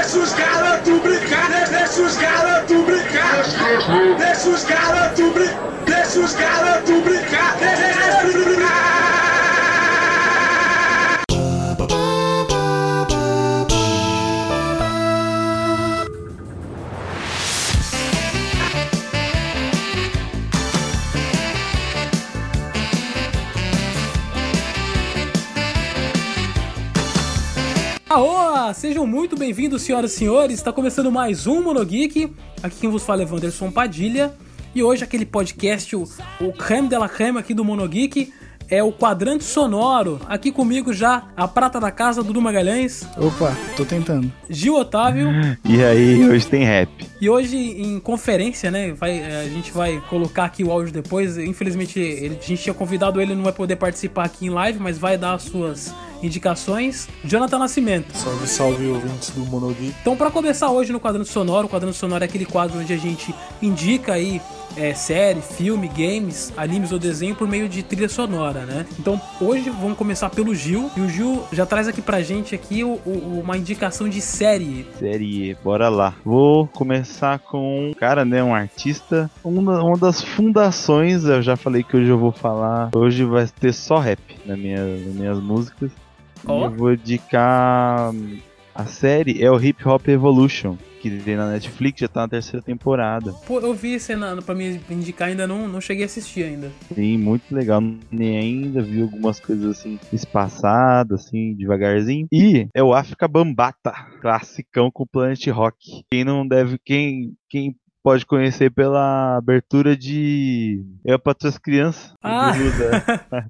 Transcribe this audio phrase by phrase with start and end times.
[0.00, 3.42] Deixa os garotos brincar, deixa os garotos brincar,
[4.18, 7.56] deixa os garotos brincar, deixa os garotos brincar,
[28.10, 28.74] Aoa!
[28.74, 30.58] Sejam muito bem-vindos, senhoras e senhores.
[30.58, 32.34] Está começando mais um Monogeek.
[32.60, 34.34] Aqui quem vos fala é Wanderson Padilha.
[34.74, 36.08] E hoje aquele podcast, o,
[36.58, 38.32] creme de la creme aqui do Monogeek,
[38.70, 40.20] é o Quadrante Sonoro.
[40.28, 43.06] Aqui comigo já a prata da casa, Dudu Magalhães.
[43.16, 44.32] Opa, tô tentando.
[44.48, 45.28] Gil Otávio.
[45.64, 46.88] E aí, hoje tem rap.
[47.20, 48.92] E hoje em conferência, né?
[48.92, 51.36] Vai, a gente vai colocar aqui o áudio depois.
[51.36, 54.96] Infelizmente, ele, a gente tinha convidado ele, não vai poder participar aqui em live, mas
[54.96, 55.92] vai dar as suas
[56.22, 57.08] indicações.
[57.24, 58.16] Jonathan Nascimento.
[58.16, 59.94] Salve, salve, ouvintes do Monogeek.
[60.00, 62.98] Então, para começar hoje no quadrante sonoro, o quadrante sonoro é aquele quadro onde a
[62.98, 64.40] gente indica aí
[64.76, 68.86] é, série, filme, games, animes ou desenho por meio de trilha sonora, né?
[68.98, 70.90] Então, hoje vamos começar pelo Gil.
[70.96, 74.86] E o Gil já traz aqui pra gente aqui o, o, uma indicação de série.
[74.98, 76.14] Série, bora lá.
[76.24, 78.42] Vou começar com um cara, né?
[78.42, 79.30] Um artista.
[79.42, 82.90] Uma, uma das fundações, eu já falei que hoje eu vou falar.
[82.94, 85.90] Hoje vai ter só rap na minha, nas minhas músicas.
[86.46, 86.64] Ó.
[86.64, 88.12] Eu vou indicar
[88.80, 92.62] a série, é o Hip Hop Evolution, que tem na Netflix, já tá na terceira
[92.64, 93.32] temporada.
[93.46, 96.70] Pô, eu vi cena pra me indicar, ainda não, não cheguei a assistir ainda.
[96.94, 97.80] Sim, muito legal.
[98.10, 102.26] Nem ainda vi algumas coisas assim espaçadas, assim, devagarzinho.
[102.32, 106.04] E é o África Bambata, classicão com Planet Rock.
[106.10, 112.14] Quem não deve, quem, quem pode conhecer pela abertura de Eu para as crianças.
[112.22, 112.52] Ah.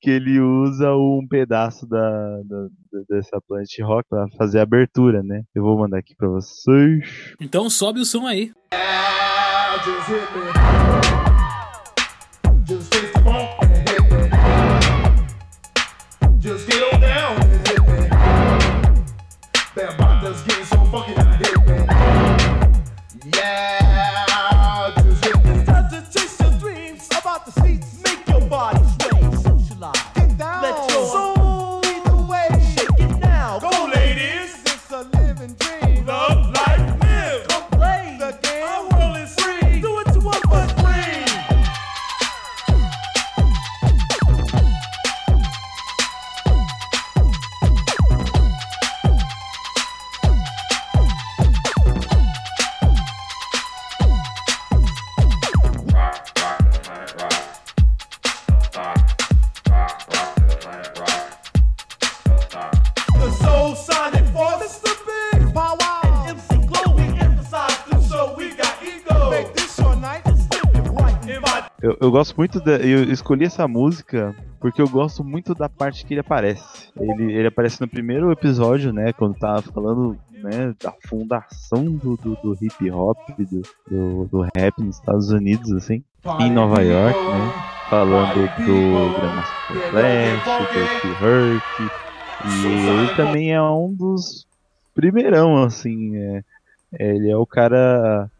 [0.00, 1.98] Que ele usa um pedaço da,
[2.44, 2.68] da- da-
[3.08, 5.42] dessa Planet Rock pra fazer a abertura, né?
[5.54, 7.34] Eu vou mandar aqui pra vocês.
[7.40, 8.52] Então sobe o som aí.
[16.40, 18.08] Just get on down and hit me.
[19.76, 19.96] That
[20.44, 21.21] getting so funky
[72.02, 72.72] Eu, gosto muito da.
[72.76, 76.90] Eu escolhi essa música porque eu gosto muito da parte que ele aparece.
[76.98, 79.12] Ele, ele aparece no primeiro episódio, né?
[79.12, 84.78] Quando tá falando né, da fundação do, do, do hip hop, do, do, do rap
[84.78, 86.02] nos Estados Unidos, assim,
[86.40, 87.52] em Nova York, né?
[87.88, 91.92] Falando do Grandmaster Flash, do Phil Hurt.
[92.44, 94.46] E ele também é um dos
[94.94, 96.16] primeirão, assim.
[96.16, 96.42] É,
[96.98, 98.30] ele é o cara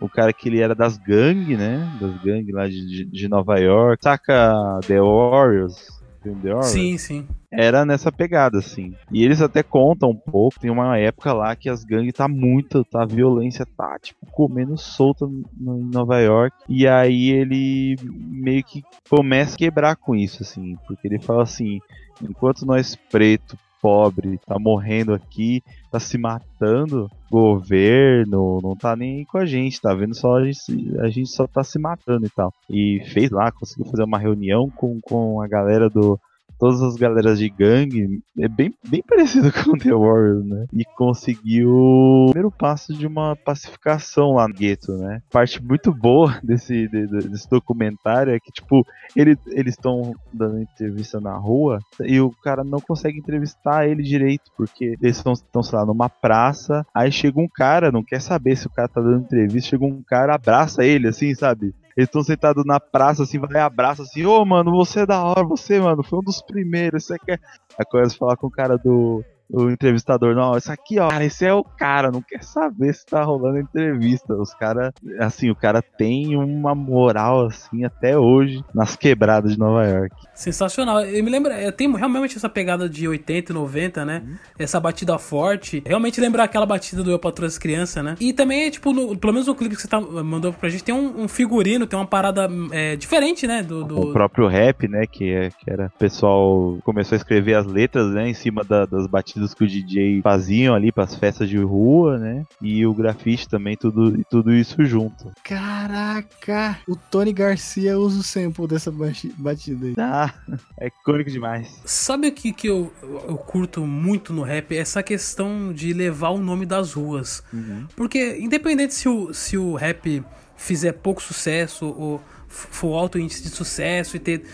[0.00, 1.90] o cara que ele era das gangues, né?
[1.94, 4.02] Das gangues lá de, de, Nova York.
[4.02, 6.02] Saca The Warriors?
[6.24, 6.66] Warriors?
[6.66, 7.28] Sim, sim.
[7.50, 8.94] Era nessa pegada, assim.
[9.10, 12.82] E eles até contam um pouco, tem uma época lá que as gangues tá muito,
[12.84, 13.02] tá?
[13.02, 16.56] A violência tá, tipo, comendo solta no- em Nova York.
[16.66, 20.76] E aí ele meio que começa a quebrar com isso, assim.
[20.86, 21.78] Porque ele fala assim,
[22.22, 25.60] enquanto nós preto, pobre, tá morrendo aqui,
[25.90, 30.60] tá se matando, governo não tá nem com a gente, tá vendo só a gente,
[31.00, 32.54] a gente só tá se matando e tal.
[32.70, 36.18] E fez lá, conseguiu fazer uma reunião com, com a galera do
[36.62, 40.66] todas as galeras de gangue, é bem, bem parecido com The Warriors, né?
[40.72, 45.20] E conseguiu o primeiro passo de uma pacificação lá no gueto, né?
[45.28, 48.86] Parte muito boa desse, de- de- desse documentário é que, tipo,
[49.16, 54.44] ele, eles estão dando entrevista na rua e o cara não consegue entrevistar ele direito,
[54.56, 55.34] porque eles estão,
[55.64, 59.00] sei lá, numa praça, aí chega um cara, não quer saber se o cara tá
[59.00, 61.74] dando entrevista, chega um cara, abraça ele, assim, sabe?
[61.96, 65.44] Eles estão sentados na praça, assim, vai abraça assim, ô mano, você é da hora,
[65.44, 67.40] você, mano, foi um dos primeiros, você quer.
[67.78, 69.22] Aí começa a falar com o cara do,
[69.52, 73.04] o entrevistador, não, isso aqui, ó, cara, esse é o cara, não quer saber se
[73.04, 74.34] tá rolando entrevista.
[74.34, 79.86] Os caras, assim, o cara tem uma moral, assim, até hoje, nas quebradas de Nova
[79.86, 80.14] York.
[80.34, 81.00] Sensacional.
[81.04, 84.22] Eu me lembro, eu tenho realmente essa pegada de 80 e 90, né?
[84.26, 84.34] Uhum.
[84.58, 85.82] Essa batida forte.
[85.86, 88.16] Realmente lembrar aquela batida do Eu Patrulho as Crianças, né?
[88.18, 90.94] E também, tipo, no- pelo menos no clipe que você tá, mandou pra gente, tem
[90.94, 93.62] um, um figurino, tem uma parada é, diferente, né?
[93.62, 97.54] Do, do- O próprio rap, né, que, é, que era, o pessoal começou a escrever
[97.54, 101.48] as letras, né, em cima da- das batidas que o DJ faziam ali pras festas
[101.48, 105.32] de rua, né, e o grafite também, tudo, e tudo isso junto.
[105.42, 106.78] Caraca!
[106.88, 109.94] O Tony Garcia usa o sample dessa bati- batida aí.
[109.98, 110.32] Ah,
[110.78, 111.80] é icônico demais.
[111.84, 114.76] Sabe o que, que eu, eu curto muito no rap?
[114.76, 117.42] Essa questão de levar o nome das ruas.
[117.96, 120.22] Porque, independente se o, se o rap
[120.56, 124.44] fizer pouco sucesso ou for alto índice de sucesso e ter,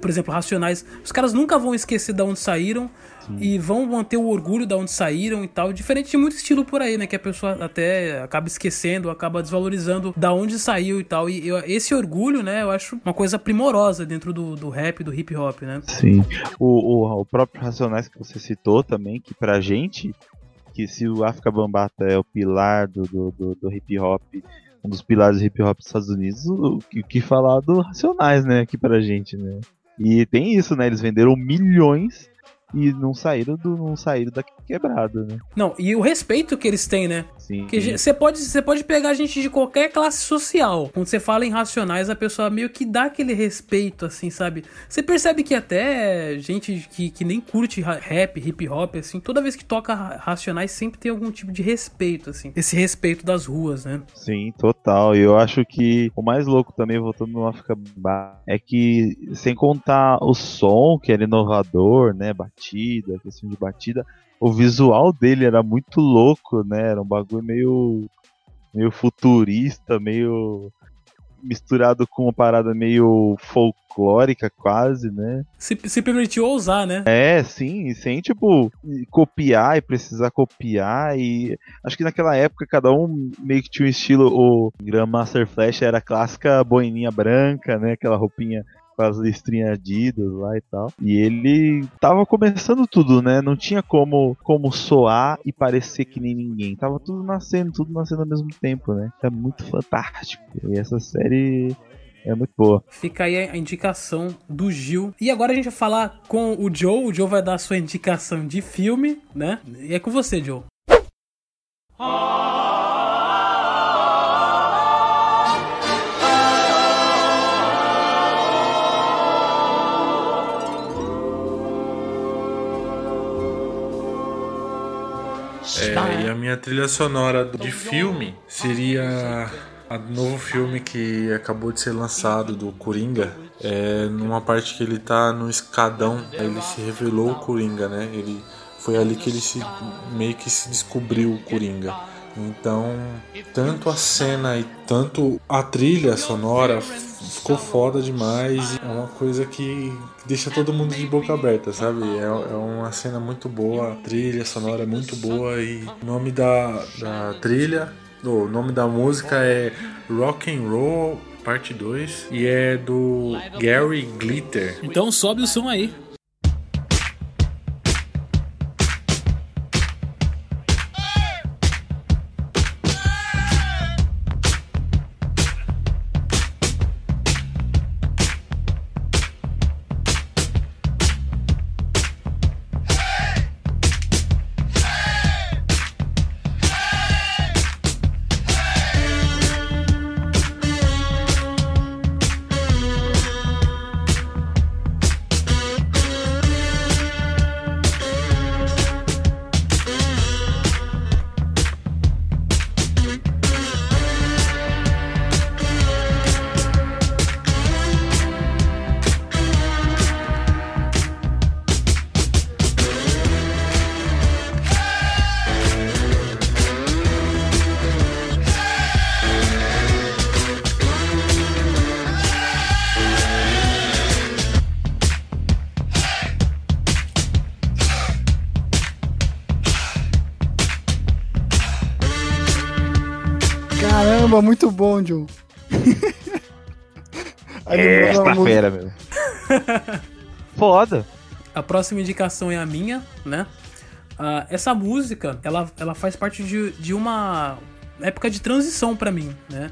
[0.00, 2.90] por exemplo, Racionais, os caras nunca vão esquecer de onde saíram
[3.38, 5.72] e vão manter o orgulho de onde saíram e tal.
[5.72, 7.06] Diferente de muito estilo por aí, né?
[7.06, 11.28] Que a pessoa até acaba esquecendo, acaba desvalorizando da onde saiu e tal.
[11.28, 12.62] E eu- esse orgulho, né?
[12.62, 15.80] Eu acho uma coisa primorosa dentro do, do rap, do hip hop, né?
[15.86, 16.24] Sim.
[16.58, 16.66] O,
[17.06, 20.14] o, o próprio Racionais que você citou também, que pra gente,
[20.72, 24.22] que se o África Bambata é o pilar do, do, do, do hip hop,
[24.82, 28.44] um dos pilares do hip hop dos Estados Unidos, o que, que falar do Racionais,
[28.44, 29.60] né, aqui pra gente, né.
[29.98, 32.30] E tem isso, né, eles venderam milhões
[32.74, 35.38] e não saíram do não saíram da quebrada, né.
[35.56, 37.24] Não, e o respeito que eles têm, né?
[37.38, 37.62] Sim.
[37.62, 40.90] Porque você pode, você pode pegar gente de qualquer classe social.
[40.92, 44.64] Quando você fala em racionais, a pessoa meio que dá aquele respeito, assim, sabe?
[44.88, 49.42] Você percebe que até gente que, que nem curte ra- rap, hip hop, assim, toda
[49.42, 52.52] vez que toca ra- racionais, sempre tem algum tipo de respeito, assim.
[52.54, 54.00] Esse respeito das ruas, né?
[54.14, 55.16] Sim, total.
[55.16, 57.76] E eu acho que o mais louco também, voltando no África
[58.46, 62.32] é que, sem contar o som, que era inovador, né?
[62.60, 64.06] Batida, questão de batida,
[64.38, 66.90] o visual dele era muito louco, né?
[66.90, 68.06] Era um bagulho meio,
[68.74, 70.70] meio futurista, meio
[71.42, 75.42] misturado com uma parada meio folclórica quase, né?
[75.56, 77.02] Se, se permitiu ousar, né?
[77.06, 78.70] É, sim, sem tipo
[79.10, 83.90] copiar e precisar copiar e acho que naquela época cada um meio que tinha um
[83.90, 88.64] estilo, o Grandmaster Flash era a clássica boininha branca, né, aquela roupinha
[89.00, 90.92] as listrinhas Adidas lá e tal.
[91.00, 93.40] E ele tava começando tudo, né?
[93.40, 96.76] Não tinha como como soar e parecer que nem ninguém.
[96.76, 99.10] Tava tudo nascendo, tudo nascendo ao mesmo tempo, né?
[99.22, 100.42] É muito fantástico.
[100.68, 101.76] E essa série
[102.24, 102.82] é muito boa.
[102.88, 105.14] Fica aí a indicação do Gil.
[105.20, 107.04] E agora a gente vai falar com o Joe.
[107.04, 109.60] O Joe vai dar a sua indicação de filme, né?
[109.78, 110.62] E é com você, Joe.
[125.78, 129.50] É, e a minha trilha sonora de filme seria
[129.88, 133.36] a novo filme que acabou de ser lançado do Coringa.
[133.62, 138.08] É, numa parte que ele tá no escadão, ele se revelou o Coringa, né?
[138.12, 138.42] Ele
[138.78, 139.60] foi ali que ele se
[140.12, 141.94] meio que se descobriu o Coringa.
[142.36, 142.94] Então,
[143.52, 148.78] tanto a cena e tanto a trilha sonora ficou foda demais.
[148.82, 149.92] É uma coisa que
[150.26, 152.02] deixa todo mundo de boca aberta, sabe?
[152.18, 156.30] É, é uma cena muito boa, a trilha sonora é muito boa e o nome
[156.30, 157.92] da, da trilha,
[158.24, 159.72] o nome da música é
[160.08, 164.78] Rock and Roll Parte 2 e é do Gary Glitter.
[164.82, 165.92] Então sobe o som aí.
[237.66, 238.90] lembrou da Esta fera, meu.
[240.56, 241.06] Foda.
[241.54, 243.46] A próxima indicação é a minha, né?
[244.12, 247.58] Uh, essa música, ela, ela faz parte de, de uma
[248.00, 249.70] época de transição para mim, né?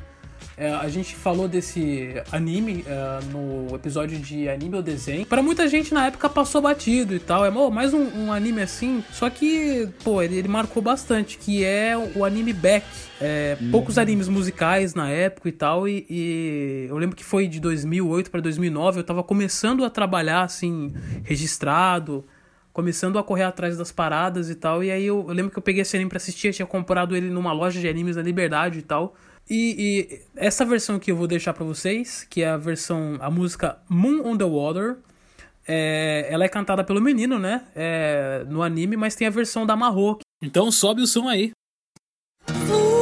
[0.58, 5.24] É, a gente falou desse anime é, no episódio de anime ou desenho.
[5.24, 7.44] Para muita gente na época passou batido e tal.
[7.44, 9.04] É oh, mais um, um, anime assim.
[9.12, 11.38] Só que, pô, ele, ele, marcou bastante.
[11.38, 12.84] Que é o anime Back.
[13.20, 13.70] É, uhum.
[13.70, 15.86] Poucos animes musicais na época e tal.
[15.86, 18.98] E, e eu lembro que foi de 2008 para 2009.
[18.98, 22.24] Eu tava começando a trabalhar assim, registrado
[22.70, 24.84] começando a correr atrás das paradas e tal.
[24.84, 27.16] E aí eu, eu, lembro que eu peguei esse anime pra assistir, eu tinha comprado
[27.16, 29.16] ele numa loja de animes da Liberdade e tal.
[29.50, 33.30] E, e, essa versão que eu vou deixar para vocês, que é a versão, a
[33.30, 34.98] música Moon on the Water,
[35.66, 37.66] é, ela é cantada pelo menino, né?
[37.74, 40.18] É, no anime, mas tem a versão da Marro.
[40.42, 41.52] Então sobe o som aí.
[42.48, 42.97] Chilly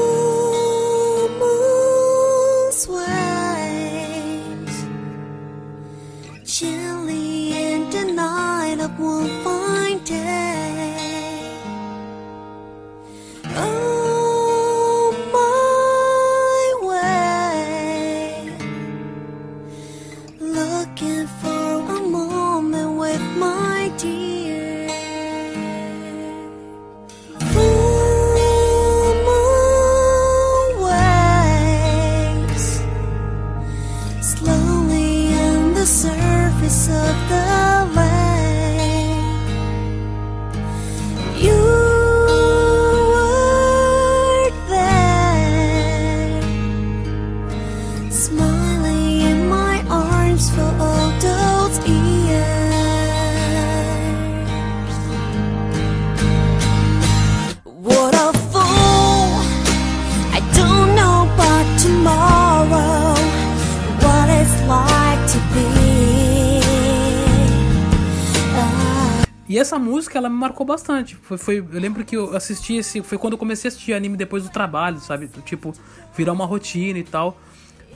[69.49, 71.15] E essa música, ela me marcou bastante.
[71.17, 73.03] Foi, foi, eu lembro que eu assisti esse.
[73.03, 75.29] Foi quando eu comecei a assistir anime depois do trabalho, sabe?
[75.45, 75.73] Tipo,
[76.17, 77.38] virar uma rotina e tal.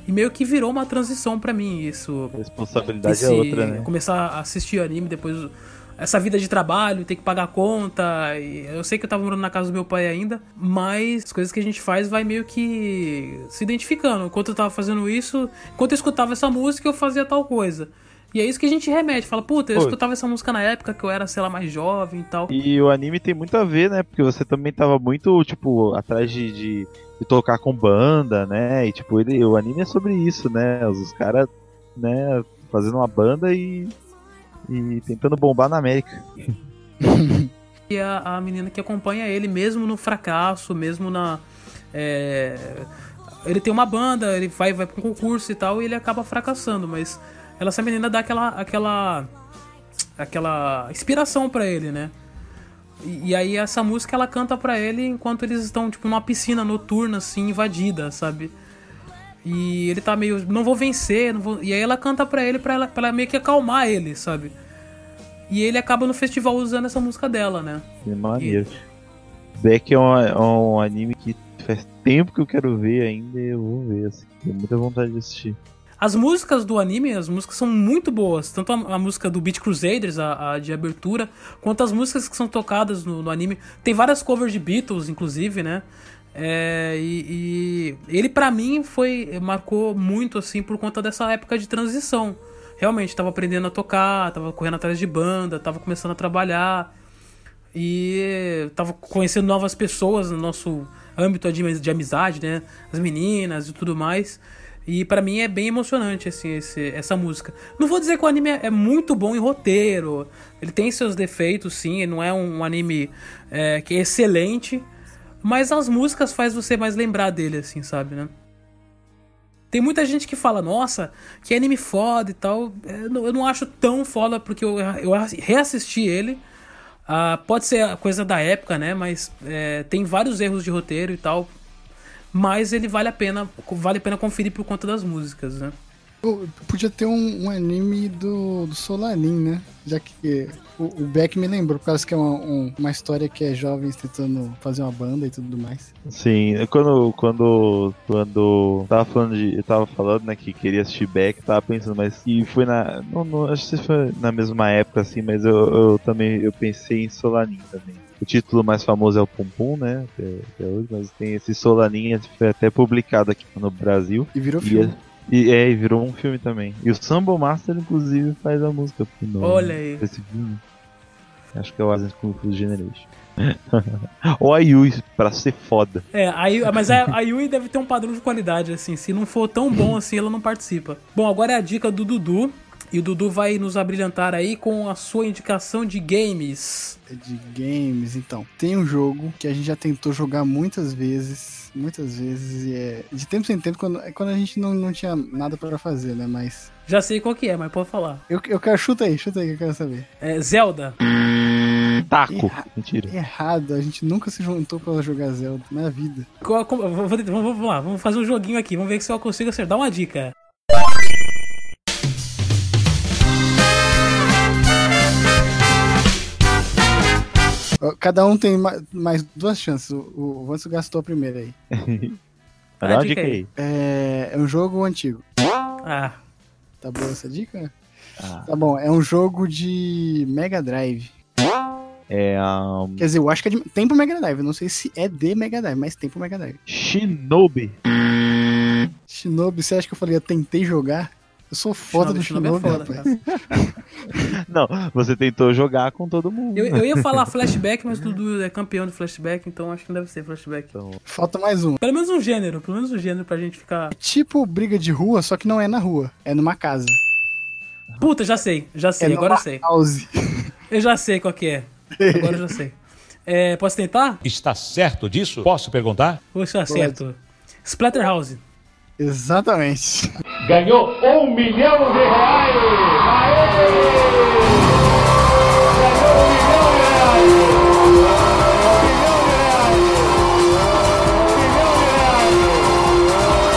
[0.06, 2.30] E meio que virou uma transição para mim isso.
[2.32, 3.80] A responsabilidade esse, é outra, né?
[3.82, 5.50] Começar a assistir anime depois.
[5.98, 8.34] Essa vida de trabalho, ter que pagar conta.
[8.38, 11.52] eu sei que eu tava morando na casa do meu pai ainda, mas as coisas
[11.52, 14.24] que a gente faz vai meio que se identificando.
[14.24, 17.90] Enquanto eu tava fazendo isso, enquanto eu escutava essa música, eu fazia tal coisa.
[18.32, 19.26] E é isso que a gente remete.
[19.26, 19.82] Fala, puta, eu Pô.
[19.84, 22.48] escutava essa música na época que eu era, sei lá, mais jovem e tal.
[22.50, 24.02] E o anime tem muito a ver, né?
[24.02, 28.86] Porque você também tava muito, tipo, atrás de, de, de tocar com banda, né?
[28.86, 30.86] E, tipo, ele, o anime é sobre isso, né?
[30.86, 31.48] Os, os caras,
[31.96, 33.88] né, fazendo uma banda e,
[34.68, 36.22] e tentando bombar na América.
[37.90, 41.40] e a, a menina que acompanha ele, mesmo no fracasso, mesmo na.
[41.92, 42.84] É,
[43.44, 46.22] ele tem uma banda, ele vai, vai pra um concurso e tal, e ele acaba
[46.22, 47.18] fracassando, mas
[47.60, 49.28] ela, essa menina dá aquela aquela
[50.16, 52.10] aquela inspiração para ele, né?
[53.04, 56.64] E, e, aí essa música ela canta para ele enquanto eles estão tipo numa piscina
[56.64, 58.50] noturna assim invadida, sabe?
[59.44, 61.62] E ele tá meio não vou vencer, não vou...
[61.62, 64.50] e aí ela canta para ele para ela, pra ela meio que acalmar ele, sabe?
[65.50, 67.82] E ele acaba no festival usando essa música dela, né?
[68.04, 68.66] Que maneiro.
[68.86, 69.60] E...
[69.62, 71.36] Beck é um, é um anime que
[71.66, 74.26] faz tempo que eu quero ver ainda e eu vou ver, assim.
[74.42, 75.56] Tenho muita vontade de assistir.
[76.00, 78.50] As músicas do anime, as músicas são muito boas.
[78.50, 81.28] Tanto a, a música do Beat Crusaders, a, a, de abertura,
[81.60, 83.58] quanto as músicas que são tocadas no, no anime.
[83.84, 85.82] Tem várias covers de Beatles, inclusive, né?
[86.34, 91.68] É, e, e, ele para mim foi marcou muito assim por conta dessa época de
[91.68, 92.34] transição.
[92.78, 96.96] Realmente estava aprendendo a tocar, estava correndo atrás de banda, estava começando a trabalhar
[97.74, 100.86] e estava conhecendo novas pessoas no nosso
[101.18, 102.62] âmbito de, de amizade, né?
[102.90, 104.40] As meninas e tudo mais.
[104.92, 107.54] E para mim é bem emocionante assim, esse, essa música.
[107.78, 110.26] Não vou dizer que o anime é, muito bom em roteiro.
[110.60, 112.02] Ele tem seus defeitos, sim.
[112.02, 113.08] Ele não é um anime
[113.52, 114.82] é, que é excelente.
[115.40, 118.28] Mas as músicas faz você mais lembrar dele, assim, sabe, né?
[119.70, 121.12] Tem muita gente que fala, nossa,
[121.44, 122.72] que anime foda e tal.
[122.84, 126.32] É, eu não acho tão foda porque eu, eu reassisti ele.
[127.02, 128.92] Uh, pode ser coisa da época, né?
[128.92, 131.48] Mas é, tem vários erros de roteiro e tal
[132.32, 135.72] mas ele vale a pena, vale a pena conferir por conta das músicas, né?
[136.68, 139.62] Podia ter um, um anime do, do Solanin, né?
[139.86, 143.26] Já que o, o, Beck me lembrou, por causa que é uma, um, uma história
[143.26, 145.94] que é jovens tentando fazer uma banda e tudo mais.
[146.10, 149.56] Sim, quando, quando, quando tava falando de.
[149.56, 153.02] Eu tava falando, né, que queria assistir Beck, tava pensando, mas e foi na.
[153.10, 157.04] Não, não, acho que foi na mesma época, assim, mas eu, eu também eu pensei
[157.04, 157.96] em Solanin também.
[158.20, 160.04] O título mais famoso é o Pum Pum, né?
[160.12, 164.26] Até, até hoje, mas tem esse Solaninha que foi até publicado aqui no Brasil.
[164.34, 164.92] E virou filme.
[165.30, 166.74] E, é, e virou um filme também.
[166.84, 169.98] E o Sambo Master, inclusive, faz a música no, Olha aí.
[170.02, 170.58] Esse filme.
[171.54, 173.06] Acho que é o Assassin's Creed Full Generation.
[174.38, 176.02] Ou a Yui, pra ser foda.
[176.12, 178.96] É, a Yui- mas a, a Yui deve ter um padrão de qualidade, assim.
[178.96, 180.98] Se não for tão bom assim, ela não participa.
[181.14, 182.52] Bom, agora é a dica do Dudu.
[182.92, 186.98] E o Dudu vai nos abrilhantar aí com a sua indicação de games.
[187.08, 188.44] De games, então.
[188.58, 191.70] Tem um jogo que a gente já tentou jogar muitas vezes.
[191.72, 192.64] Muitas vezes.
[192.66, 193.04] E é.
[193.12, 196.16] De tempo em tempo, quando, é quando a gente não, não tinha nada pra fazer,
[196.16, 196.26] né?
[196.26, 196.72] Mas.
[196.86, 198.24] Já sei qual que é, mas pode falar.
[198.28, 198.76] Eu, eu quero.
[198.76, 200.08] Chuta aí, chuta aí que eu quero saber.
[200.20, 200.92] É Zelda.
[202.08, 202.46] Taco.
[202.46, 203.08] Erra- Mentira.
[203.14, 206.26] Errado, a gente nunca se juntou pra jogar Zelda na vida.
[206.42, 207.24] Qual- como- vou- vou- vamos,
[207.56, 208.74] vamos lá, vamos fazer um joguinho aqui.
[208.76, 209.68] Vamos ver se eu consigo acertar.
[209.68, 210.32] Dá uma dica.
[217.98, 219.90] Cada um tem ma- mais duas chances.
[219.90, 221.54] O, o Vanso gastou a primeira aí.
[222.80, 223.46] Dá uma dica aí.
[223.56, 225.22] É, é um jogo antigo.
[225.84, 226.12] Ah,
[226.80, 227.70] Tá boa essa dica?
[228.22, 228.44] Ah.
[228.46, 231.10] Tá bom, é um jogo de Mega Drive.
[232.08, 234.38] É a Quer dizer, eu acho que é de, tem pro Mega Drive.
[234.38, 236.56] Eu não sei se é de Mega Drive, mas tem pro Mega Drive.
[236.66, 237.70] Shinobi.
[239.06, 241.10] Shinobi, você acha que eu falei, eu tentei jogar?
[241.50, 243.04] Eu sou foda do Shinobi Shinobi, é foda, cara.
[244.48, 246.56] Não, você tentou jogar com todo mundo.
[246.56, 249.92] Eu, eu ia falar flashback, mas o Dudu é campeão de flashback, então acho que
[249.92, 250.68] não deve ser flashback.
[250.70, 251.76] Então, Falta mais um.
[251.76, 253.90] Pelo menos um gênero, pelo menos um gênero pra gente ficar.
[253.90, 256.12] É tipo briga de rua, só que não é na rua.
[256.24, 256.86] É numa casa.
[258.00, 259.58] Puta, já sei, já sei, é agora eu numa sei.
[259.58, 260.06] house.
[260.70, 261.64] Eu já sei qual que é.
[262.14, 262.72] Agora eu já sei.
[263.26, 264.20] É, posso tentar?
[264.24, 265.42] Está certo disso?
[265.42, 266.22] Posso perguntar?
[266.32, 267.12] Poxa, certo.
[267.64, 268.38] Splatterhouse.
[269.00, 270.12] Exatamente.
[270.46, 272.54] Ganhou um milhão de reais!
[273.00, 273.48] Aê!
[275.80, 277.32] Ganhou um milhão de reais!
[277.80, 279.80] Um milhão de reais!
[280.20, 282.36] Um milhão de reais!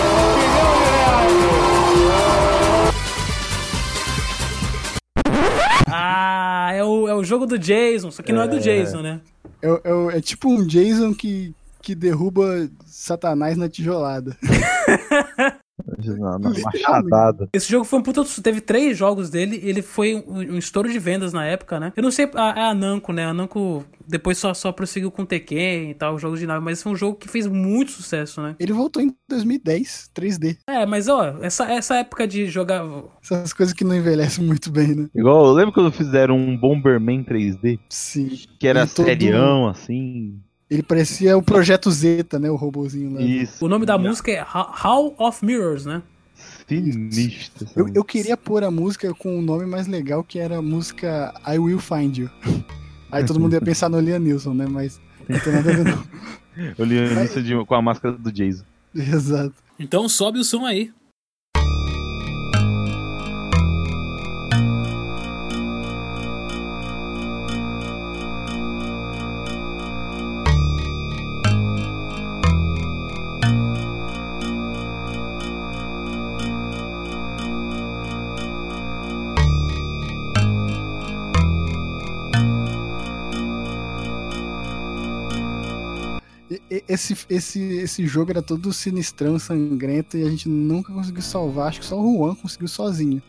[0.08, 1.44] Um milhão de reais!
[5.92, 9.20] Ah, é o, é o jogo do Jason, só que não é do Jason, né?
[9.62, 14.38] É, é- é tipo um Jason que, que derruba Satanás na tijolada.
[16.64, 17.50] machadada.
[17.54, 18.24] Esse jogo foi um puta.
[18.42, 21.92] Teve três jogos dele, ele foi um, um estouro de vendas na época, né?
[21.96, 23.26] Eu não sei, a, a Namco, né?
[23.26, 26.92] A Namco depois só, só prosseguiu com Tekken e tal, jogos de nave, mas foi
[26.92, 28.56] um jogo que fez muito sucesso, né?
[28.60, 30.58] Ele voltou em 2010, 3D.
[30.70, 32.86] É, mas ó, essa, essa época de jogar.
[33.22, 35.08] Essas coisas que não envelhecem muito bem, né?
[35.14, 38.30] Igual, eu lembro quando fizeram um Bomberman 3D, Sim.
[38.60, 40.40] que era E todo- serião, assim.
[40.70, 42.50] Ele parecia o Projeto Zeta, né?
[42.50, 43.22] O robozinho lá.
[43.22, 43.64] Isso.
[43.64, 46.02] O nome da música é Ha- Hall of Mirrors, né?
[46.68, 47.68] Sinistro.
[47.76, 51.34] Eu, eu queria pôr a música com um nome mais legal, que era a música
[51.48, 52.30] I Will Find You.
[53.12, 54.66] Aí todo mundo ia pensar no Liam Nilsson, né?
[54.68, 55.00] Mas
[55.30, 56.04] não tem nada a ver, não.
[56.78, 56.96] Eu li
[57.26, 58.64] isso de- com a máscara do Jason.
[58.96, 59.54] Exato.
[59.80, 60.92] Então sobe o som aí.
[86.94, 91.70] Esse, esse, esse jogo era todo sinistrão, sangrento, e a gente nunca conseguiu salvar.
[91.70, 93.20] Acho que só o Juan conseguiu sozinho.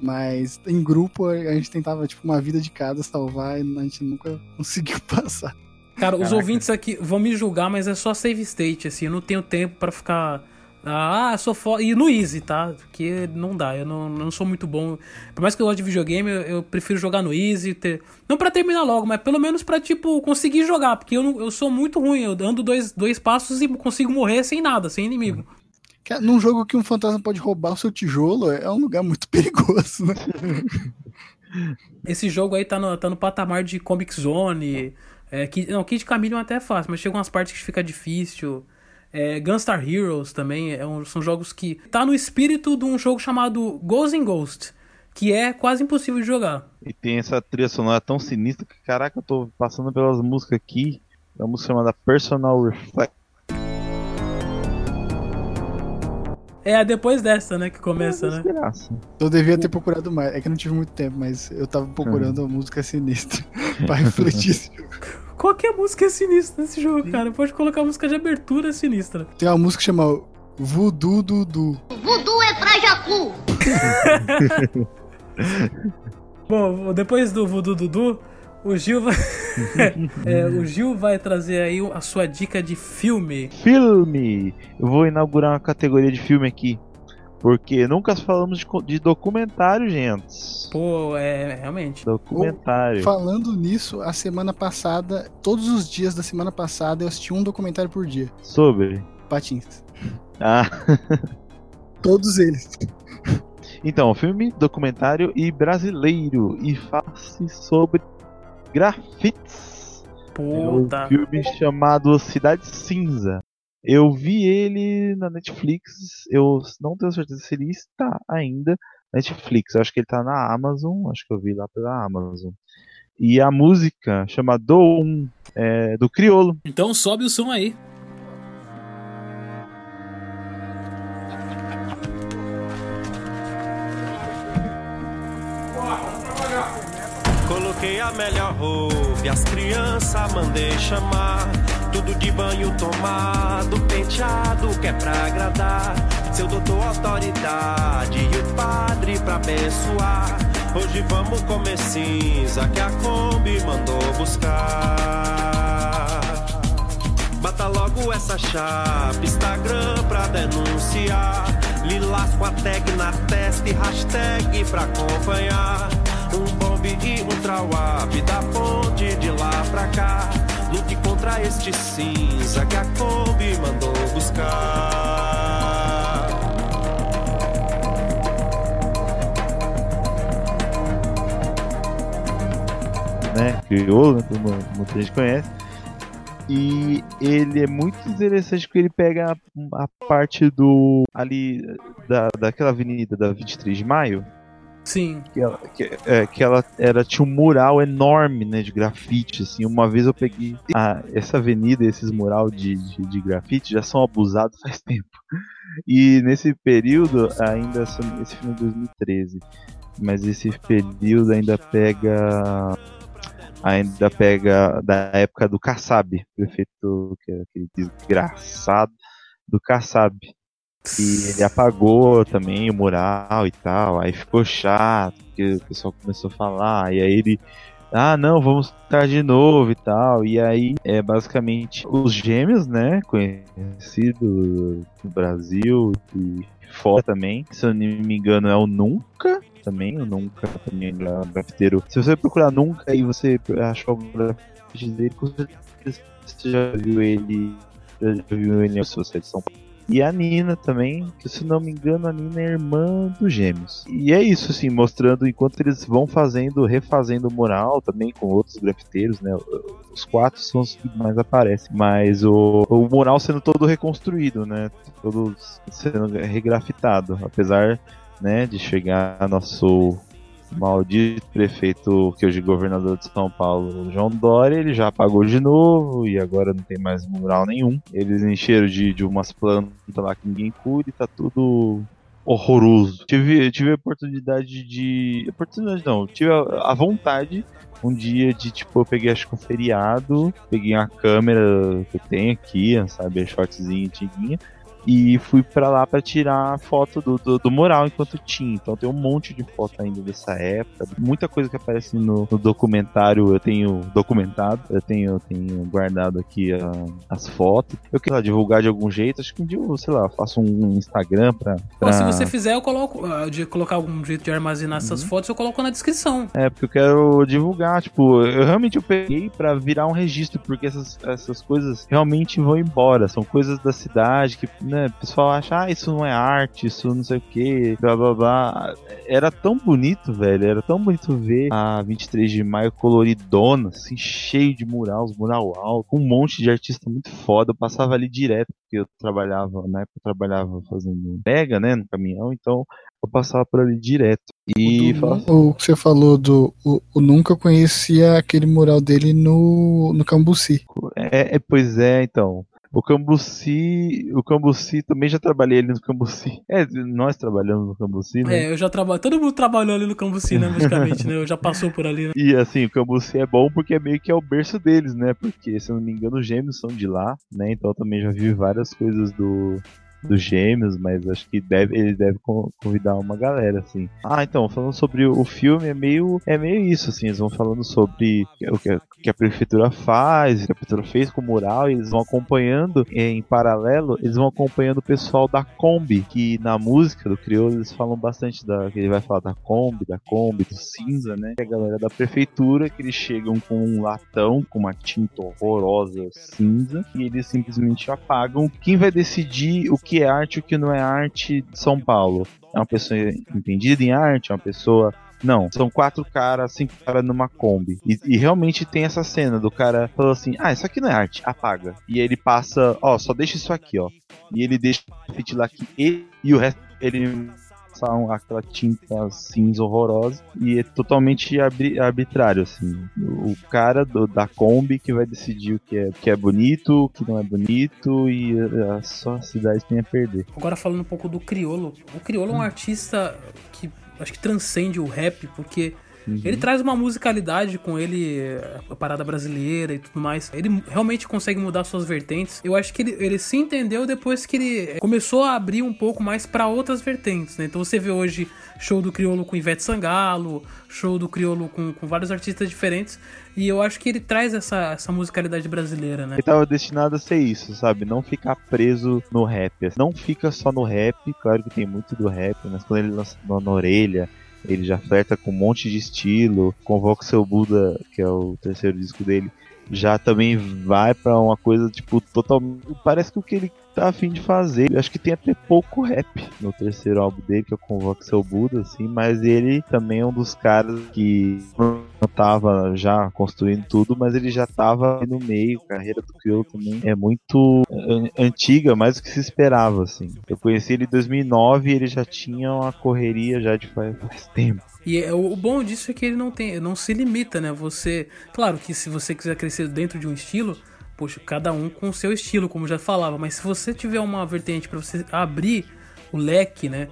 [0.00, 4.04] Mas em grupo a gente tentava, tipo, uma vida de cada salvar e a gente
[4.04, 5.56] nunca conseguiu passar.
[5.96, 6.36] Cara, os Caraca.
[6.36, 9.76] ouvintes aqui vão me julgar, mas é só save state, assim, eu não tenho tempo
[9.80, 10.42] pra ficar.
[10.84, 11.82] Ah, sou foda.
[11.82, 12.74] E no easy, tá?
[12.76, 14.98] Porque não dá, eu não, não sou muito bom.
[15.34, 17.72] Por mais que eu goste de videogame, eu, eu prefiro jogar no easy.
[17.72, 18.02] Ter...
[18.28, 20.96] Não pra terminar logo, mas pelo menos pra, tipo, conseguir jogar.
[20.96, 24.42] Porque eu, não- eu sou muito ruim, eu ando dois, dois passos e consigo morrer
[24.42, 25.46] sem nada, sem inimigo.
[26.20, 30.04] Num jogo que um fantasma pode roubar o seu tijolo, é um lugar muito perigoso,
[30.04, 30.14] né?
[32.06, 34.94] Esse jogo aí tá no, tá no patamar de Comic Zone.
[35.30, 38.64] É, Kid, não, Kid Chameleon até é fácil, mas chega umas partes que fica difícil.
[39.12, 43.18] É, Gunstar Heroes também é um- são jogos que tá no espírito de um jogo
[43.20, 44.72] chamado Ghost in Ghost,
[45.14, 46.66] que é quase impossível de jogar.
[46.84, 51.02] E tem essa trilha sonora tão sinistra que, caraca, eu tô passando pelas músicas aqui.
[51.38, 53.12] É uma música chamada Personal Reflect.
[56.64, 58.40] É depois dessa, né, que começa, né?
[58.42, 58.96] Desgraça.
[59.18, 60.32] Eu devia ter procurado mais.
[60.32, 63.44] É que eu não tive muito tempo, mas eu tava procurando a música sinistra
[63.84, 64.88] pra refletir esse jogo.
[65.36, 67.30] Qualquer música é sinistra nesse jogo, cara.
[67.30, 69.26] Pode colocar música de abertura sinistra.
[69.38, 70.20] Tem uma música que chama
[70.56, 71.80] Voodoo Dudu.
[72.02, 73.32] Voodoo é pra Jacu.
[76.48, 78.20] Bom, depois do Voodoo Dudu,
[78.64, 79.14] o Gil vai.
[80.24, 83.50] É, o Gil vai trazer aí a sua dica de filme.
[83.62, 84.54] Filme!
[84.80, 86.78] Eu vou inaugurar uma categoria de filme aqui.
[87.42, 90.24] Porque nunca falamos de, de documentário, gente.
[90.70, 92.04] Pô, é, realmente.
[92.04, 93.02] Documentário.
[93.02, 97.90] Falando nisso, a semana passada, todos os dias da semana passada, eu assisti um documentário
[97.90, 98.30] por dia.
[98.42, 99.02] Sobre.
[99.28, 99.82] Patins.
[100.44, 100.68] Ah,
[102.02, 102.68] Todos eles.
[103.84, 106.58] então, filme, documentário e brasileiro.
[106.60, 108.02] E fala-se sobre
[108.74, 110.04] grafites.
[110.36, 111.06] É um Puta.
[111.06, 113.40] filme chamado Cidade Cinza.
[113.84, 116.24] Eu vi ele na Netflix.
[116.30, 118.76] Eu não tenho certeza se ele está ainda
[119.12, 119.74] na Netflix.
[119.74, 121.10] Eu acho que ele está na Amazon.
[121.10, 122.52] Acho que eu vi lá pela Amazon.
[123.18, 126.56] E a música chama Do Um, é, do Criolo.
[126.64, 127.74] Então sobe o som aí.
[137.48, 141.50] Coloquei a melhor roupa e as crianças mandei chamar.
[141.92, 145.94] Tudo de banho tomado, penteado que é pra agradar.
[146.32, 150.38] Seu doutor autoridade e o padre pra abençoar.
[150.74, 155.02] Hoje vamos comer cinza que a Kombi mandou buscar.
[157.42, 161.44] Bata logo essa chapa, Instagram pra denunciar.
[161.84, 165.88] Lilás com a tag na testa e hashtag pra acompanhar.
[166.32, 170.30] Um bombe e um trawap da ponte de lá pra cá.
[170.72, 175.22] Lute contra este cinza que a Kombi mandou buscar.
[183.42, 183.60] né?
[183.68, 184.22] Crioulo, né?
[184.28, 185.50] Como muita gente conhece.
[186.48, 191.04] E ele é muito interessante porque ele pega a, a parte do.
[191.14, 191.60] ali.
[192.08, 194.26] Da, daquela avenida da 23 de maio.
[194.84, 195.22] Sim.
[195.32, 198.62] Que ela, que, é, que ela era, tinha um mural enorme, né?
[198.62, 199.42] De grafite.
[199.42, 199.64] Assim.
[199.64, 200.56] Uma vez eu peguei.
[200.74, 205.08] Ah, essa avenida, esses mural de, de, de grafite já são abusados faz tempo.
[205.86, 207.82] E nesse período, ainda.
[207.82, 209.40] Esse filme é de 2013.
[210.00, 212.76] Mas esse período ainda pega
[213.62, 218.92] ainda pega da época do Kassab, prefeito que é aquele desgraçado
[219.46, 220.16] do Kassab.
[220.98, 226.28] E ele apagou também o mural e tal, aí ficou chato, porque o pessoal começou
[226.28, 227.40] a falar, e aí ele.
[227.94, 230.24] Ah, não, vamos estar de novo e tal.
[230.24, 233.02] E aí é basicamente os gêmeos, né?
[233.02, 236.40] Conhecido no Brasil e
[236.72, 237.44] fora também.
[237.50, 240.00] Se eu não me engano, é o Nunca também.
[240.00, 241.84] O Nunca também é grafiteiro.
[241.86, 247.54] Se você procurar Nunca e você achar o grafite dele, você já viu ele.
[248.00, 249.61] Já viu ele em sua de São Paulo.
[249.92, 253.84] E a Nina também, que se não me engano, a Nina é irmã dos gêmeos.
[253.86, 258.56] E é isso, assim, mostrando enquanto eles vão fazendo, refazendo o mural também com outros
[258.56, 259.36] grafiteiros, né?
[259.92, 261.68] Os quatro são os que mais aparecem.
[261.76, 264.70] Mas o, o mural sendo todo reconstruído, né?
[265.02, 265.36] Todo
[265.70, 267.18] sendo regrafitado.
[267.22, 267.78] Apesar
[268.18, 269.98] né, de chegar nosso
[270.56, 275.40] maldito prefeito, que hoje é governador de São Paulo, João Dória, ele já apagou de
[275.40, 277.80] novo e agora não tem mais mural nenhum.
[277.92, 281.82] Eles encheram de, de umas plantas lá que ninguém cuida e tá tudo
[282.24, 283.04] horroroso.
[283.06, 285.26] Tive, tive a oportunidade de.
[285.28, 287.44] Oportunidade não, tive a, a vontade
[287.82, 292.32] um dia de, tipo, eu peguei acho que um feriado, peguei uma câmera que tenho
[292.32, 294.38] aqui, sabe, a shortzinha antiguinha,
[294.86, 298.54] e fui pra lá pra tirar foto do, do, do mural enquanto tinha.
[298.54, 300.86] Então tem um monte de foto ainda dessa época.
[300.98, 306.18] Muita coisa que aparece no, no documentário eu tenho documentado, eu tenho, eu tenho guardado
[306.18, 306.72] aqui a-
[307.08, 307.78] as fotos.
[307.92, 310.40] Eu quero lá, divulgar de algum jeito, acho que um dia eu, sei lá, faço
[310.40, 311.56] um Instagram pra.
[311.56, 311.92] Pô, pra...
[311.92, 313.04] se você fizer, eu coloco.
[313.06, 316.28] ah, De colocar algum jeito de armazenar essas fotos, eu coloco na descrição.
[316.34, 320.66] É, porque eu quero divulgar, tipo, eu realmente eu peguei pra virar um registro, porque
[320.66, 325.60] essas, essas coisas realmente vão embora, são coisas da cidade que, né, o pessoal acha,
[325.62, 328.74] ah, isso não é arte, isso não sei o que, blá blá blá.
[329.06, 334.54] Era tão bonito, velho, era tão bonito ver a 23 de maio coloridona, assim, cheio
[334.56, 338.48] de murals, mural alto, com um monte de artista muito foda, eu passava ali direto,
[338.62, 342.64] porque eu trabalhava, na época eu trabalhava fazendo pega, né, no caminhão, então
[343.04, 344.22] eu passava por ali direto.
[344.56, 346.54] E O do- o que você falou do.
[346.64, 350.64] O, o Nunca conhecia aquele mural dele no, no Cambuci.
[350.96, 352.44] É, é, pois é, então.
[352.72, 356.42] O Cambuci, o Cambuci também já trabalhei ali no Cambuci.
[356.48, 358.44] É, nós trabalhamos no Cambuci, né?
[358.44, 358.98] É, eu já trabalho.
[358.98, 360.48] Todo mundo trabalhou ali no Cambuci, né?
[360.48, 361.14] Basicamente, né?
[361.14, 362.12] Eu já passou por ali, né?
[362.16, 365.12] E assim, o Cambuci é bom porque é meio que é o berço deles, né?
[365.12, 367.52] Porque, se eu não me engano, os gêmeos são de lá, né?
[367.52, 369.60] Então eu também já vi várias coisas do,
[370.02, 372.18] dos gêmeos, mas acho que deve, ele deve
[372.60, 373.88] convidar uma galera, assim.
[374.04, 377.64] Ah, então, falando sobre o filme, é meio, é meio isso, assim, eles vão falando
[377.64, 381.70] sobre o que, que a prefeitura faz, o que a prefeitura fez com o mural,
[381.70, 386.58] e eles vão acompanhando em paralelo, eles vão acompanhando o pessoal da Kombi, que na
[386.58, 390.44] música do Crioulo eles falam bastante da, que ele vai falar da Kombi, da Kombi,
[390.44, 391.34] do cinza, né?
[391.38, 396.08] E a galera da prefeitura, que eles chegam com um latão, com uma tinta horrorosa
[396.12, 398.48] cinza, e eles simplesmente apagam.
[398.60, 401.80] Quem vai decidir o que é arte e o que não é arte de São
[401.80, 402.26] Paulo?
[402.54, 402.98] É uma pessoa
[403.34, 407.78] entendida em arte, é uma pessoa não, são quatro caras, cinco caras numa Kombi.
[407.86, 410.92] E, e, realmente tem essa cena do cara falando assim: ah, isso aqui não é
[410.92, 411.74] arte, apaga.
[411.88, 413.88] E ele passa, ó, só deixa isso aqui, ó.
[414.34, 417.30] E ele deixa o fitilar aqui e, e o resto ele
[417.82, 422.88] passar aquela tinta cinza horrorosa e é totalmente arbitrário, assim.
[422.96, 426.88] O cara do, da Kombi que vai decidir o que é, que é bonito, o
[426.88, 430.24] que não é bonito e a, só a cidade tem a perder.
[430.36, 431.74] Agora falando um pouco do Criolo.
[431.94, 433.18] O Criolo é um artista
[433.52, 433.68] que
[433.98, 435.74] acho que transcende o rap, porque
[436.06, 436.20] Uhum.
[436.24, 438.20] Ele traz uma musicalidade com ele,
[438.68, 440.30] a parada brasileira e tudo mais.
[440.34, 442.40] Ele realmente consegue mudar suas vertentes.
[442.44, 446.02] Eu acho que ele, ele se entendeu depois que ele começou a abrir um pouco
[446.02, 447.44] mais para outras vertentes, né?
[447.44, 451.86] Então você vê hoje show do Criolo com Ivete Sangalo, show do Criolo com, com
[451.86, 452.98] vários artistas diferentes.
[453.36, 456.16] E eu acho que ele traz essa, essa musicalidade brasileira, né?
[456.16, 457.84] Ele tava destinado a ser isso, sabe?
[457.84, 459.52] Não ficar preso no rap.
[459.76, 463.16] Não fica só no rap, claro que tem muito do rap, mas quando ele lança
[463.26, 464.08] na orelha,
[464.46, 466.54] ele já flerta com um monte de estilo.
[466.64, 469.30] Convoca seu Buda, que é o terceiro disco dele,
[469.70, 472.66] já também vai para uma coisa tipo totalmente.
[472.84, 474.70] Parece que o que ele tá afim de fazer.
[474.72, 476.06] Eu acho que tem até pouco rap
[476.40, 480.12] no terceiro álbum dele, que eu convoco seu Buda, assim, mas ele também é um
[480.12, 481.82] dos caras que não
[482.14, 485.60] tava já construindo tudo, mas ele já tava no meio.
[485.64, 487.62] A carreira do Criolo também é muito
[488.18, 490.12] antiga, mais do que se esperava, assim.
[490.28, 494.26] Eu conheci ele em 2009 e ele já tinha uma correria já de faz, faz
[494.28, 494.62] tempo.
[494.84, 497.52] E é, o bom disso é que ele não tem, não se limita, né?
[497.52, 500.56] Você, claro que se você quiser crescer dentro de um estilo,
[501.02, 504.24] poxa, cada um com o seu estilo, como já falava, mas se você tiver uma
[504.24, 505.66] vertente para você abrir
[506.12, 506.86] o leque, né?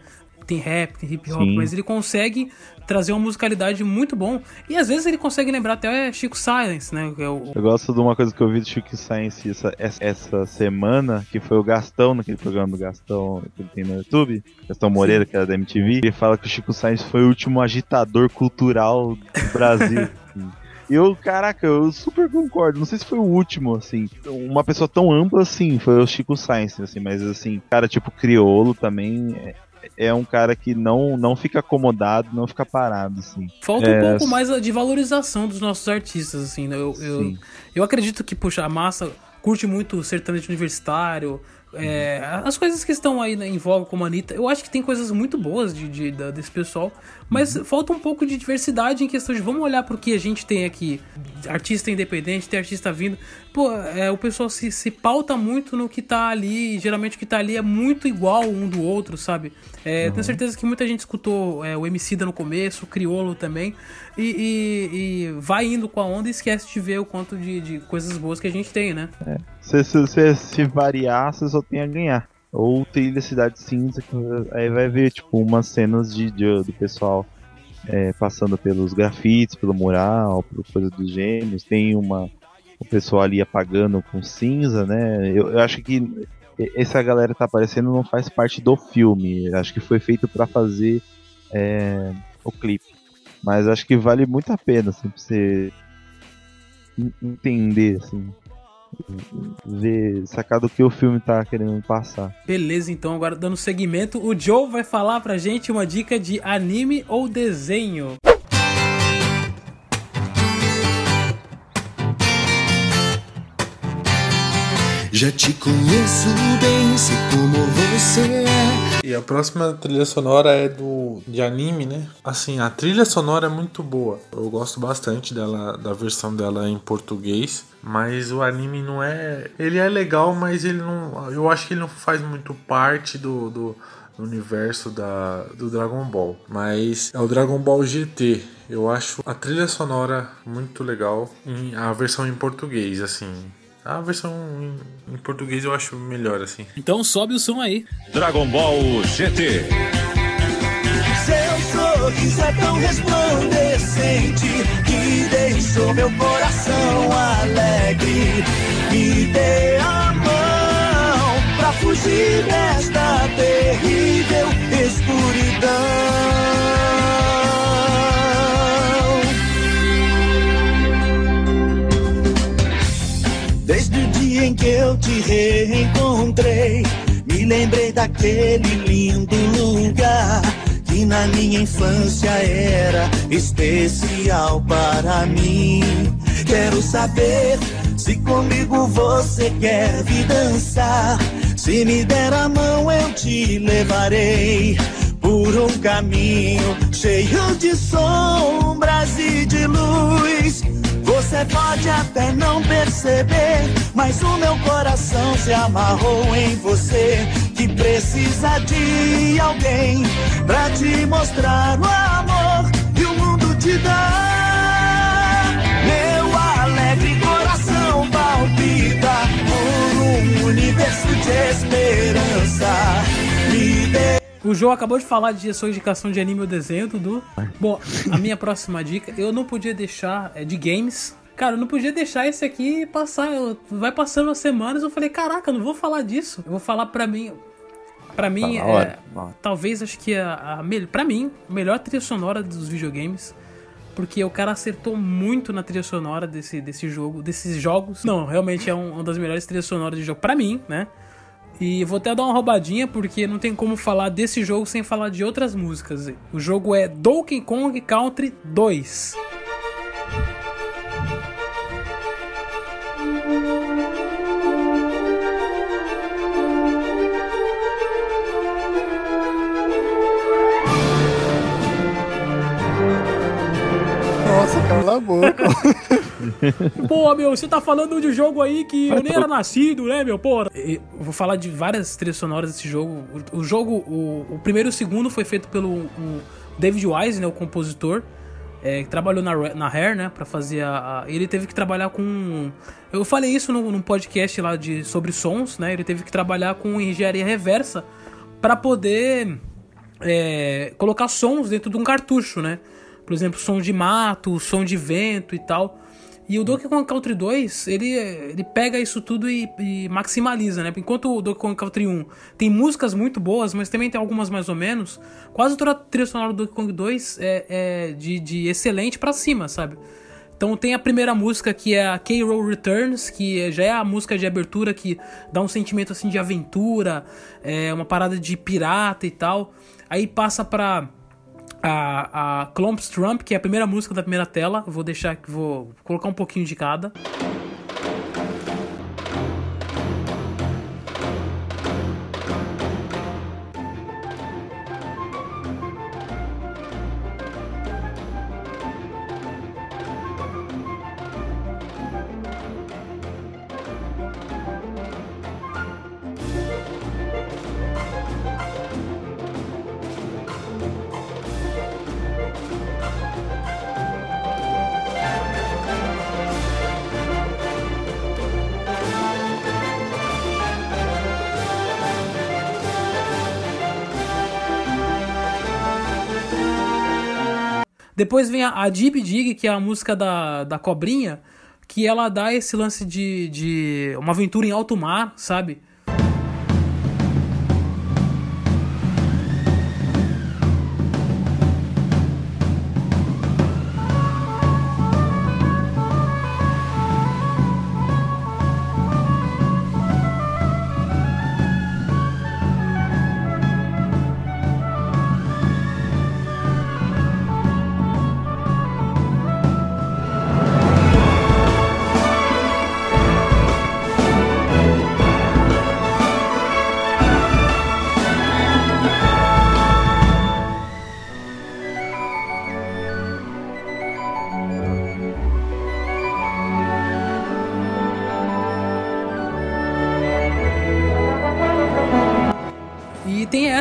[0.49, 1.55] Tem rap, tem hip hop, Sim.
[1.55, 2.51] mas ele consegue
[2.89, 4.43] trazer uma musicalidade muito bom.
[4.69, 7.15] E às vezes ele consegue lembrar até Chico Science, né?
[7.19, 7.53] É o...
[7.55, 11.39] Eu gosto de uma coisa que eu vi do Chico Science essa, essa semana, que
[11.39, 15.31] foi o Gastão, naquele programa do Gastão que ele tem no YouTube, Gastão Moreira, Sim.
[15.31, 15.99] que era da MTV.
[15.99, 20.09] Ele fala que o Chico Science foi o último agitador cultural do Brasil.
[20.91, 22.79] Eu, caraca, eu super concordo.
[22.79, 24.09] Não sei se foi o último, assim.
[24.27, 28.75] Uma pessoa tão ampla assim, foi o Chico Science, assim, mas assim, cara, tipo, criolo
[28.75, 29.37] também.
[29.37, 29.55] É,
[29.97, 33.49] é um cara que não, não fica acomodado, não fica parado, assim.
[33.63, 33.99] Falta é...
[33.99, 36.77] um pouco mais de valorização dos nossos artistas, assim, né?
[36.77, 37.35] Eu, eu,
[37.75, 41.41] eu acredito que, puxa, a massa curte muito sertanejo universitário,
[41.73, 44.71] é, as coisas que estão aí né, em voga como a Anitta, eu acho que
[44.71, 46.93] tem coisas muito boas de, de, de desse pessoal,
[47.29, 47.65] mas uhum.
[47.65, 50.65] falta um pouco de diversidade em questão de vamos olhar pro que a gente tem
[50.65, 51.01] aqui.
[51.49, 53.17] Artista independente, tem artista vindo.
[53.53, 57.19] Pô, é, o pessoal se, se pauta muito no que tá ali, e geralmente o
[57.19, 59.53] que tá ali é muito igual um do outro, sabe?
[59.85, 60.13] É, uhum.
[60.13, 61.83] Tenho certeza que muita gente escutou é, o
[62.17, 63.75] da no começo, o Criolo também,
[64.17, 67.61] e, e, e, vai indo com a onda e esquece de ver o quanto de,
[67.61, 69.09] de coisas boas que a gente tem, né?
[69.27, 69.39] É.
[69.61, 72.29] Se, se, se, se variar, você só tem a ganhar.
[72.53, 74.03] Ou Trilha Cidade Cinza,
[74.53, 77.25] aí vai ver, tipo, umas cenas de, de do pessoal
[77.87, 81.63] é, passando pelos grafites, pelo mural, por coisa dos gêmeos.
[81.63, 82.29] Tem uma
[82.79, 85.29] o pessoal ali apagando com cinza, né?
[85.29, 86.27] Eu, eu acho que
[86.75, 89.55] essa galera tá aparecendo não faz parte do filme.
[89.55, 91.03] Acho que foi feito para fazer
[91.53, 93.00] é, o clipe.
[93.43, 95.73] Mas acho que vale muito a pena, assim, pra você
[97.23, 98.33] entender, assim,
[99.65, 102.35] ver, sacar do que o filme tá querendo passar.
[102.47, 107.05] Beleza, então agora dando seguimento, o Joe vai falar pra gente uma dica de anime
[107.09, 108.17] ou desenho.
[115.13, 116.29] Já te conheço
[116.61, 119.01] bem, sei como você é.
[119.05, 122.09] E a próxima trilha sonora é do de anime, né?
[122.23, 124.21] Assim, a trilha sonora é muito boa.
[124.31, 127.65] Eu gosto bastante dela, da versão dela em português.
[127.83, 129.51] Mas o anime não é.
[129.59, 131.29] Ele é legal, mas ele não.
[131.33, 133.77] Eu acho que ele não faz muito parte do, do
[134.17, 136.37] universo da, do Dragon Ball.
[136.49, 138.41] Mas é o Dragon Ball GT.
[138.69, 141.29] Eu acho a trilha sonora muito legal.
[141.77, 143.51] A versão em português, assim.
[143.85, 146.67] A versão em, em português eu acho melhor, assim.
[146.77, 147.87] Então sobe o som aí.
[148.13, 149.65] Dragon Ball GT.
[151.25, 154.49] Seu sorriso é tão resplandecente
[154.87, 158.45] que deixou meu coração alegre.
[158.91, 164.49] Me dê a mão pra fugir fugir desta terrível
[164.85, 166.30] escuridão.
[174.91, 176.83] Eu te reencontrei,
[177.27, 180.43] me lembrei daquele lindo lugar
[180.85, 185.81] que na minha infância era especial para mim.
[186.45, 187.59] Quero saber
[187.97, 191.19] se comigo você quer vir dançar.
[191.57, 194.77] Se me der a mão, eu te levarei
[195.21, 200.80] por um caminho cheio de sombras e de luz.
[201.41, 203.63] Você pode até não perceber,
[203.95, 207.27] mas o meu coração se amarrou em você.
[207.57, 210.03] Que precisa de alguém
[210.47, 215.47] pra te mostrar o amor que o mundo te dá.
[215.87, 219.15] Meu alegre coração palpita
[219.49, 222.69] por um universo de esperança.
[223.51, 227.25] Me dê O João acabou de falar de sua indicação de anime ou desenho, Dudu.
[227.59, 227.81] Bom,
[228.13, 231.19] a minha próxima dica, eu não podia deixar é de games.
[231.41, 233.33] Cara, eu não podia deixar esse aqui passar.
[233.33, 236.43] Eu- vai passando as semanas, eu falei, caraca, eu não vou falar disso.
[236.45, 237.33] Eu vou falar pra mim.
[238.15, 238.99] Pra mim, na é,
[239.41, 243.35] talvez acho que a, a mel- pra mim, a melhor trilha sonora dos videogames.
[243.97, 248.05] Porque o cara acertou muito na trilha sonora desse, desse jogo, desses jogos.
[248.05, 250.89] Não, realmente é um- uma das melhores trilhas sonoras de jogo pra mim, né?
[251.59, 255.09] E vou até dar uma roubadinha porque não tem como falar desse jogo sem falar
[255.09, 256.13] de outras músicas.
[256.35, 259.17] O jogo é Donkey Kong Country 2.
[275.21, 275.45] Boca.
[276.89, 280.19] Pô, meu, você tá falando de jogo aí que eu nem era nascido, né, meu?
[280.19, 283.05] Pô, eu vou falar de várias trilhas sonoras desse jogo.
[283.33, 286.21] O, jogo, o, o primeiro e o segundo foi feito pelo um
[286.59, 288.03] David Wise, né, o compositor,
[288.63, 291.89] é, que trabalhou na, na Rare, né, pra fazer a, a- Ele teve que trabalhar
[291.89, 292.51] com...
[292.93, 296.55] Eu falei isso num, num podcast lá de, sobre sons, né, ele teve que trabalhar
[296.57, 297.83] com engenharia reversa
[298.43, 299.39] pra poder
[300.01, 302.59] é, colocar sons dentro de um cartucho, né?
[303.11, 305.81] Por exemplo, som de mato, som de vento e tal.
[306.29, 310.73] E o Donkey Kong Country 2, ele, ele pega isso tudo e, e maximaliza, né?
[310.77, 312.05] Enquanto o Donkey Kong Country 1
[312.39, 315.01] tem músicas muito boas, mas também tem algumas mais ou menos,
[315.33, 319.13] quase toda a trilha sonora do Donkey Kong 2 é, é de, de excelente pra
[319.13, 319.77] cima, sabe?
[320.37, 324.17] Então tem a primeira música que é a K-Roll Returns, que já é a música
[324.17, 325.01] de abertura que
[325.33, 327.05] dá um sentimento assim de aventura,
[327.43, 329.53] é uma parada de pirata e tal.
[329.89, 330.89] Aí passa pra
[331.63, 334.65] a, a Clomps Trump, que é a primeira música da primeira tela.
[334.67, 336.93] Vou deixar vou colocar um pouquinho de cada.
[378.01, 381.21] Depois vem a, a Deep Dig, que é a música da, da cobrinha,
[381.69, 385.61] que ela dá esse lance de, de uma aventura em alto mar, sabe?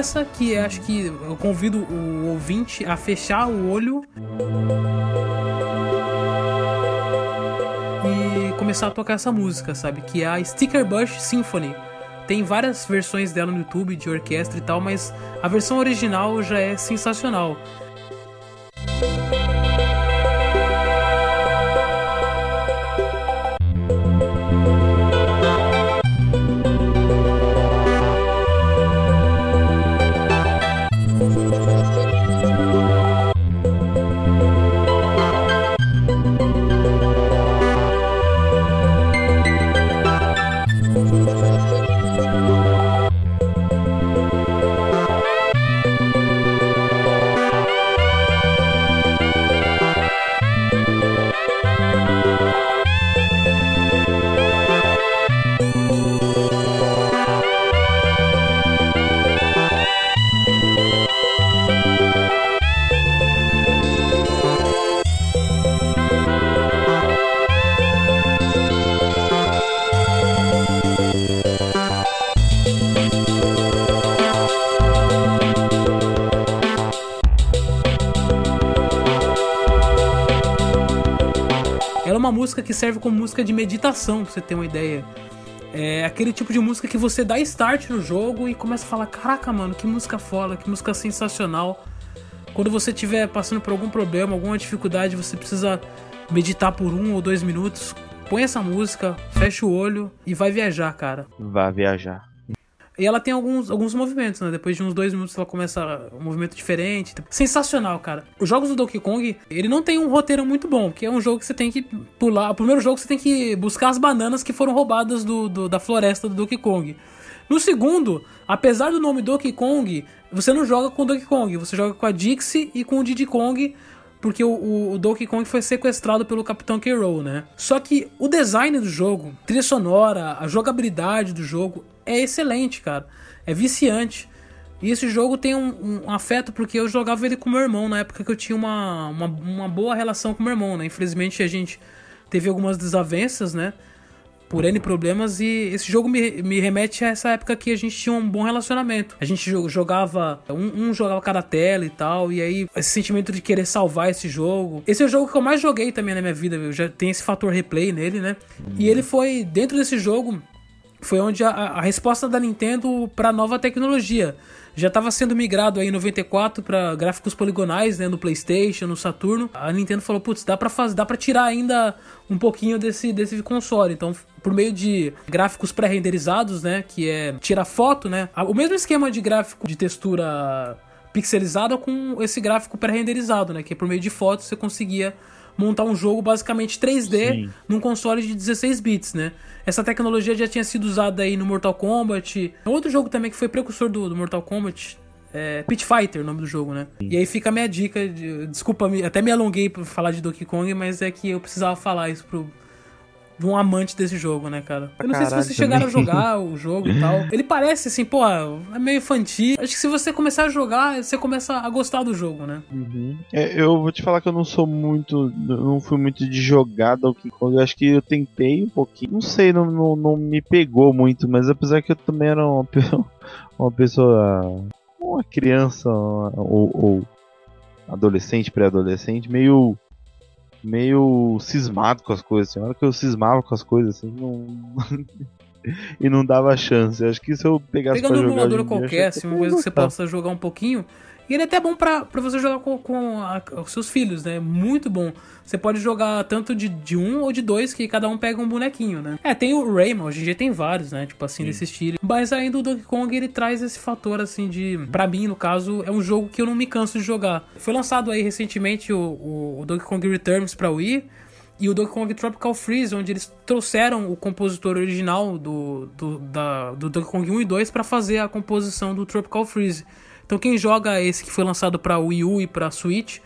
[0.09, 4.03] Essa que acho que eu convido o ouvinte a fechar o olho
[8.03, 10.01] e começar a tocar essa música, sabe?
[10.01, 11.75] Que é a Sticker Bush Symphony.
[12.25, 16.59] Tem várias versões dela no YouTube de orquestra e tal, mas a versão original já
[16.59, 17.55] é sensacional.
[82.59, 85.03] Música que serve como música de meditação, pra você ter uma ideia.
[85.73, 89.05] É aquele tipo de música que você dá start no jogo e começa a falar:
[89.07, 91.85] Caraca, mano, que música foda, que música sensacional.
[92.53, 95.79] Quando você estiver passando por algum problema, alguma dificuldade, você precisa
[96.31, 97.95] meditar por um ou dois minutos.
[98.29, 101.27] Põe essa música, fecha o olho e vai viajar, cara.
[101.39, 102.28] Vai viajar.
[102.99, 104.51] E ela tem alguns, alguns movimentos, né?
[104.51, 107.15] Depois de uns dois minutos ela começa um movimento diferente.
[107.29, 108.25] Sensacional, cara.
[108.37, 111.21] Os jogos do Donkey Kong, ele não tem um roteiro muito bom, que é um
[111.21, 111.81] jogo que você tem que
[112.19, 112.51] pular.
[112.51, 115.79] O primeiro jogo você tem que buscar as bananas que foram roubadas do, do da
[115.79, 116.95] floresta do Donkey Kong.
[117.49, 121.75] No segundo, apesar do nome Donkey Kong, você não joga com o Donkey Kong, você
[121.75, 123.75] joga com a Dixie e com o Diddy Kong,
[124.21, 126.93] porque o, o, o Donkey Kong foi sequestrado pelo Capitão K.
[126.93, 127.45] Rool, né?
[127.55, 131.83] Só que o design do jogo, trilha sonora, a jogabilidade do jogo
[132.13, 133.07] é excelente, cara.
[133.45, 134.29] É viciante.
[134.81, 137.99] E esse jogo tem um, um, afeto porque eu jogava ele com meu irmão na
[137.99, 140.85] época que eu tinha uma, uma, uma boa relação com meu irmão, né?
[140.85, 141.79] Infelizmente a gente
[142.29, 143.73] teve algumas desavenças, né?
[144.49, 147.95] por N problemas e esse jogo me, me remete a essa época que a gente
[147.95, 149.15] tinha um bom relacionamento.
[149.21, 153.41] A gente jogava, um, um, jogava cada tela e tal, e aí esse sentimento de
[153.41, 154.83] querer salvar esse jogo.
[154.87, 157.11] Esse é o jogo que eu mais joguei também na minha vida, eu já tem
[157.11, 158.35] esse fator replay nele, né?
[158.75, 160.41] E ele foi, dentro desse jogo,
[161.01, 164.35] foi onde a, a resposta da Nintendo para nova tecnologia.
[164.75, 169.49] Já estava sendo migrado aí em 94 para gráficos poligonais, né, no PlayStation, no Saturno.
[169.53, 171.95] A Nintendo falou, putz, dá para fazer, dá para tirar ainda
[172.29, 173.93] um pouquinho desse desse console.
[173.93, 178.29] Então, por meio de gráficos pré-renderizados, né, que é tirar foto, né?
[178.47, 180.77] O mesmo esquema de gráfico de textura
[181.11, 185.13] pixelizada com esse gráfico pré-renderizado, né, que é por meio de fotos você conseguia
[185.59, 187.49] montar um jogo basicamente 3D Sim.
[187.67, 189.33] num console de 16 bits, né?
[189.65, 192.53] Essa tecnologia já tinha sido usada aí no Mortal Kombat.
[192.65, 194.97] Outro jogo também que foi precursor do, do Mortal Kombat,
[195.33, 196.87] é Pit Fighter, o nome do jogo, né?
[196.99, 197.09] Sim.
[197.09, 198.07] E aí fica a minha dica.
[198.07, 201.75] De, desculpa, até me alonguei pra falar de Donkey Kong, mas é que eu precisava
[201.75, 202.49] falar isso pro,
[203.39, 204.91] de um amante desse jogo, né, cara?
[204.99, 207.25] Eu não Caralho, sei se vocês chegaram a jogar o jogo e tal.
[207.31, 209.55] Ele parece assim, pô, é meio infantil.
[209.57, 212.61] Acho que se você começar a jogar, você começa a gostar do jogo, né?
[212.69, 213.17] Uhum.
[213.31, 215.31] É, eu vou te falar que eu não sou muito.
[215.37, 217.55] Não fui muito de jogar Donkey Kong.
[217.55, 219.13] Eu acho que eu tentei um pouquinho.
[219.13, 222.67] Não sei, não, não, não me pegou muito, mas apesar que eu também era uma,
[223.57, 224.65] uma pessoa.
[224.99, 227.03] Uma criança ou, ou
[227.87, 229.75] adolescente, pré-adolescente, meio
[230.63, 232.53] meio cismado com as coisas.
[232.53, 234.47] Tinha hora que eu cismava com as coisas, assim, não.
[235.99, 237.03] e não dava chance.
[237.03, 240.07] Acho que se eu pegasse Pegando um emulador qualquer, assim, uma coisa que você possa
[240.07, 240.85] jogar um pouquinho,
[241.29, 244.23] e ele é até bom pra, pra você jogar com, com a, os seus filhos,
[244.23, 244.39] né?
[244.39, 245.13] Muito bom.
[245.45, 248.47] Você pode jogar tanto de, de um ou de dois, que cada um pega um
[248.47, 249.19] bonequinho, né?
[249.23, 251.05] É, tem o Rayman, hoje em dia tem vários, né?
[251.05, 251.49] Tipo assim, Sim.
[251.49, 251.99] desse estilo.
[252.01, 254.79] Mas ainda o Donkey Kong, ele traz esse fator, assim, de...
[254.91, 257.47] Pra mim, no caso, é um jogo que eu não me canso de jogar.
[257.57, 261.03] Foi lançado aí recentemente o, o, o Donkey Kong Returns pra Wii,
[261.59, 266.71] e o Donkey Kong Tropical Freeze, onde eles trouxeram o compositor original do, do, da,
[266.71, 269.85] do Donkey Kong 1 e 2 para fazer a composição do Tropical Freeze.
[270.29, 273.17] Então quem joga esse que foi lançado para Wii U e para Switch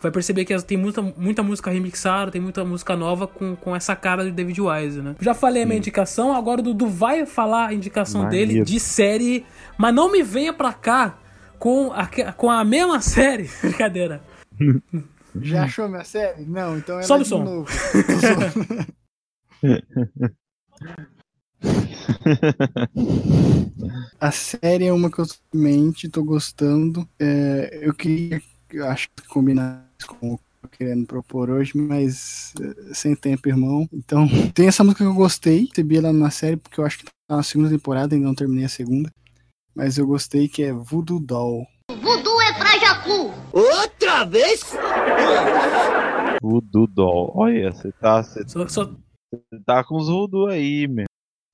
[0.00, 3.94] vai perceber que tem muita, muita música remixada, tem muita música nova com, com essa
[3.94, 5.14] cara de David Wise, né?
[5.20, 8.48] Já falei a minha indicação, agora o Dudu vai falar a indicação Maneiro.
[8.48, 9.46] dele de série,
[9.78, 11.16] mas não me venha pra cá
[11.60, 13.48] com a, com a mesma série.
[13.62, 14.20] Brincadeira.
[15.40, 16.44] Já achou minha série?
[16.44, 17.44] Não, então é Sobe o som.
[17.44, 17.68] novo.
[24.20, 27.06] A série é uma que eu mente, tô gostando.
[27.18, 28.40] É, eu queria,
[28.72, 33.14] eu acho que combinar com o que eu tô querendo propor hoje, mas é, sem
[33.14, 33.88] tempo, irmão.
[33.92, 37.04] Então, tem essa música que eu gostei, recebi ela na série, porque eu acho que
[37.04, 39.10] tá na segunda temporada, ainda não terminei a segunda.
[39.74, 41.64] Mas eu gostei, que é Voodoo Doll.
[42.02, 43.32] Voodoo é pra Jacu.
[43.52, 44.60] Outra vez?
[46.42, 47.32] Voodoo Doll.
[47.34, 48.90] Olha, você tá, você Só, só-
[49.64, 51.06] tá com os voodoo aí, meu.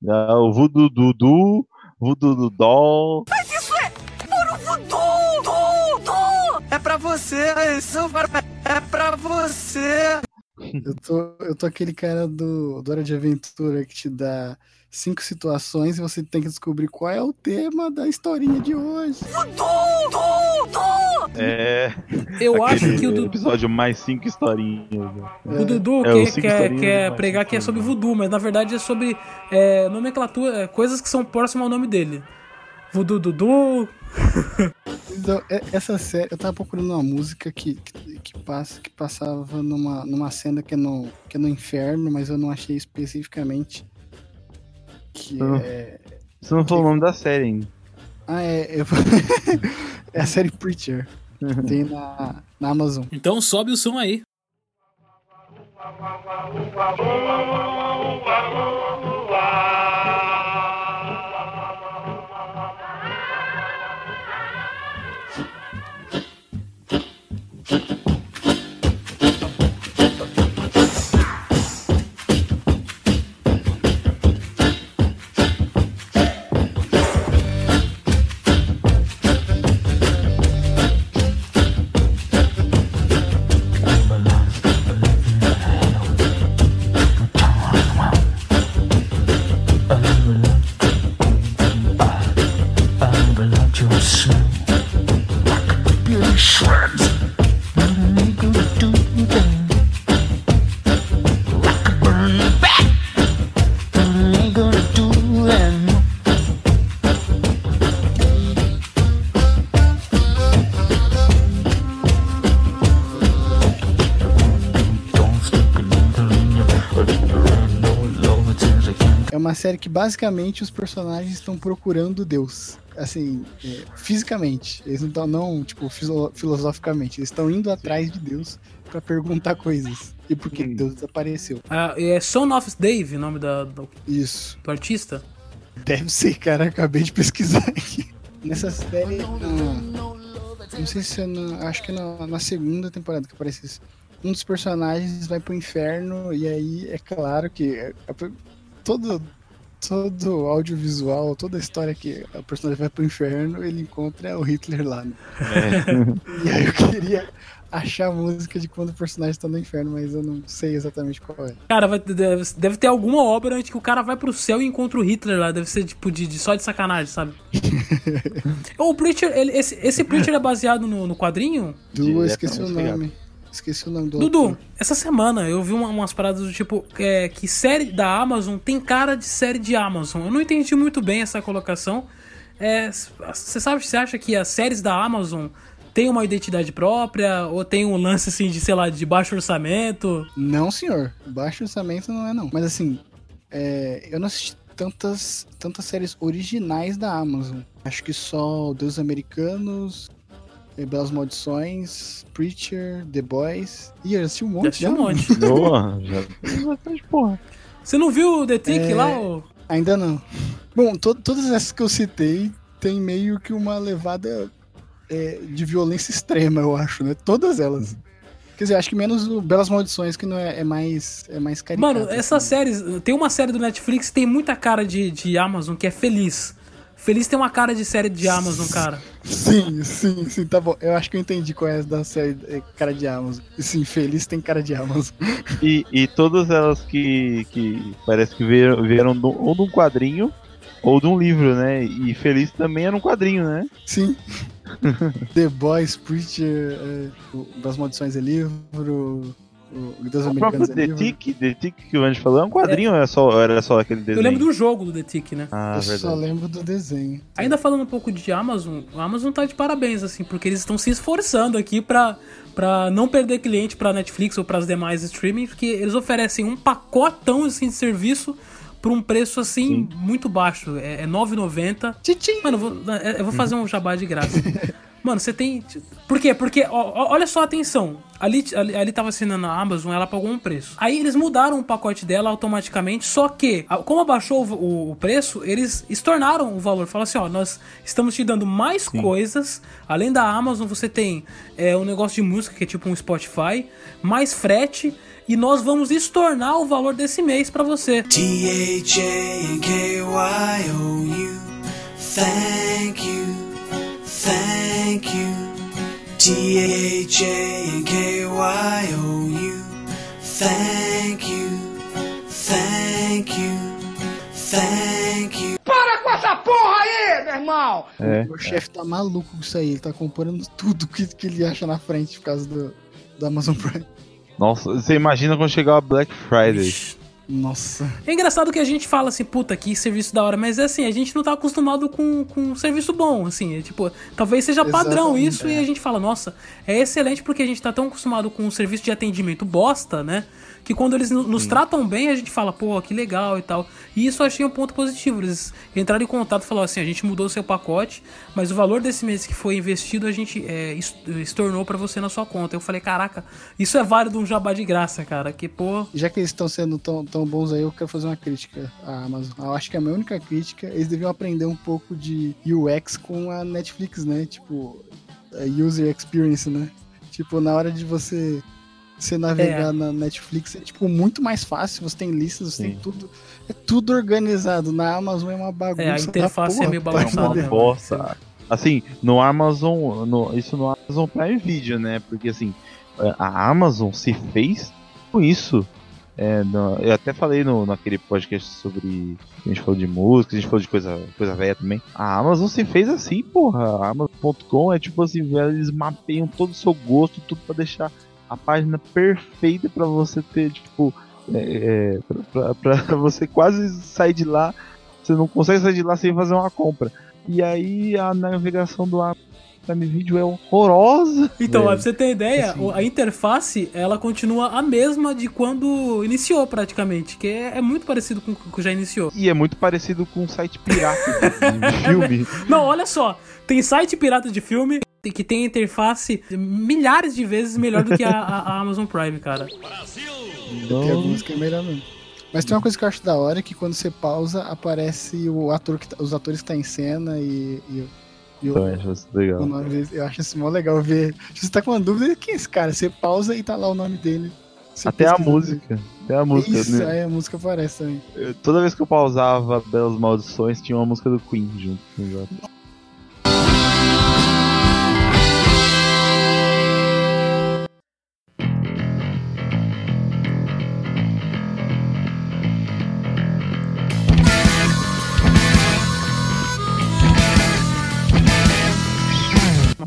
[0.06, 1.66] O voodoo Dudu,
[1.98, 3.24] voodoo do Doll.
[6.70, 10.20] É pra você, isso é pra você.
[10.58, 14.58] Eu tô, eu tô aquele cara do, do Hora de Aventura que te dá
[14.94, 19.18] cinco situações e você tem que descobrir qual é o tema da historinha de hoje.
[21.36, 21.92] É.
[22.40, 23.26] eu acho que o Dudu.
[23.26, 24.86] episódio mais cinco historinhas.
[25.44, 25.60] né?
[25.60, 28.38] O Dudu É, quer, os cinco quer, quer pregar que é sobre voodoo, mas na
[28.38, 29.16] verdade é sobre
[29.50, 32.22] é, nomenclatura, é, coisas que são próximas ao nome dele.
[32.92, 33.88] Voodoo Dudu.
[35.16, 39.62] Então, é- essa série, eu tava procurando uma música que, que, que passa, que passava
[39.62, 43.86] numa, numa cena que é, no, que é no inferno, mas eu não achei especificamente.
[45.14, 45.98] Que é.
[46.40, 47.68] Você não falou o nome da série ainda.
[48.26, 48.80] Ah, é.
[48.80, 48.84] eu-
[50.12, 51.06] é a série Preacher.
[51.38, 53.04] que Tem na, na Amazon.
[53.12, 54.22] Então sobe o som aí.
[59.30, 59.83] É
[119.94, 122.76] basicamente os personagens estão procurando Deus.
[122.96, 124.82] Assim, é, fisicamente.
[124.84, 127.20] Eles não estão, não, tipo, filo- filosoficamente.
[127.20, 128.58] Eles estão indo atrás de Deus
[128.90, 130.12] pra perguntar coisas.
[130.28, 130.74] E por que Hum.
[130.74, 131.60] Deus desapareceu.
[131.70, 134.58] Ah, é Son of Dave, o nome da- do, Isso.
[134.64, 135.22] do artista?
[135.84, 136.64] Deve ser, cara.
[136.64, 138.12] Acabei de pesquisar aqui.
[138.44, 139.18] Nessa série.
[139.18, 140.14] na-
[140.78, 141.68] não sei se é na.
[141.68, 143.80] Acho que é na, na segunda temporada que aparece isso.
[144.24, 148.30] Um dos personagens vai pro inferno e aí é claro que é- é-
[148.82, 149.20] todo,
[149.88, 154.86] todo audiovisual, toda a história que o personagem vai pro inferno, ele encontra o Hitler
[154.86, 155.04] lá.
[155.04, 155.14] Né?
[156.44, 157.28] E aí eu queria
[157.70, 161.20] achar a música de quando o personagem tá no inferno, mas eu não sei exatamente
[161.20, 161.54] qual é.
[161.68, 164.64] Cara, vai- deve, deve ter alguma obra onde que o cara vai pro céu e
[164.64, 165.50] encontra o Hitler lá.
[165.50, 167.32] Deve ser tipo de, de- só de sacanagem, sabe?
[168.78, 171.74] o Preacher, ele- esse, esse Preacher é baseado no, no quadrinho?
[171.92, 173.12] Du, eu esqueci o nome.
[173.54, 174.58] Esqueci o nome do Dudu, autor.
[174.78, 178.80] essa semana eu vi uma- umas paradas do tipo é, que série da Amazon tem
[178.80, 180.22] cara de série de Amazon.
[180.24, 182.06] Eu não entendi muito bem essa colocação.
[182.58, 185.46] É, Você sabe, você acha que as séries da Amazon
[185.92, 187.46] têm uma identidade própria?
[187.46, 190.26] Ou tem um lance assim de, sei lá, de baixo orçamento?
[190.36, 191.12] Não, senhor.
[191.26, 192.50] Baixo orçamento não é, não.
[192.52, 192.98] Mas assim,
[193.50, 197.58] é, eu não assisti tantas, tantas séries originais da Amazon.
[197.84, 200.08] Acho que só Deus Americanos,
[200.76, 203.92] Belas Maldições, Preacher, The Boys.
[204.04, 205.34] Ih, eu assisti um monte Já assisti um monte.
[205.38, 207.40] Boa, já tem bastante porra.
[207.82, 208.94] Você não viu o The Tick É.
[208.94, 209.18] lá?
[209.18, 209.42] ô?
[209.68, 210.20] Ainda não.
[210.74, 212.50] Bom, to- todas essas que eu citei
[212.80, 214.50] tem meio que uma levada
[215.08, 217.14] é, de violência extrema, eu acho, né?
[217.14, 217.96] Todas elas.
[218.56, 221.60] Quer dizer, acho que menos o Belas Maldições, que não é, é mais é mais
[221.60, 221.94] caricato.
[221.94, 222.48] Mano, essas assim.
[222.48, 222.82] séries.
[223.02, 226.54] Tem uma série do Netflix que tem muita cara de, de Amazon, que é Feliz.
[227.04, 228.98] Feliz tem uma cara de série de Amazon, cara.
[229.22, 230.74] Sim, sim, sim, tá bom.
[230.80, 233.44] Eu acho que eu entendi qual é da série é, Cara de Amazon.
[233.58, 235.12] Sim, Feliz tem cara de Amazon.
[235.62, 240.32] E, e todas elas que, que parece que vieram, vieram do- ou de um quadrinho
[240.82, 241.84] ou de um livro, né?
[241.84, 243.66] E Feliz também era um quadrinho, né?
[243.84, 244.16] Sim.
[245.34, 247.08] The Boys, Preacher, é,
[247.62, 249.34] Das Maldições é livro,
[249.74, 250.94] o Deus O próprio é The.
[250.94, 253.80] Tick, The Tick que o Andy falou, é um quadrinho ou era só, era só
[253.80, 254.18] aquele desenho?
[254.18, 255.48] Eu lembro do jogo do The Tick, né?
[255.50, 256.00] Ah, eu verdade.
[256.00, 257.20] só lembro do desenho.
[257.36, 260.78] Ainda falando um pouco de Amazon, a Amazon tá de parabéns, assim, porque eles estão
[260.78, 262.16] se esforçando aqui pra,
[262.54, 267.44] pra não perder cliente pra Netflix ou pras demais streaming, porque eles oferecem um pacotão
[267.44, 268.36] assim, de serviço
[268.84, 270.76] por um preço assim muito baixo.
[270.76, 271.94] É, é 9,90.
[272.02, 272.42] Tchim!
[272.44, 274.42] Mano, eu vou, é, eu vou fazer um jabá de graça.
[275.02, 275.62] Mano, você tem.
[276.06, 276.34] Por quê?
[276.34, 277.98] Porque, ó, ó, olha só, atenção.
[278.20, 280.74] Ali, ali, ali tava assinando a Amazon, ela pagou um preço.
[280.78, 284.96] Aí eles mudaram o pacote dela automaticamente, só que, a- como abaixou o, o- o
[284.96, 286.86] preço, eles estornaram o valor.
[286.86, 289.60] Falaram assim: ó, nós estamos te dando mais coisas.
[289.88, 291.24] Além da Amazon, você tem
[291.56, 293.66] é, um negócio de música, que é tipo um Spotify,
[294.02, 294.94] mais frete.
[295.26, 298.02] E nós vamos estornar o valor desse mês pra você.
[298.02, 299.04] T-H-A-N-K-Y-O-U.
[302.14, 303.24] Thank you,
[304.04, 305.34] thank you.
[306.18, 307.24] T-H-A-N-K-Y-O-U.
[310.38, 311.48] Thank you,
[312.28, 313.58] thank you,
[314.34, 315.58] thank you.
[315.64, 317.86] Para com essa porra aí, meu irmão!
[317.98, 318.26] É.
[318.28, 321.66] O chefe tá maluco com isso aí, ele tá comprando tudo que, que ele acha
[321.66, 322.74] na frente por causa do,
[323.18, 323.86] do Amazon Prime.
[324.38, 326.74] Nossa, você imagina quando chegar a Black Friday.
[327.28, 327.90] Nossa.
[328.06, 330.84] É engraçado que a gente fala assim, puta, que serviço da hora, mas é assim,
[330.84, 334.64] a gente não tá acostumado com, com um serviço bom, assim, é tipo, talvez seja
[334.64, 335.58] padrão Exatamente, isso e é.
[335.58, 336.34] a gente fala, nossa,
[336.66, 340.24] é excelente porque a gente tá tão acostumado com um serviço de atendimento bosta, né?
[340.64, 343.68] que quando eles no- nos tratam bem, a gente fala, pô, que legal e tal.
[343.94, 345.20] E isso eu achei um ponto positivo.
[345.20, 348.02] Eles entraram em contato e falaram assim: a gente mudou o seu pacote,
[348.34, 352.00] mas o valor desse mês que foi investido, a gente é, es- estornou pra você
[352.00, 352.56] na sua conta.
[352.56, 353.26] Eu falei, caraca,
[353.58, 355.34] isso é válido um jabá de graça, cara.
[355.34, 355.86] Que, pô.
[355.92, 359.04] Já que eles estão sendo tão, tão bons aí, eu quero fazer uma crítica à
[359.04, 359.32] Amazon.
[359.38, 363.30] Eu acho que a minha única crítica, eles deviam aprender um pouco de UX com
[363.30, 364.26] a Netflix, né?
[364.26, 364.84] Tipo,
[365.32, 366.68] a user experience, né?
[367.12, 368.42] Tipo, na hora de você,
[368.98, 369.72] você navegar É.
[369.72, 371.88] na Netflix, é tipo muito mais fácil.
[371.88, 372.78] Você tem listas, você tem Sim.
[372.82, 373.08] tudo.
[373.48, 374.72] É tudo organizado.
[374.72, 375.82] Na Amazon é uma bagunça.
[375.82, 378.16] É, a da interface porra, é meio bagunçada uma bosta.
[378.50, 382.02] Assim, no Amazon, no- isso no Amazon Prime Video, né?
[382.08, 382.52] Porque assim,
[383.18, 384.72] a Amazon se fez
[385.12, 385.64] com isso.
[386.16, 386.42] É,
[386.80, 389.16] eu até falei no, naquele podcast sobre.
[389.44, 391.82] A gente falou de música, a gente falou de coisa, coisa velha também.
[391.94, 393.64] A Amazon se fez assim, porra.
[393.84, 397.90] A Amazon.com é tipo assim, eles mapeiam todo o seu gosto, tudo pra deixar
[398.30, 400.94] a página perfeita pra você ter, tipo.
[401.32, 401.98] É, é,
[402.32, 404.54] pra, pra- pra você quase sair de lá.
[405.02, 406.92] Você não consegue sair de lá sem fazer uma compra.
[407.26, 409.00] E aí a navegação do
[409.64, 411.30] Prime Video é horrorosa.
[411.40, 411.72] Então, velho.
[411.74, 412.60] pra você ter ideia, Assim.
[412.60, 417.86] o- a interface ela continua a mesma de quando iniciou praticamente, que é, é muito
[417.86, 419.12] parecido com o que já iniciou.
[419.14, 421.30] E é muito parecido com um site pirata de
[421.84, 422.26] filme.
[422.48, 427.82] Não, olha só, tem site pirata de filme que tem interface milhares de vezes melhor
[427.84, 429.46] do que a, a- Amazon Prime, cara.
[430.68, 431.82] Tem alguns que é melhor mesmo.
[432.32, 435.52] Mas tem uma coisa que eu acho da hora, que quando você pausa, aparece o
[435.52, 437.84] ator que tá- os atores que tá em cena e, e,
[438.48, 439.42] eu acho isso legal.
[439.42, 439.88] o nome.
[439.92, 441.14] Eu acho isso mó legal ver.
[441.34, 442.72] Se você tá com uma dúvida, quem é esse cara?
[442.72, 444.30] Você pausa e tá lá o nome dele.
[444.74, 445.78] Você Até a música.
[446.04, 446.58] Até a música.
[446.58, 446.84] Isso, né?
[446.90, 448.02] aí a música aparece também.
[448.16, 451.80] Eu- Toda vez que eu pausava Belas Maldições, tinha uma música do Queen junto.
[451.98, 452.28] Exato.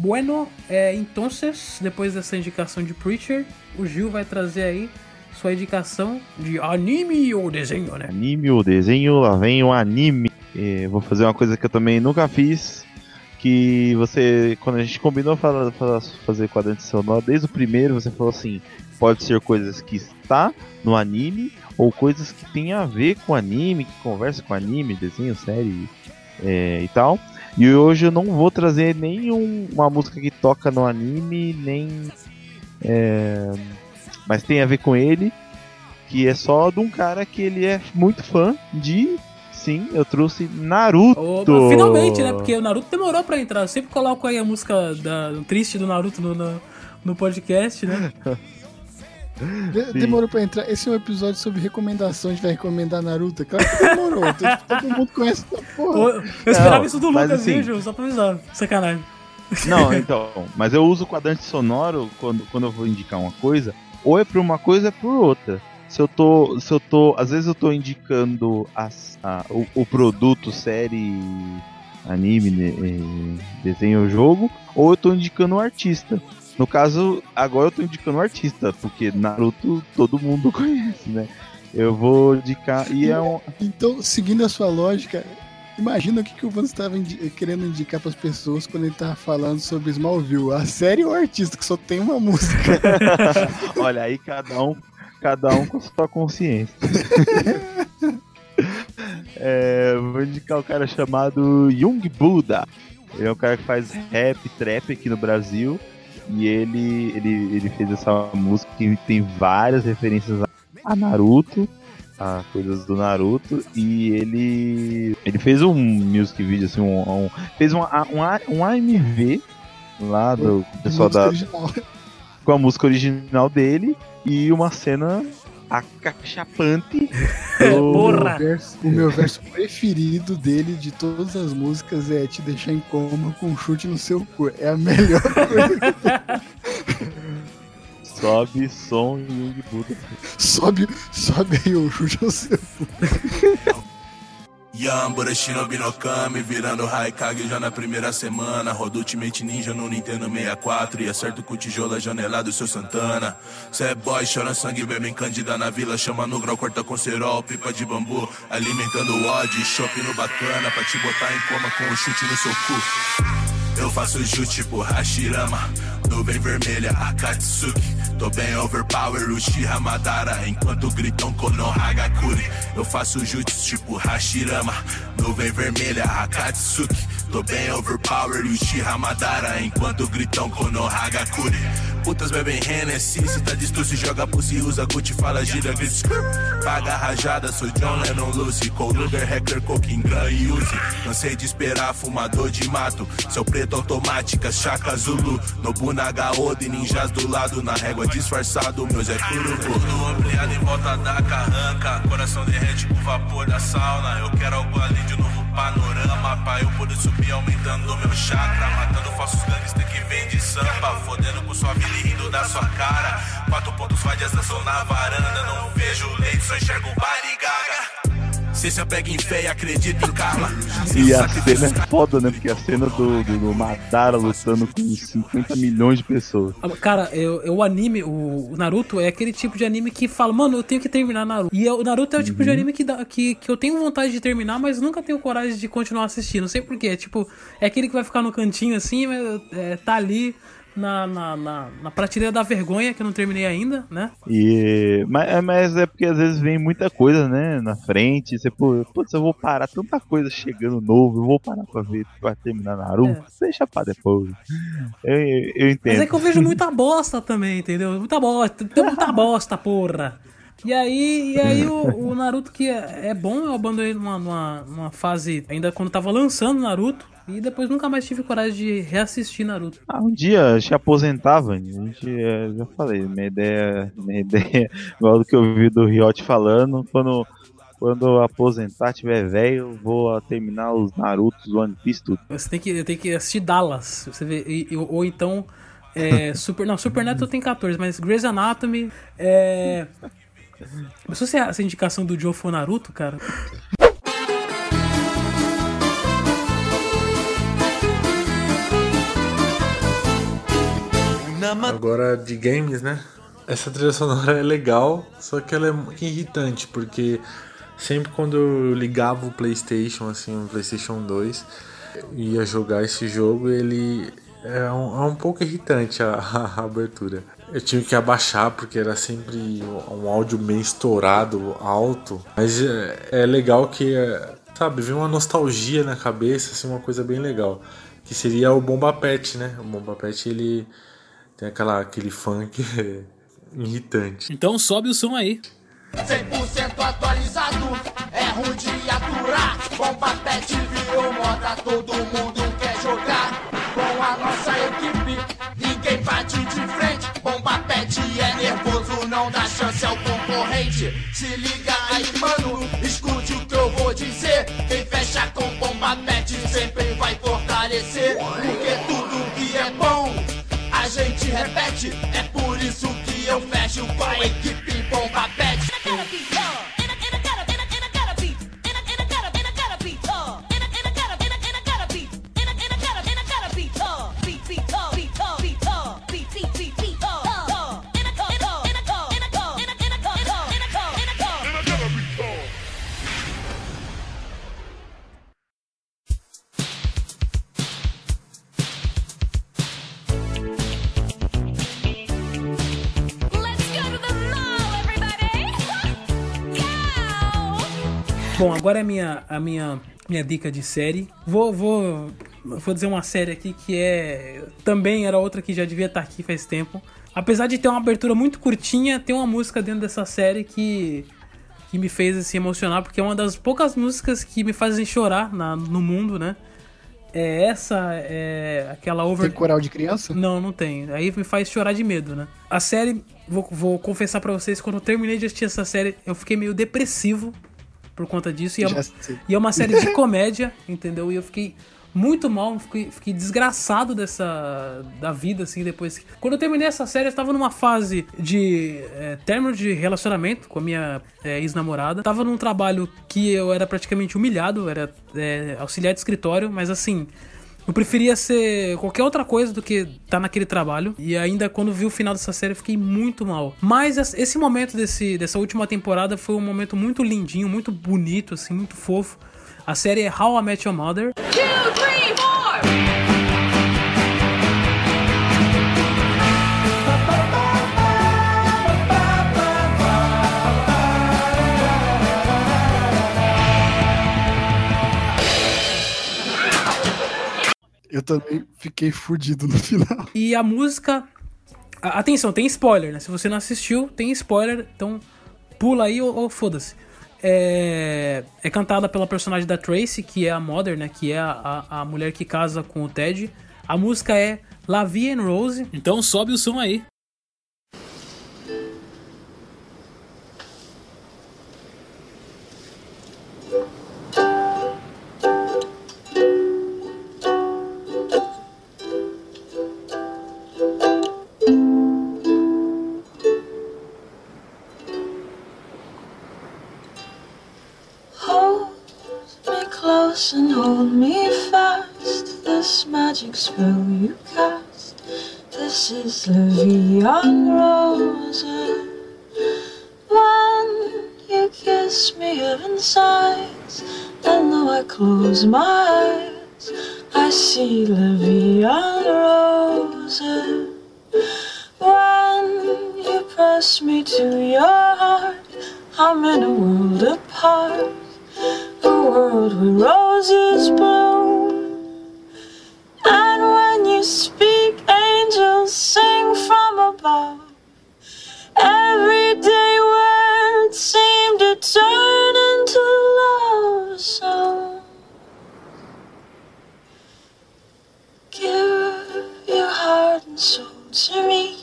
[0.07, 1.27] Bueno, é, então,
[1.81, 3.45] depois dessa indicação de Preacher,
[3.77, 4.89] o Gil vai trazer aí
[5.33, 8.05] sua indicação de anime ou desenho, né?
[8.07, 10.31] Anime ou desenho, lá vem o anime.
[10.55, 12.85] Eh, vou fazer uma coisa que eu também nunca fiz.
[13.39, 18.09] Que você, quando a gente combinou fa- fa- fazer quadrante sonoro, desde o primeiro você
[18.09, 18.61] falou assim:
[18.97, 20.53] pode ser coisas que está
[20.85, 25.35] no anime ou coisas que tem a ver com anime, que conversa com anime, desenho,
[25.35, 25.89] série
[26.41, 27.19] eh, e tal.
[27.57, 32.11] E hoje eu não vou trazer nenhum uma música que toca no anime, nem.
[32.83, 33.51] eh,
[34.27, 35.31] mas tem a ver com ele,
[36.07, 39.17] que é só de um cara que ele é muito fã de.
[39.51, 41.19] Sim, eu trouxe Naruto.
[41.19, 42.31] Opa, finalmente, né?
[42.31, 43.61] Porque o Naruto demorou pra entrar.
[43.61, 46.61] Eu sempre coloco aí a música da, triste do Naruto no, no,
[47.03, 48.13] no podcast, né?
[49.71, 50.69] De- demorou pra entrar.
[50.69, 52.31] Esse é um episódio sobre recomendação.
[52.31, 53.45] A gente vai recomendar Naruto.
[53.45, 54.23] Claro que demorou.
[54.67, 55.99] Todo, mundo conhece essa porra.
[55.99, 57.81] Eu, eu esperava Não, isso do mas Lucas, assim- viu?
[57.81, 58.37] Só pra avisar.
[58.53, 59.03] Sacanagem.
[59.65, 63.73] Não, então, mas eu uso o quadrante sonoro quando, quando eu vou indicar uma coisa,
[64.03, 65.61] ou é por uma coisa, ou é por outra.
[65.87, 69.85] Se eu tô, se eu tô, às vezes eu tô indicando as, a- o, o
[69.85, 71.17] produto, série,
[72.05, 76.21] anime, né, eh, desenho, jogo, ou eu tô indicando o artista.
[76.57, 81.27] No caso, agora eu tô indicando o artista, porque Naruto todo mundo conhece, né?
[81.73, 85.23] Eu vou indicar e é um, Então, seguindo a sua lógica,
[85.77, 86.95] imagina o que, que o Vans estava
[87.35, 90.53] querendo indicar para as pessoas quando ele tava falando sobre Smallville.
[90.53, 92.81] A série ou o artista, que só tem uma música.
[93.77, 94.75] Olha aí, cada um,
[95.21, 96.75] cada um com sua consciência.
[99.39, 102.65] É, vou indicar um cara chamado Young Buddha.
[103.13, 105.79] Ele é um cara que faz rap, trap aqui no Brasil.
[106.29, 110.41] E ele, ele, ele fez essa música que tem várias referências
[110.83, 111.67] a- Naruto,
[112.19, 113.63] a coisas do Naruto.
[113.75, 119.41] E ele, ele fez um music video, assim, um, um- fez um, um, um AMV
[119.99, 121.71] lá do pessoal da, original.
[122.45, 125.25] com a música original dele e uma cena
[125.69, 127.09] acachapante
[127.59, 127.91] do...
[127.93, 128.35] Porra!
[128.35, 132.79] O, verso- o meu verso preferido dele de todas as músicas é te deixar em
[132.91, 134.49] coma com um chute no seu cu.
[134.59, 136.41] É a melhor coisa.
[138.03, 139.95] sobe som e Young Buddha.
[140.37, 142.87] sobe, sobe aí o chute no seu cu.
[144.79, 148.71] Yambura Shinobi no Kami, virando Raikage já na primeira semana.
[148.71, 153.35] Roda Ultimate Ninja no Nintendo 64 e acerto com tijolo a janela do seu Santana.
[153.71, 155.97] Cê é boy, chora sangue, bebe em Cândida na vila.
[155.97, 158.29] Chama no grau, corta com cerol, pipa de bambu.
[158.51, 160.69] Alimentando o ódio, chopp no bacana.
[160.69, 163.56] Pra te botar em coma com um chute no seu cu.
[163.79, 165.69] Eu faço jutsu tipo Hashirama.
[166.09, 167.97] Nuvem vermelha, Akatsuki.
[168.17, 172.43] Tô bem overpower, Uchiha Madara Enquanto gritam Konohagakure
[172.75, 174.73] Eu faço jutsu tipo Hashirama.
[175.21, 177.07] Nuvem vermelha, Akatsuki.
[177.31, 181.57] Tô bem overpower, Uchiha Madara Enquanto gritam Konohagakure
[182.03, 186.09] Putas bebem Hennessy Se tá distorce, joga pussy Usa Gucci, fala gira, grita.
[186.63, 188.69] Paga rajada, sou John Lennon Lucy.
[188.71, 190.75] Cold Luger, Hacker, Coquin, Gun e Uzi.
[191.03, 193.07] Cansei de esperar, fumador de mato.
[193.29, 199.15] Seu preto automática, Chaka Zulu Nobunaga Ode, ninjas do lado Na régua disfarçado, meus é
[199.15, 204.19] tudo Tudo ampliado em volta da carranca Coração derrete com vapor da sauna.
[204.19, 208.69] Eu quero algo além de um novo panorama Pra eu poder subir aumentando meu chakra
[208.69, 212.65] Matando falsos gangsters que vem de sampa Fodendo com sua vida e rindo da sua
[212.69, 213.21] cara.
[213.49, 217.96] Quatro pontos vadias dançam na varanda Não vejo leite, só enxergo Barigaga
[218.57, 220.49] Cê se apega em fé e acredita em karma
[220.95, 222.31] E a cena é foda, né?
[222.31, 226.55] Porque a cena do, do, do Madara lutando com 50 milhões de pessoas.
[226.63, 228.09] Ah, Cara, eu, eu- o anime, o,
[228.51, 231.55] o Naruto é aquele tipo de anime que fala, mano, eu tenho que terminar Naruto.
[231.55, 234.11] E o Naruto é o tipo de anime que, dá, que, que eu tenho vontade
[234.11, 236.41] de terminar, mas nunca tenho coragem de continuar assistindo.
[236.41, 236.97] Não sei porquê.
[236.97, 237.27] Tipo,
[237.61, 240.35] é aquele que vai ficar no cantinho assim, mas é, tá ali
[240.77, 244.11] na, na, na, na prateleira da vergonha, que eu não terminei ainda, né?
[244.27, 247.59] E, mas, é- mas é porque às vezes vem muita coisa, né?
[247.61, 248.37] Na frente.
[248.37, 252.05] Você, pô, putz, eu vou parar, tanta coisa chegando novo, eu vou parar pra ver,
[252.21, 253.23] pra terminar Naruto.
[253.41, 254.31] Deixa pra depois.
[255.03, 255.93] Eu, eu, eu entendo.
[255.93, 257.97] Mas é que eu vejo muita bosta também, entendeu?
[257.99, 260.19] Muita bosta, tem muita bosta, porra.
[260.65, 261.73] E aí, e aí o,
[262.09, 266.11] o Naruto que é, é bom, eu abandonei numa, numa, numa fase ainda quando tava
[266.11, 267.05] lançando Naruto.
[267.27, 269.79] E depois nunca mais tive coragem de reassistir Naruto.
[269.87, 274.69] Ah, um dia a gente aposentava, a gente, é, já falei, minha ideia, minha ideia,
[274.95, 277.27] igual do que eu vi do Riot falando, quando,
[277.77, 282.19] quando eu aposentar, tiver velho, vou terminar os Narutos, One Piece, tudo.
[282.29, 284.07] Você tem que, tenho que assistir Dallas.
[284.09, 285.45] Você vê, e- e- ou então.
[285.93, 288.89] É, Super, não, Supernatural tem 14, mas Grey's Anatomy.
[289.17, 289.85] É.
[291.07, 293.17] Mas se essa indicação do Joe for Naruto, cara.
[301.63, 303.01] Agora de games, né?
[303.47, 307.21] Essa trilha sonora é legal, só que ela é muito irritante, porque
[307.77, 311.45] sempre quando eu ligava o PlayStation, assim, o PlayStation 2,
[312.13, 314.11] ia jogar esse jogo, ele
[314.43, 316.15] é um, é um pouco irritante a,
[316.57, 317.23] a abertura.
[317.51, 323.25] Eu tive que abaixar porque era sempre um áudio meio estourado, alto, mas é, é
[323.25, 327.61] legal que, é, sabe, vem uma nostalgia na cabeça, assim, uma coisa bem legal.
[328.03, 329.55] Que seria o Bomba Pet, né?
[329.59, 330.67] O Bomba Pet, ele
[331.37, 332.65] tem aquela, aquele funk
[333.55, 334.33] irritante.
[334.33, 335.39] Então sobe o som aí.
[335.93, 337.67] 100% atualizado,
[338.11, 339.57] é ruim de aturar.
[339.77, 343.49] Bomba pet virou moda, todo mundo quer jogar.
[343.73, 345.17] Com a nossa equipe,
[345.57, 346.96] ninguém bate de frente.
[347.97, 350.93] Pet é nervoso, não dá chance ao concorrente.
[351.13, 354.45] Se liga aí, mano, escute o que eu vou dizer.
[354.67, 358.17] Quem fecha com bomba pet sempre vai fortalecer.
[358.17, 360.13] Porque tudo que é bom,
[360.71, 361.91] a gente repete.
[362.13, 365.36] É por isso que eu fecho com a equipe bomba pet.
[398.37, 401.09] Bom, agora é a minha, a minha, minha dica de série.
[401.25, 402.11] Vou, vou,
[402.45, 404.43] vou dizer uma série aqui que é.
[404.63, 406.79] Também era outra que já devia estar aqui faz tempo.
[407.15, 411.03] Apesar de ter uma abertura muito curtinha, tem uma música dentro dessa série que,
[411.71, 415.33] que me fez se emocionar, porque é uma das poucas músicas que me fazem chorar
[415.33, 416.35] na, no mundo, né?
[417.11, 419.31] É essa, é aquela over.
[419.31, 420.13] Tem coral de criança?
[420.13, 420.91] Não, não tem.
[420.91, 422.27] Aí me faz chorar de medo, né?
[422.47, 426.13] A série, vou, vou confessar pra vocês, quando eu terminei de assistir essa série, eu
[426.13, 427.33] fiquei meio depressivo
[427.97, 428.61] por conta disso.
[428.61, 428.81] E é, uma,
[429.27, 431.11] e é uma série de comédia, entendeu?
[431.11, 431.55] E eu fiquei
[431.93, 436.05] muito mal, fiquei, fiquei desgraçado dessa da vida, assim, depois.
[436.21, 440.59] Quando eu terminei essa série, eu estava numa fase de é, término de relacionamento com
[440.59, 442.03] a minha é, ex-namorada.
[442.03, 447.07] Tava num trabalho que eu era praticamente humilhado, era é, auxiliar de escritório, mas assim.
[447.67, 450.95] Eu preferia ser qualquer outra coisa do que estar naquele trabalho.
[450.97, 453.53] E ainda quando vi o final dessa série, fiquei muito mal.
[453.59, 458.33] Mas es- esse momento desse, dessa última temporada foi um momento muito lindinho, muito bonito,
[458.35, 459.17] assim, muito fofo.
[459.65, 461.13] A série é How I Met Your Mother.
[461.13, 462.15] Two, three,
[477.89, 480.07] Eu também fiquei fudido no final.
[480.13, 481.07] E a música.
[481.81, 482.99] Atenção, tem spoiler, né?
[482.99, 484.99] Se você não assistiu, tem spoiler, então
[485.59, 486.75] pula aí ou, ou foda-se.
[487.21, 490.89] É, é cantada pela personagem da Tracy, que é a Mother, né?
[490.89, 493.31] Que é a, a, a mulher que casa com o Ted.
[493.67, 495.67] A música é La Vie and Rose.
[495.71, 496.83] Então sobe o som aí.
[520.67, 522.43] Hold me fast.
[522.43, 524.95] This magic spell you cast.
[525.51, 528.43] This is en Rose.
[530.15, 530.67] When
[531.29, 533.75] you kiss me, heaven sighs.
[534.25, 535.71] And though I close my
[536.03, 536.71] eyes,
[537.15, 540.21] I see en Rose.
[541.79, 542.45] When
[543.07, 545.47] you press me to your heart,
[545.97, 547.93] I'm in a world apart,
[548.83, 552.17] a world where roses bloom.
[553.05, 557.41] And when you speak, angels sing from above.
[558.57, 562.83] Everyday words seem to turn into
[563.19, 564.83] love songs.
[568.31, 571.57] Give your heart and soul to me,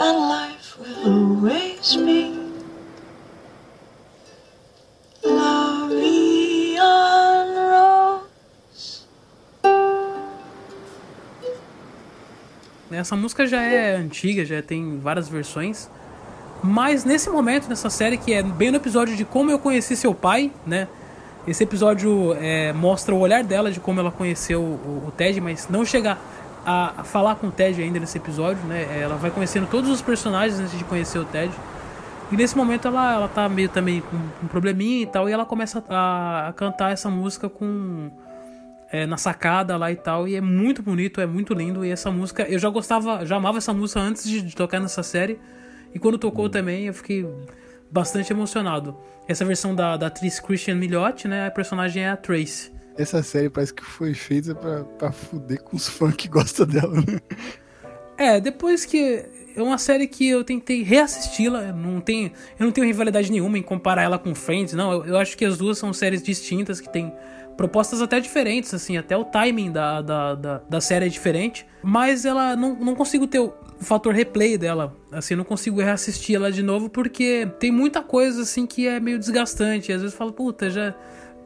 [0.00, 2.34] and life will always be.
[5.22, 5.75] La
[12.96, 15.90] Essa música já é antiga, já tem várias versões.
[16.62, 20.14] Mas nesse momento, nessa série, que é bem no episódio de como eu conheci seu
[20.14, 20.88] pai, né?
[21.46, 25.68] Esse episódio é, mostra o olhar dela de como ela conheceu o, o Ted, mas
[25.68, 26.18] não chega
[26.64, 28.98] a, falar com o Ted ainda nesse episódio, né?
[29.00, 31.52] Ela vai conhecendo todos os personagens antes de conhecer o Ted.
[32.32, 35.44] E nesse momento ela, ela tá meio também com um probleminha e tal, e ela
[35.44, 38.10] começa a, a cantar essa música com
[38.90, 42.10] é, na sacada lá e tal, e é muito bonito, é muito lindo, e essa
[42.10, 45.38] música, eu já gostava, já amava essa música antes de, de tocar nessa série,
[45.94, 47.26] e quando tocou também eu fiquei
[47.90, 48.96] bastante emocionado.
[49.28, 52.70] Essa versão da, da atriz Christian Milioti, né, a personagem é a Trace.
[52.96, 56.94] Essa série parece que foi feita pra, pra fuder com os fãs que gostam dela,
[56.94, 57.20] né?
[58.16, 59.24] É, depois que
[59.54, 63.62] é uma série que eu tentei reassisti-la, não tem, eu não tenho rivalidade nenhuma em
[63.62, 64.92] comparar ela com Friends, não.
[64.92, 67.12] Eu, eu acho que as duas são séries distintas que têm
[67.56, 72.24] propostas até diferentes, assim, até o timing da, da, da, da série é diferente, mas
[72.24, 76.62] ela não, não consigo ter o fator replay dela, assim, não consigo reassistir ela de
[76.62, 80.70] novo porque tem muita coisa assim que é meio desgastante, às vezes eu falo, puta,
[80.70, 80.94] já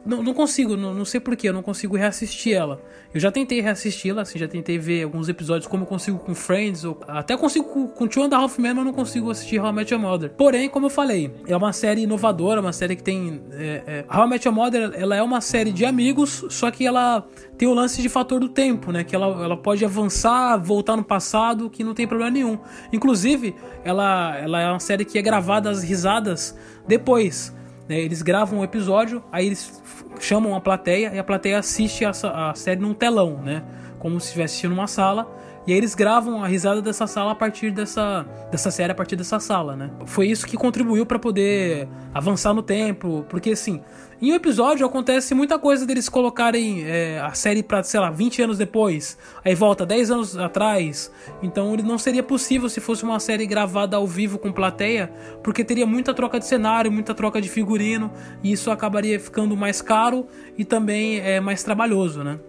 [0.05, 2.81] não, não consigo, não, não sei porquê, eu não consigo reassistir ela.
[3.13, 6.85] Eu já tentei reassisti-la, assim, já tentei ver alguns episódios como eu consigo com Friends,
[6.85, 9.93] ou até consigo com, com Two a Half mas não consigo assistir How I Met
[9.93, 10.31] Your Mother.
[10.31, 13.41] Porém, como eu falei, é uma série inovadora, uma série que tem...
[13.51, 16.87] É, é, How I Met Your Mother, ela é uma série de amigos, só que
[16.87, 17.27] ela
[17.57, 19.03] tem o lance de fator do tempo, né?
[19.03, 22.57] Que ela, ela pode avançar, voltar no passado, que não tem problema nenhum.
[22.91, 27.53] Inclusive, ela, ela é uma série que é gravada as risadas depois.
[27.87, 27.99] Né?
[27.99, 29.80] Eles gravam um episódio, aí eles
[30.19, 32.11] chamam a plateia e a plateia assiste a,
[32.49, 33.63] a série num telão, né?
[33.99, 35.27] Como se estivesse assistindo uma sala.
[35.65, 39.15] E aí eles gravam a risada dessa sala a partir dessa, dessa série, a partir
[39.15, 39.91] dessa sala, né?
[40.05, 43.81] Foi isso que contribuiu para poder avançar no tempo, porque assim,
[44.21, 48.43] em um episódio acontece muita coisa deles colocarem é, a série pra, sei lá, 20
[48.43, 51.11] anos depois, aí volta 10 anos atrás,
[51.41, 55.11] então ele não seria possível se fosse uma série gravada ao vivo com plateia,
[55.43, 58.11] porque teria muita troca de cenário, muita troca de figurino,
[58.43, 62.39] e isso acabaria ficando mais caro e também é mais trabalhoso, né?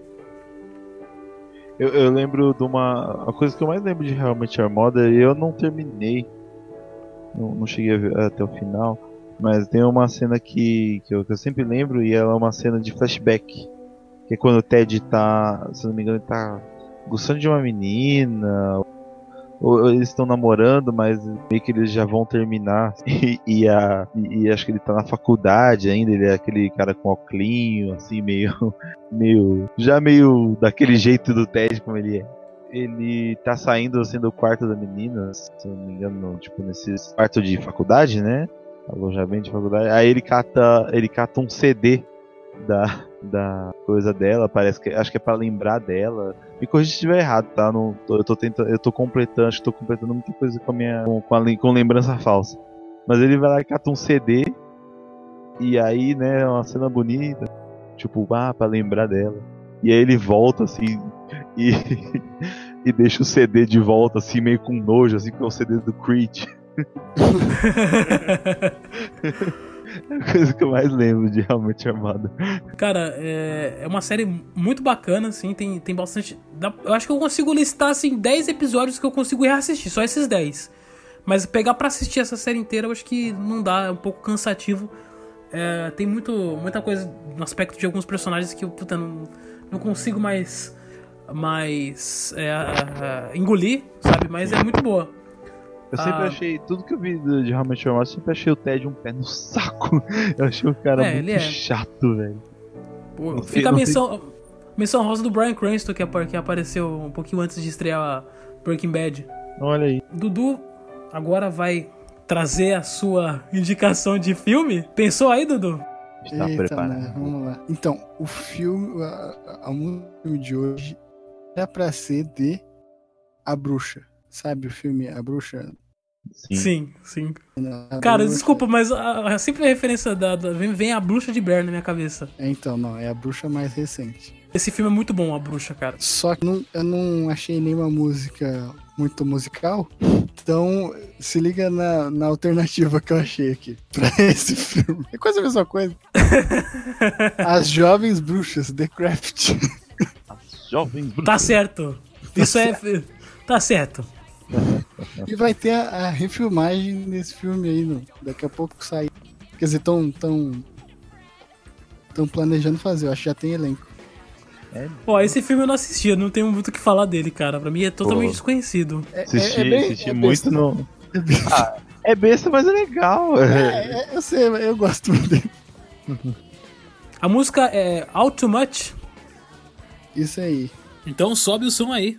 [1.79, 3.25] Eu, eu lembro de uma.
[3.29, 6.29] A coisa que eu mais lembro de realmente Mother, e eu não terminei.
[7.35, 9.12] Não, não cheguei ver até o final.
[9.43, 12.53] Mas tem uma cena que, que, eu, que eu sempre lembro e ela é uma
[12.53, 13.69] cena de flashback.
[14.29, 15.69] Que é quando o Ted tá.
[15.73, 16.61] Se não me engano, ele tá
[17.09, 18.81] gostando de uma menina.
[19.61, 22.95] Ou eles estão namorando, mas meio que eles já vão terminar.
[23.05, 26.71] E, e, a, e, e acho que ele tá na faculdade ainda, ele é aquele
[26.71, 28.73] cara com óculos, assim, meio.
[29.11, 29.69] meio.
[29.77, 32.27] já meio daquele jeito do Ted como ele é.
[32.71, 37.43] Ele tá saindo assim do quarto da menina, se não me engano, tipo, nesses quarto
[37.43, 38.49] de faculdade, né?
[38.89, 39.89] Alojamento de faculdade.
[39.89, 40.89] Aí ele cata.
[40.93, 42.05] ele cata um CD
[42.67, 46.35] da, da coisa dela, parece que acho que é para lembrar dela.
[46.61, 47.73] Me corrija se estiver errado, tá?
[47.73, 51.21] Não, eu tô tentando, eu tô completando, tô completando muita coisa com a minha com,
[51.21, 52.59] com, a, com lembrança falsa.
[53.07, 54.45] Mas ele vai lá e cata um CD
[55.61, 57.45] e aí, né, é uma cena bonita,
[57.97, 59.37] tipo, ah, para lembrar dela.
[59.83, 60.99] E aí ele volta assim,
[61.57, 61.73] e,
[62.85, 65.79] e deixa o CD de volta, assim, meio com nojo, assim, porque é o CD
[65.79, 66.47] do Creed.
[70.11, 72.33] É a coisa que eu mais lembro de Realmente Armada.
[72.77, 76.39] Cara, é, é uma série muito bacana, assim, tem, tem bastante.
[76.85, 80.27] Eu acho que eu consigo listar, assim, 10 episódios que eu consigo reassistir, só esses
[80.27, 80.71] 10.
[81.25, 84.23] Mas pegar pra assistir essa série inteira, eu acho que não dá, é um pouco
[84.23, 84.91] cansativo.
[85.53, 89.25] É, tem muito, muita coisa no aspecto de alguns personagens que eu, puta, não,
[89.71, 90.77] não consigo mais,
[91.33, 94.29] mais é, engolir, sabe?
[94.29, 95.22] Mas é muito boa.
[95.93, 96.27] Eu sempre Ah.
[96.27, 99.13] achei, tudo que eu vi de Realmente Armada, eu sempre achei o Ted um pé
[99.13, 100.03] no saco.
[100.39, 101.39] Eu achei o cara É, ele muito é.
[101.39, 102.43] chato, velho.
[103.15, 104.21] Pô, Fica a não sei- menção,
[104.77, 108.25] menção rosa do Brian Cranston, que, que apareceu um pouquinho antes de estrear
[108.65, 109.27] Breaking Bad.
[109.61, 110.03] Olha aí.
[110.11, 110.59] Dudu
[111.13, 111.91] agora vai
[112.27, 114.89] trazer a sua indicação de filme.
[114.97, 115.79] Pensou aí, Dudu?
[116.25, 116.89] Está Eita, preparado.
[117.01, 117.13] né?
[117.15, 117.61] Vamos lá.
[117.69, 120.97] Então, o filme, a, a, a música de hoje
[121.55, 122.59] é pra ser de
[123.45, 124.01] A Bruxa.
[124.31, 125.71] Sabe o filme A Bruxa?
[126.31, 126.55] Sim.
[126.57, 127.35] Sim, sim.
[128.01, 131.33] Cara, Bruxa- desculpa, mas a, a sempre a referência da, da- vem, vem a bruxa
[131.33, 132.29] de Blair na minha cabeça.
[132.39, 134.35] É, então, não, é a bruxa mais recente.
[134.55, 135.97] Esse filme é muito bom, a bruxa, cara.
[135.99, 139.89] Só que não- eu não achei nenhuma música muito musical.
[140.43, 145.05] Então, se liga na, na alternativa que eu achei aqui pra esse filme.
[145.13, 145.95] É quase a mesma coisa.
[147.39, 149.51] As Jovens Bruxas, The Craft.
[150.71, 151.99] Jovem Tá certo.
[152.37, 152.73] Isso é.
[153.47, 154.05] Tá certo.
[155.27, 159.11] E vai ter a, a refilmagem desse filme aí, no, daqui a pouco sair.
[159.59, 160.53] Quer dizer, tão, tão,
[162.15, 163.87] tão planejando fazer, eu acho que já tem elenco.
[165.07, 167.61] Ó, esse filme eu não assisti, eu não tenho muito o que falar dele, cara.
[167.61, 168.33] Pra mim é totalmente Pô.
[168.33, 169.07] desconhecido.
[169.13, 170.51] É, Assisti, é- é bem- assisti é muito besta.
[170.51, 170.89] no.
[171.15, 171.55] É besta.
[171.55, 173.43] Ah, é besta, mas é legal.
[173.43, 175.51] É, é, eu sei, eu gosto muito dele.
[177.21, 178.93] A música é All Too Much.
[180.17, 180.71] Isso aí.
[181.07, 182.19] Então sobe o som aí.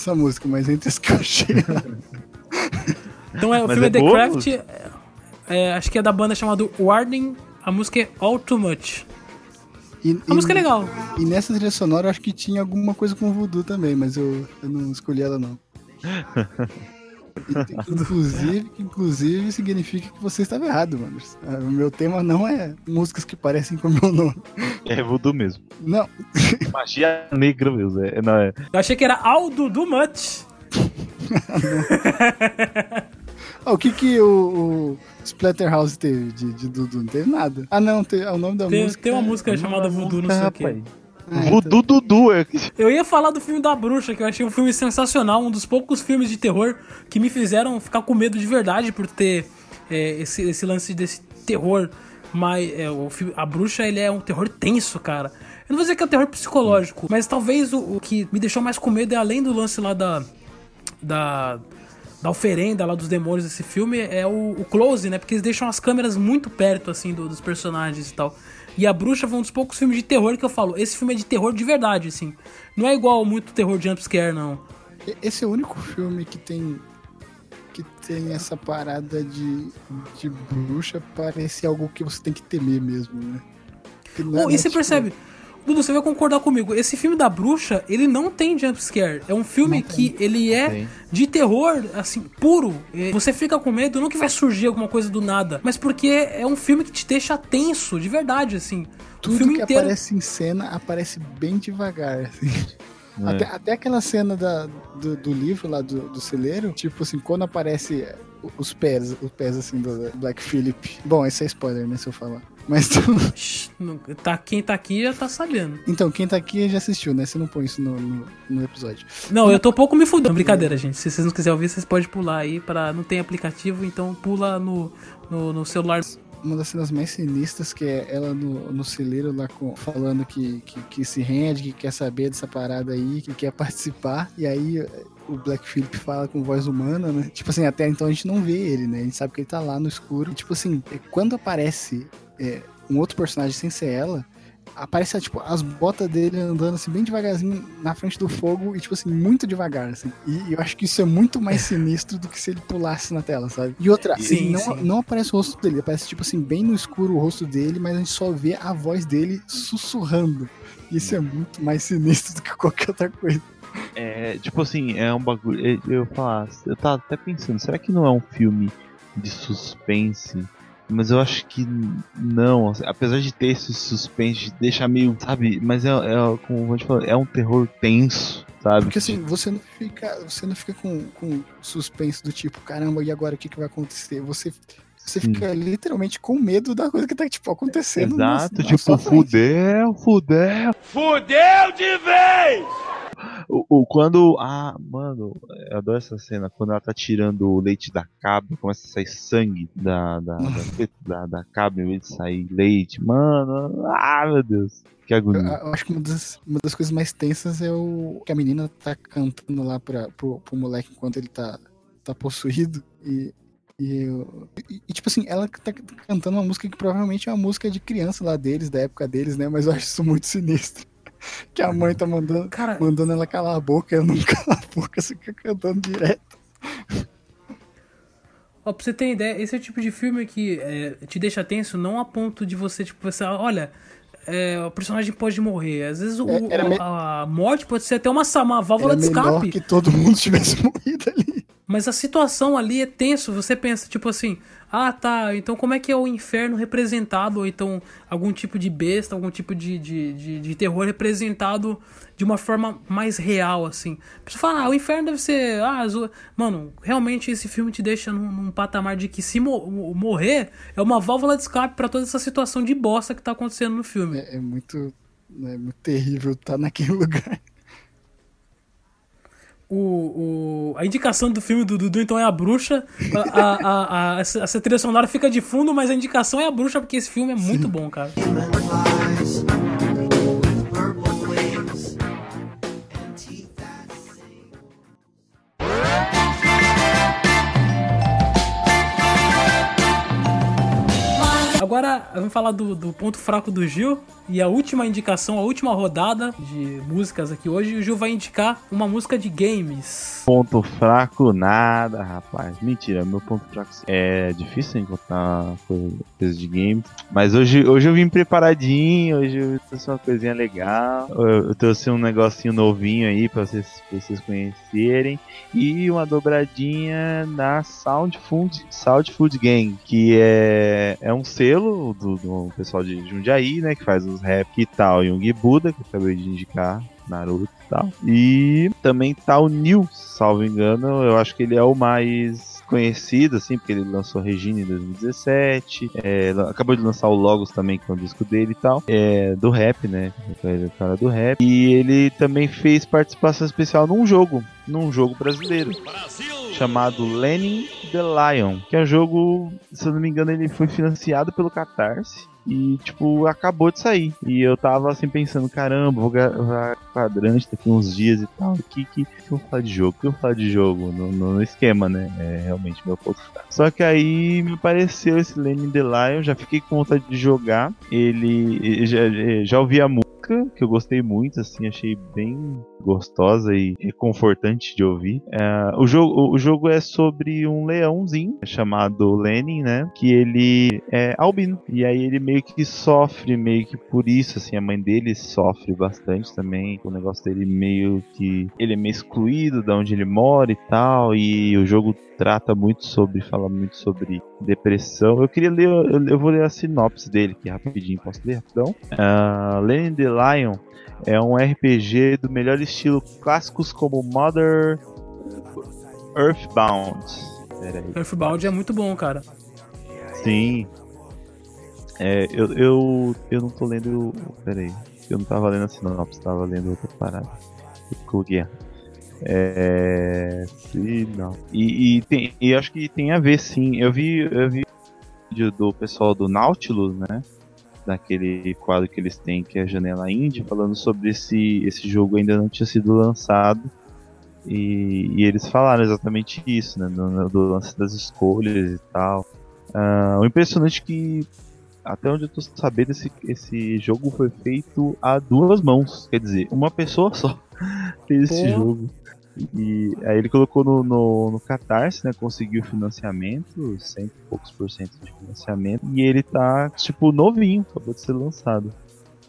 [0.00, 1.56] essa música, mas entre as que eu achei.
[3.32, 4.46] Então é, o Mas filme é The boa Craft.
[4.48, 4.90] é,
[5.48, 7.36] é, acho que é da banda chamada Warning.
[7.62, 9.06] A música é All Too Much.
[10.04, 10.88] E, A música é legal.
[11.16, 14.48] E nessa trilha sonora eu acho que tinha alguma coisa com voodoo também, mas eu,
[14.62, 15.56] eu não escolhi ela não.
[17.88, 21.16] Inclusive, inclusive significa que você estava errado, mano.
[21.46, 24.36] Ah, O meu tema não é músicas que parecem com o meu nome.
[24.86, 25.62] É voodoo mesmo.
[25.80, 26.08] Não,
[26.72, 28.02] Magia negra mesmo.
[28.04, 28.52] É, não, é.
[28.72, 30.44] Eu achei que era All Do Much.
[33.64, 36.98] Ah, o que que o, o Splatterhouse teve de, de Dudu?
[36.98, 37.66] Não teve nada.
[37.70, 39.02] Ah, não, tem, o nome da Tem, música.
[39.02, 40.82] tem uma é- música chamada Voodoo, não sei o quê.
[41.30, 42.32] Voodoo Dudu.
[42.32, 42.46] É...
[42.78, 45.64] Eu ia falar do filme da bruxa, que eu achei um filme sensacional, um dos
[45.64, 46.74] poucos filmes de terror
[47.08, 49.46] que me fizeram ficar com medo de verdade por ter
[49.90, 51.88] é, esse, esse lance desse terror.
[52.32, 55.28] Mas é, o filme, a bruxa ele é um terror tenso, cara.
[55.68, 58.38] Eu não vou dizer que é um terror psicológico, mas talvez o, o que me
[58.38, 60.22] deixou mais com medo é além do lance lá da.
[61.02, 61.58] da
[62.22, 65.18] da oferenda lá dos demônios desse filme é o, o close, né?
[65.18, 68.36] Porque eles deixam as câmeras muito perto, assim, do- dos personagens e tal.
[68.78, 70.76] E a Bruxa foi um dos poucos filmes de terror que eu falo.
[70.76, 72.34] Esse filme é de terror de verdade, assim.
[72.76, 74.60] Não é igual muito terror jumpscare, não.
[75.22, 76.78] Esse é o único filme que tem
[77.72, 79.68] que tem essa parada de,
[80.18, 83.40] de bruxa parecer algo que você tem que temer mesmo, né?
[84.18, 85.12] É- Oh, e você tipo- percebe?
[85.66, 86.74] Dudu, você vai concordar comigo.
[86.74, 89.22] Esse filme da bruxa, ele não tem jumpscare.
[89.28, 90.88] É um filme que ele é Tem.
[91.12, 92.74] de terror, assim, puro.
[92.94, 96.08] É, Você fica com medo, não que vai surgir alguma coisa do nada, mas porque
[96.32, 98.82] é um filme que te deixa tenso, de verdade, assim.
[98.82, 99.82] o Tudo filme que inteiro.
[99.82, 102.20] aparece em cena aparece bem devagar.
[102.20, 102.48] assim.
[103.22, 103.28] É.
[103.30, 104.66] Até, até aquela cena da,
[105.00, 108.06] do, do livro lá do, do celeiro, tipo assim, quando aparece
[108.56, 110.98] os pés, os pés assim do Black Phillip.
[111.04, 112.40] Bom, esse é spoiler, né, se eu falar.
[112.68, 112.88] Mas
[114.22, 115.80] tá, quem tá aqui já tá sabendo.
[115.86, 117.26] então, quem tá aqui já assistiu, né?
[117.26, 119.06] Você não põe isso no, no, no episódio.
[119.30, 120.34] Não, eu tô um pouco me fudendo.
[120.34, 120.96] Brincadeira, gente.
[120.96, 122.60] Se vocês não quiserem ouvir, vocês podem pular aí.
[122.60, 122.92] Pra...
[122.92, 124.92] Não tem aplicativo, então pula no,
[125.30, 126.00] no, no celular.
[126.42, 130.62] Uma das cenas mais sinistras que é ela no, no celeiro lá com, falando que,
[130.64, 134.30] que, que se rende, que quer saber dessa parada aí, que quer participar.
[134.38, 134.86] E aí
[135.30, 137.30] o Black Phillip fala com voz humana, né?
[137.32, 139.00] Tipo assim, até então a gente não vê ele, né?
[139.00, 140.32] A gente sabe que ele tá lá no escuro.
[140.32, 142.06] E, tipo assim, eh, quando aparece
[142.38, 144.26] eh, um outro personagem sem ser ela,
[144.74, 148.94] aparece tipo as botas dele andando assim bem devagarzinho na frente do fogo e tipo
[148.94, 150.12] assim muito devagar assim.
[150.26, 153.22] E eu acho que isso é muito mais sinistro do que se ele pulasse na
[153.22, 153.74] tela, sabe?
[153.78, 154.82] E outra, Sim, não, sim.
[154.82, 157.94] não aparece o rosto dele, aparece tipo assim bem no escuro o rosto dele, mas
[157.94, 160.48] a gente só vê a voz dele sussurrando.
[160.90, 163.40] Isso é muito mais sinistro do que qualquer outra coisa.
[163.94, 165.80] É, tipo assim, é um bagulho.
[165.86, 168.70] Eu, eu falar, eu tava até pensando, será que não é um filme
[169.16, 170.44] de suspense?
[170.90, 171.66] Mas eu acho que
[172.16, 175.60] não, apesar de ter esse suspense, de deixar meio, sabe?
[175.62, 178.86] Mas é, é como a gente falou, é um terror tenso, sabe?
[178.86, 183.10] Porque assim, você não fica, você não fica com, com suspense do tipo, caramba, e
[183.10, 184.20] agora o que, que vai acontecer?
[184.20, 184.52] Você,
[184.96, 188.16] você fica literalmente com medo da coisa que tá tipo acontecendo.
[188.16, 190.74] Exato, na tipo, fudeu, fudeu.
[190.82, 192.89] Fudeu de vez!
[193.48, 194.36] O, o- quando.
[194.38, 195.36] Ah, mano,
[195.70, 196.48] eu adoro essa cena.
[196.50, 200.46] Quando ela tá tirando o leite da cabra, começa a sair sangue da, da, da,
[201.06, 203.02] da, da cabra em vez de sair leite.
[203.02, 204.82] Mano, ah, meu Deus.
[205.06, 205.40] Que Eu, agonia.
[205.62, 208.68] eu acho que uma das, uma das coisas mais tensas é o que a menina
[208.68, 211.58] tá cantando lá pra, pro, pro moleque enquanto ele tá,
[212.04, 212.82] tá possuído.
[213.04, 213.34] E,
[213.78, 215.72] e, eu- e- e, tipo assim, ela tá
[216.06, 219.36] cantando uma música que provavelmente é uma música de criança lá deles, da época deles,
[219.36, 219.48] né?
[219.48, 220.86] Mas eu acho isso muito sinistro.
[221.54, 224.74] Que a mãe tá mandando, Cara, mandando ela calar a boca, ela não cala a
[224.74, 226.38] boca, você fica cantando direto.
[228.64, 231.42] Ó, pra você ter ideia, esse é o tipo de filme que é, te deixa
[231.42, 233.70] tenso, não a ponto de você, tipo, pensar, olha,
[234.26, 235.84] é, o personagem pode morrer.
[235.84, 239.06] Às vezes o- É, me- a morte pode ser até uma, uma válvula Era de
[239.06, 239.50] escape.
[239.50, 241.46] que todo mundo tivesse morrido ali.
[241.66, 243.32] Mas a situação ali é tenso.
[243.32, 244.38] Você pensa, tipo assim,
[244.72, 247.40] ah tá, então como é que é o inferno representado?
[247.40, 251.80] Ou então algum tipo de besta, algum tipo de, de, de, de terror representado
[252.16, 253.98] de uma forma mais real, assim.
[254.24, 255.62] Pessoa fala, ah, o inferno deve ser.
[255.62, 256.10] Ah, zo-".
[256.36, 260.82] Mano, realmente esse filme te deixa num, num patamar de que se mo- morrer é
[260.82, 264.18] uma válvula de escape pra toda essa situação de bosta que tá acontecendo no filme.
[264.18, 264.92] É, é muito,
[265.44, 267.40] é muito terrível estar naquele lugar.
[269.70, 272.82] O, o, a indicação do filme do Dudu, então, é a bruxa.
[273.14, 276.46] A, a, a, a, essa essa trilha sonora fica de fundo, mas a indicação é
[276.46, 278.10] a bruxa, porque esse filme é muito bom, cara.
[291.70, 294.00] Agora vamos falar do, do ponto fraco do Gil.
[294.28, 297.76] E a última indicação, a última rodada de músicas aqui hoje.
[297.76, 300.22] O Gil vai indicar uma música de games.
[300.24, 302.56] Ponto fraco, nada, rapaz.
[302.60, 306.82] Mentira, meu ponto fraco é difícil encontrar coisa de game.
[307.10, 311.08] Mas hoje, hoje eu vim preparadinho, hoje eu trouxe uma coisinha legal.
[311.08, 315.18] Eu, trouxe um negocinho novinho aí pra vocês, pra vocês conhecerem.
[315.52, 322.16] E uma dobradinha na Sound Food, Sound Food Gang, que é, é um selo do,
[322.16, 323.74] do pessoal de Jundiaí, né?
[323.74, 325.04] Que faz os rap e tal.
[325.04, 326.82] Young Buda, que eu acabei de indicar.
[327.08, 327.92] Naruto e tal.
[328.06, 333.36] E também tá o Neil, salvo engano, eu acho que ele é o mais conhecido,
[333.36, 337.90] assim, porque ele lançou Regina em 2017, é, acabou de lançar o Logos também, que
[337.90, 340.12] é um disco dele e tal, é, do rap, né,
[340.44, 345.16] ele é cara do rap, e ele também fez participação especial num jogo, num jogo
[345.18, 345.72] brasileiro,
[346.52, 350.68] chamado Lenin the Lion, que é um jogo, se eu não me engano, ele foi
[350.68, 354.12] financiado pelo Catarse, e, tipo, acabou de sair.
[354.26, 358.54] E eu tava assim pensando, caramba, vou gravar quadrante daqui uns dias e tal.
[358.54, 359.96] O que, que, que eu vou falar de jogo?
[359.96, 360.92] O que eu vou falar de jogo?
[360.92, 362.10] No, no- esquema, né?
[362.18, 363.18] É realmente meu ponto.
[363.48, 367.72] Só que aí me apareceu esse Lenin The Lion, já fiquei com vontade de jogar.
[367.90, 368.84] Ele.
[368.86, 368.98] Já,
[369.44, 372.36] já ouvi a música, que eu gostei muito, assim, achei bem
[372.80, 375.22] gostosa e reconfortante de ouvir.
[375.32, 379.90] É, o, jogo, o jogo é sobre um leãozinho chamado Lenin, né?
[379.94, 381.60] Que ele é albino.
[381.68, 385.74] E aí ele meio que sofre, meio que por isso, assim, a mãe dele sofre
[385.74, 386.80] bastante também.
[386.84, 388.48] O negócio dele meio que.
[388.58, 391.14] Ele é meio excluído de onde ele mora e tal.
[391.14, 395.22] E o jogo trata muito sobre, fala muito sobre depressão.
[395.22, 398.74] Eu queria ler, eu, eu vou ler a sinopse dele aqui rapidinho, posso ler rapidão?
[398.92, 400.52] Uh, Lenin the Lion
[401.06, 404.78] é um RPG do melhor estilo clássicos como Mother
[406.16, 407.04] Earthbound.
[407.94, 409.22] Earthbound é muito bom, cara.
[410.22, 410.66] Sim.
[411.98, 414.14] É, eu, eu, eu não tô lendo.
[414.44, 414.72] Pera aí.
[415.08, 417.28] Eu não tava lendo a sinopse, tava lendo outra parada.
[418.06, 418.46] Coloquei.
[419.22, 420.44] É.
[420.70, 421.36] Sim, não.
[421.52, 423.76] E, e, tem, e acho que tem a ver, sim.
[423.76, 424.64] Eu vi, eu vi
[425.30, 427.22] vídeo do pessoal do Nautilus, né?
[427.86, 432.16] Daquele quadro que eles têm, que é a Janela Indie, falando sobre esse, esse jogo
[432.16, 433.62] ainda não tinha sido lançado.
[434.46, 436.88] E, e eles falaram exatamente isso, né?
[436.88, 439.26] Do, do lance das escolhas e tal.
[439.68, 441.26] Uh, o impressionante é que,
[441.84, 446.08] até onde eu tô sabendo, esse, esse jogo foi feito a duas mãos.
[446.10, 447.38] Quer dizer, uma pessoa só
[448.06, 448.34] fez Pô.
[448.34, 448.90] esse jogo.
[449.56, 452.12] E aí ele colocou no, no, no Catarse, né?
[452.12, 455.86] Conseguiu financiamento, cento e poucos por cento de financiamento.
[455.92, 458.72] E ele tá, tipo, novinho, acabou de ser lançado.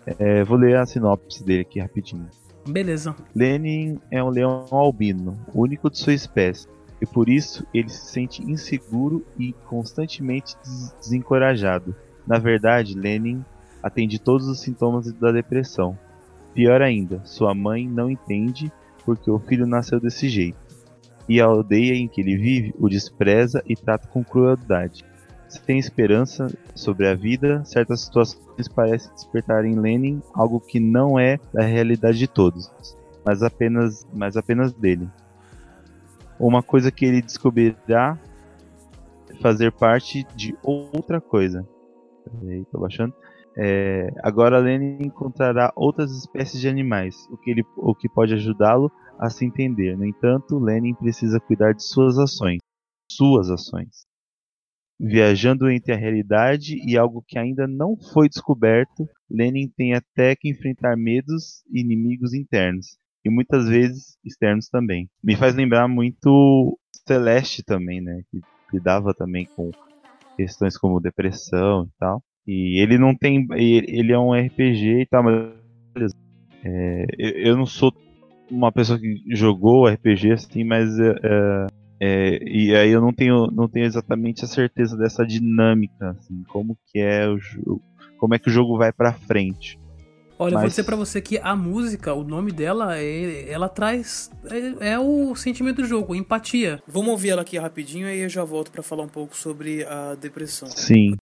[0.05, 2.27] É, vou ler a sinopse dele aqui rapidinho.
[2.67, 3.15] Beleza.
[3.35, 6.67] Lenin é um leão albino, único de sua espécie.
[7.01, 11.95] E por isso ele se sente inseguro e constantemente des desencorajado.
[12.27, 13.43] Na verdade, Lenin
[13.81, 15.97] atende todos os sintomas da depressão.
[16.53, 18.71] Pior ainda, sua mãe não entende
[19.05, 20.57] porque o filho nasceu desse jeito.
[21.27, 25.05] E a aldeia em que ele vive o despreza e trata com crueldade.
[25.47, 31.19] Se tem esperança sobre a vida, certas situações parecem despertar em Lenin algo que não
[31.19, 32.71] é da realidade de todos,
[33.25, 35.09] mas apenas, mas apenas dele.
[36.39, 38.17] Uma coisa que ele descobrirá
[39.29, 41.67] é fazer parte de outra coisa.
[42.39, 43.13] Peraí, tô baixando.
[43.57, 48.91] É, agora Lenin encontrará outras espécies de animais, o que, ele, o que pode ajudá-lo
[49.19, 49.97] a se entender.
[49.97, 52.59] No entanto, Lenin precisa cuidar de suas ações.
[53.11, 54.05] Suas ações.
[54.99, 60.49] Viajando entre a realidade e algo que ainda não foi descoberto, Lenin tem até que
[60.49, 65.09] enfrentar medos e inimigos internos, e muitas vezes externos também.
[65.23, 68.21] Me faz lembrar muito Celeste também, né?
[68.29, 68.41] Que
[68.71, 69.71] lidava também com
[70.37, 72.23] questões como depressão e tal.
[72.47, 73.47] E ele não tem.
[73.51, 76.11] Ele é um RPG e tal, mas.
[76.63, 77.93] É, eu não sou
[78.49, 80.99] uma pessoa que jogou RPG assim, mas.
[80.99, 81.67] É,
[82.03, 86.75] é, e aí eu não tenho, não tenho exatamente a certeza dessa dinâmica, assim, como
[86.87, 87.81] que é o jogo.
[88.17, 89.79] Como é que o jogo vai pra frente.
[90.41, 90.61] Olha, Mas...
[90.61, 94.31] vou dizer pra você que a música, o nome dela, é, ela traz.
[94.79, 96.81] É, é, o sentimento do jogo, empatia.
[96.87, 100.15] Vamos ouvir ela aqui rapidinho e eu já volto para falar um pouco sobre a
[100.15, 100.67] depressão.
[100.69, 101.15] Sim.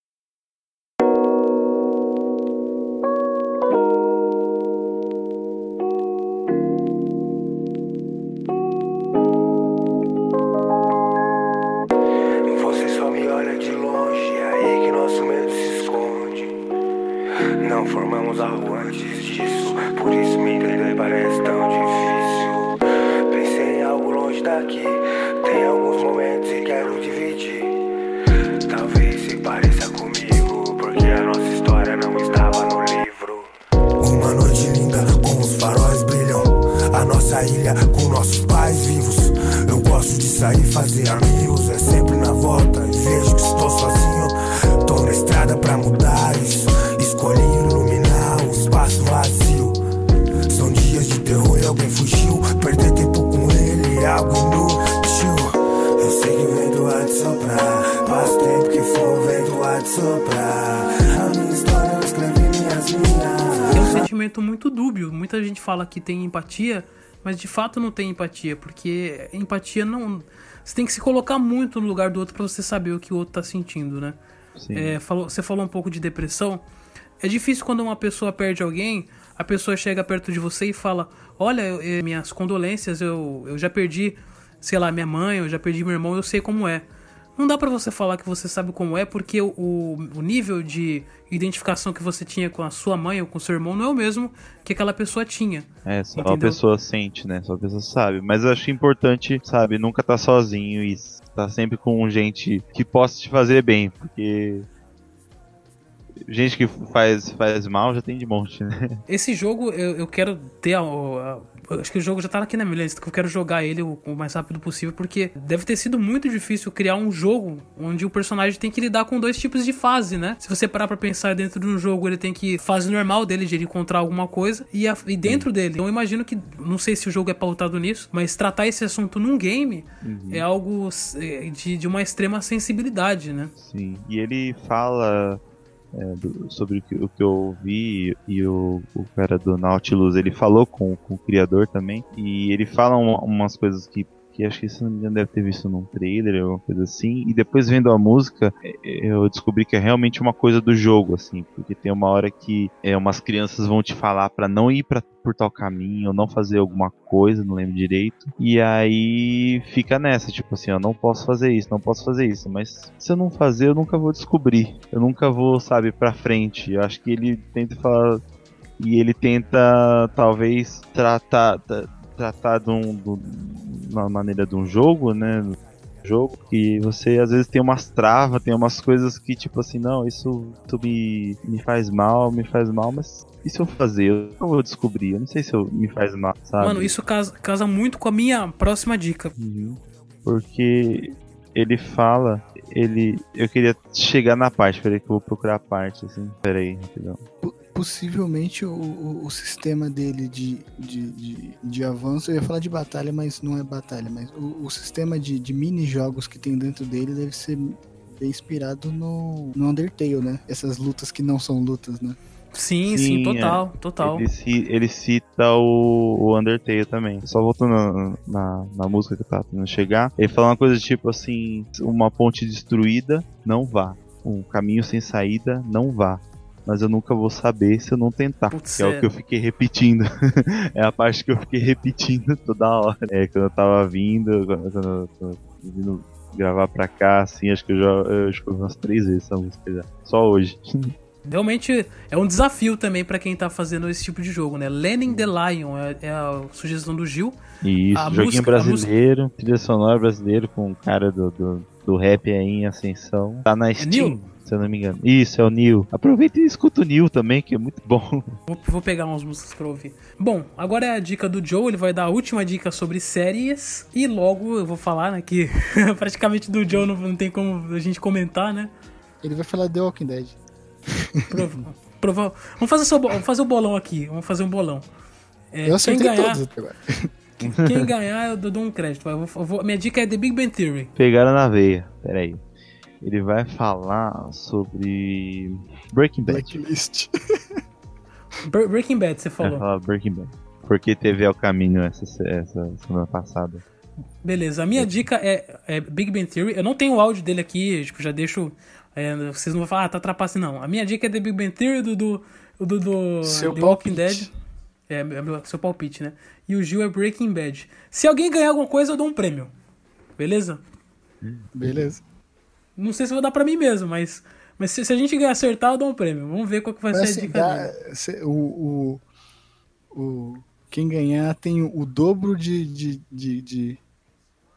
[66.39, 66.85] Empatia,
[67.23, 70.23] mas de fato não tem empatia, porque empatia não.
[70.63, 73.13] Você tem que se colocar muito no lugar do outro para você saber o que
[73.13, 74.13] o outro tá sentindo, né?
[74.69, 76.61] É, falou, você falou um pouco de depressão.
[77.21, 79.07] É difícil quando uma pessoa perde alguém,
[79.37, 83.69] a pessoa chega perto de você e fala: Olha, eu, minhas condolências, eu, eu já
[83.69, 84.15] perdi,
[84.59, 86.83] sei lá, minha mãe, eu já perdi meu irmão, eu sei como é.
[87.39, 89.53] Não dá para você falar que você sabe como é, porque o,
[90.13, 93.55] o nível de identificação que você tinha com a sua mãe ou com o seu
[93.55, 94.29] irmão não é o mesmo
[94.61, 95.63] que aquela pessoa tinha.
[95.85, 96.33] É, só entendeu?
[96.33, 97.41] a pessoa sente, né?
[97.41, 98.19] Só a pessoa sabe.
[98.19, 100.97] Mas eu acho importante, sabe, nunca tá sozinho e
[101.33, 104.61] tá sempre com gente que possa te fazer bem, porque
[106.27, 108.99] gente que faz, faz mal já tem de monte, né?
[109.07, 111.39] Esse jogo eu, eu quero ter a, a,
[111.79, 113.81] acho que o jogo já tá aqui na minha lista, que eu quero jogar ele
[113.81, 118.05] o, o mais rápido possível, porque deve ter sido muito difícil criar um jogo onde
[118.05, 120.35] o personagem tem que lidar com dois tipos de fase, né?
[120.39, 123.45] Se você parar pra pensar dentro de um jogo, ele tem que fase normal dele
[123.45, 125.73] de ele encontrar alguma coisa e, a- e dentro dele.
[125.73, 128.83] Então eu imagino que, não sei se o jogo é pautado nisso, mas tratar esse
[128.83, 129.83] assunto num game
[130.31, 133.49] é algo é, de, de uma extrema sensibilidade, né?
[133.55, 133.97] Sim.
[134.07, 135.39] E ele fala
[135.93, 140.15] é, do- sobre o que, o que eu ouvi e o, o cara do Nautilus,
[140.15, 142.03] ele falou com, com o criador também.
[142.17, 144.05] E ele fala uma- umas coisas que,
[144.39, 147.25] que acho que se não me engano deve ter visto num trailer, alguma coisa assim.
[147.27, 151.15] E depois vendo a música, é, eu descobri que é realmente uma coisa do jogo,
[151.15, 151.43] assim.
[151.53, 155.03] Porque tem uma hora que é, umas crianças vão te falar pra não ir pra,
[155.21, 158.27] por tal caminho, ou não fazer alguma coisa, não lembro direito.
[158.39, 162.49] E aí fica nessa, tipo assim, eu não posso fazer isso, não posso fazer isso.
[162.49, 164.73] Mas se eu não fazer, eu nunca vou descobrir.
[164.89, 166.71] Eu nunca vou, sabe, pra frente.
[166.71, 168.21] Eu acho que ele tenta falar.
[168.79, 171.61] E ele tenta, talvez, tratar.
[172.19, 175.43] Tra- Tratar de, um, de uma maneira de um jogo, né?
[176.03, 180.07] jogo que você às vezes tem umas travas, tem umas coisas que tipo assim, não,
[180.07, 184.05] isso, isso me, me faz mal, me faz mal, mas e se eu fazer?
[184.05, 186.67] Eu não vou descobrir, eu não sei se eu, me faz mal, sabe?
[186.67, 189.31] Mano, isso casa, casa muito com a minha próxima dica.
[189.37, 189.75] Uhum.
[190.23, 191.13] Porque
[191.55, 192.41] ele fala,
[192.71, 193.17] ele.
[193.33, 196.29] Eu queria chegar na parte, peraí que eu vou procurar a parte, assim.
[196.41, 197.17] Peraí, rapidão.
[197.79, 202.69] Possivelmente o, o, o sistema dele de, de, de, de avanço, eu ia falar de
[202.69, 206.85] batalha, mas não é batalha, mas o, o sistema de, de mini-jogos que tem dentro
[206.85, 207.57] dele deve ser
[208.19, 210.39] bem inspirado no, no Undertale, né?
[210.47, 212.15] Essas lutas que não são lutas, né?
[212.51, 213.77] Sim, sim, Sim, total, é.
[213.77, 214.19] total.
[214.19, 217.21] Ele, ele cita o, o Undertale também.
[217.25, 220.11] Só voltando na, na, na música que eu tava tentando chegar.
[220.17, 223.95] Ele fala uma coisa tipo assim: uma ponte destruída, não vá.
[224.25, 226.19] Um caminho sem saída, não vá.
[226.69, 228.51] Mas eu nunca vou saber se eu não tentar.
[228.51, 228.89] Putz, que é, é.
[228.89, 230.03] o que eu fiquei repetindo.
[230.75, 232.97] é a parte que eu fiquei repetindo toda hora.
[233.09, 236.03] É, quando eu tava vindo, quando quando eu tô vindo
[236.37, 239.81] gravar pra cá, assim, acho que eu já eu umas três vezes essa música já.
[240.03, 240.59] Só hoje.
[241.27, 244.69] Realmente é um desafio também pra quem tá fazendo esse tipo de jogo, né?
[244.69, 247.33] Lenin the Lion é, é a sugestão do Gil.
[247.63, 252.31] Isso, A joguinho música- brasileiro, trilha sonora brasileiro com o cara do, do, do rap
[252.31, 253.41] aí em ascensão.
[253.43, 254.21] Tá na Steam, Neil?
[254.49, 254.99] Se eu não me engano.
[255.03, 255.87] Isso, é o Neil.
[255.91, 258.21] Aproveita e escuta o Neil também, que é muito bom.
[258.47, 259.93] Vou, vou pegar umas músicas pra ouvir.
[260.19, 263.87] Bom, agora é a dica do Joe, ele vai dar a última dica sobre séries.
[263.93, 265.49] E logo eu vou falar, né, que
[265.97, 268.69] praticamente do Joe não, não tem como a gente comentar, né?
[269.23, 270.25] Ele vai falar The Walking Dead.
[271.29, 274.79] Prova- prova- vamos, fazer só, vamos fazer o bolão aqui, vamos fazer um bolão.
[275.51, 276.75] É, Eu quem acertei ganhar, todos até agora.
[277.67, 279.07] quem ganhar eu dou um crédito.
[279.09, 280.89] Eu vou- eu vou- minha dica é The Big Bang Theory.
[280.95, 282.35] Pegaram na veia, peraí.
[283.01, 285.55] Ele vai falar sobre
[285.93, 286.41] Breaking Bad.
[286.57, 287.07] Blacklist.
[288.49, 289.59] Bre- Breaking Bad, você Vai falou.
[289.59, 290.29] falar Breaking Bad.
[290.67, 293.63] Porque teve ao caminho essa, essa semana passada.
[294.23, 296.55] Beleza, a minha dica é, é Big Bang Theory.
[296.55, 298.51] Eu não tenho o áudio dele aqui, tipo, já deixo.
[298.95, 300.61] é, vocês não vão falar, ah, tá trapace, não.
[300.61, 302.21] A minha dica é The Big Bang Theory do, do,
[302.59, 303.95] do, do Seu The Walking palpite.
[304.25, 304.31] Dead.
[304.89, 306.13] É, é meu- seu palpite, né?
[306.47, 307.69] E o Gil é Breaking Bad.
[307.89, 309.47] Se alguém ganhar alguma coisa, eu dou um prêmio.
[310.17, 310.59] Beleza?
[311.53, 312.01] Beleza.
[312.79, 314.23] Não sei se vai dar pra mim mesmo, mas,
[314.57, 316.27] mas se, se a gente acertar, eu dou um prêmio.
[316.27, 319.01] Vamos ver qual que vai ser a dica dá- cê- o, o,
[319.91, 320.37] o-
[320.69, 323.77] quem ganhar tem o dobro de, de, de, de,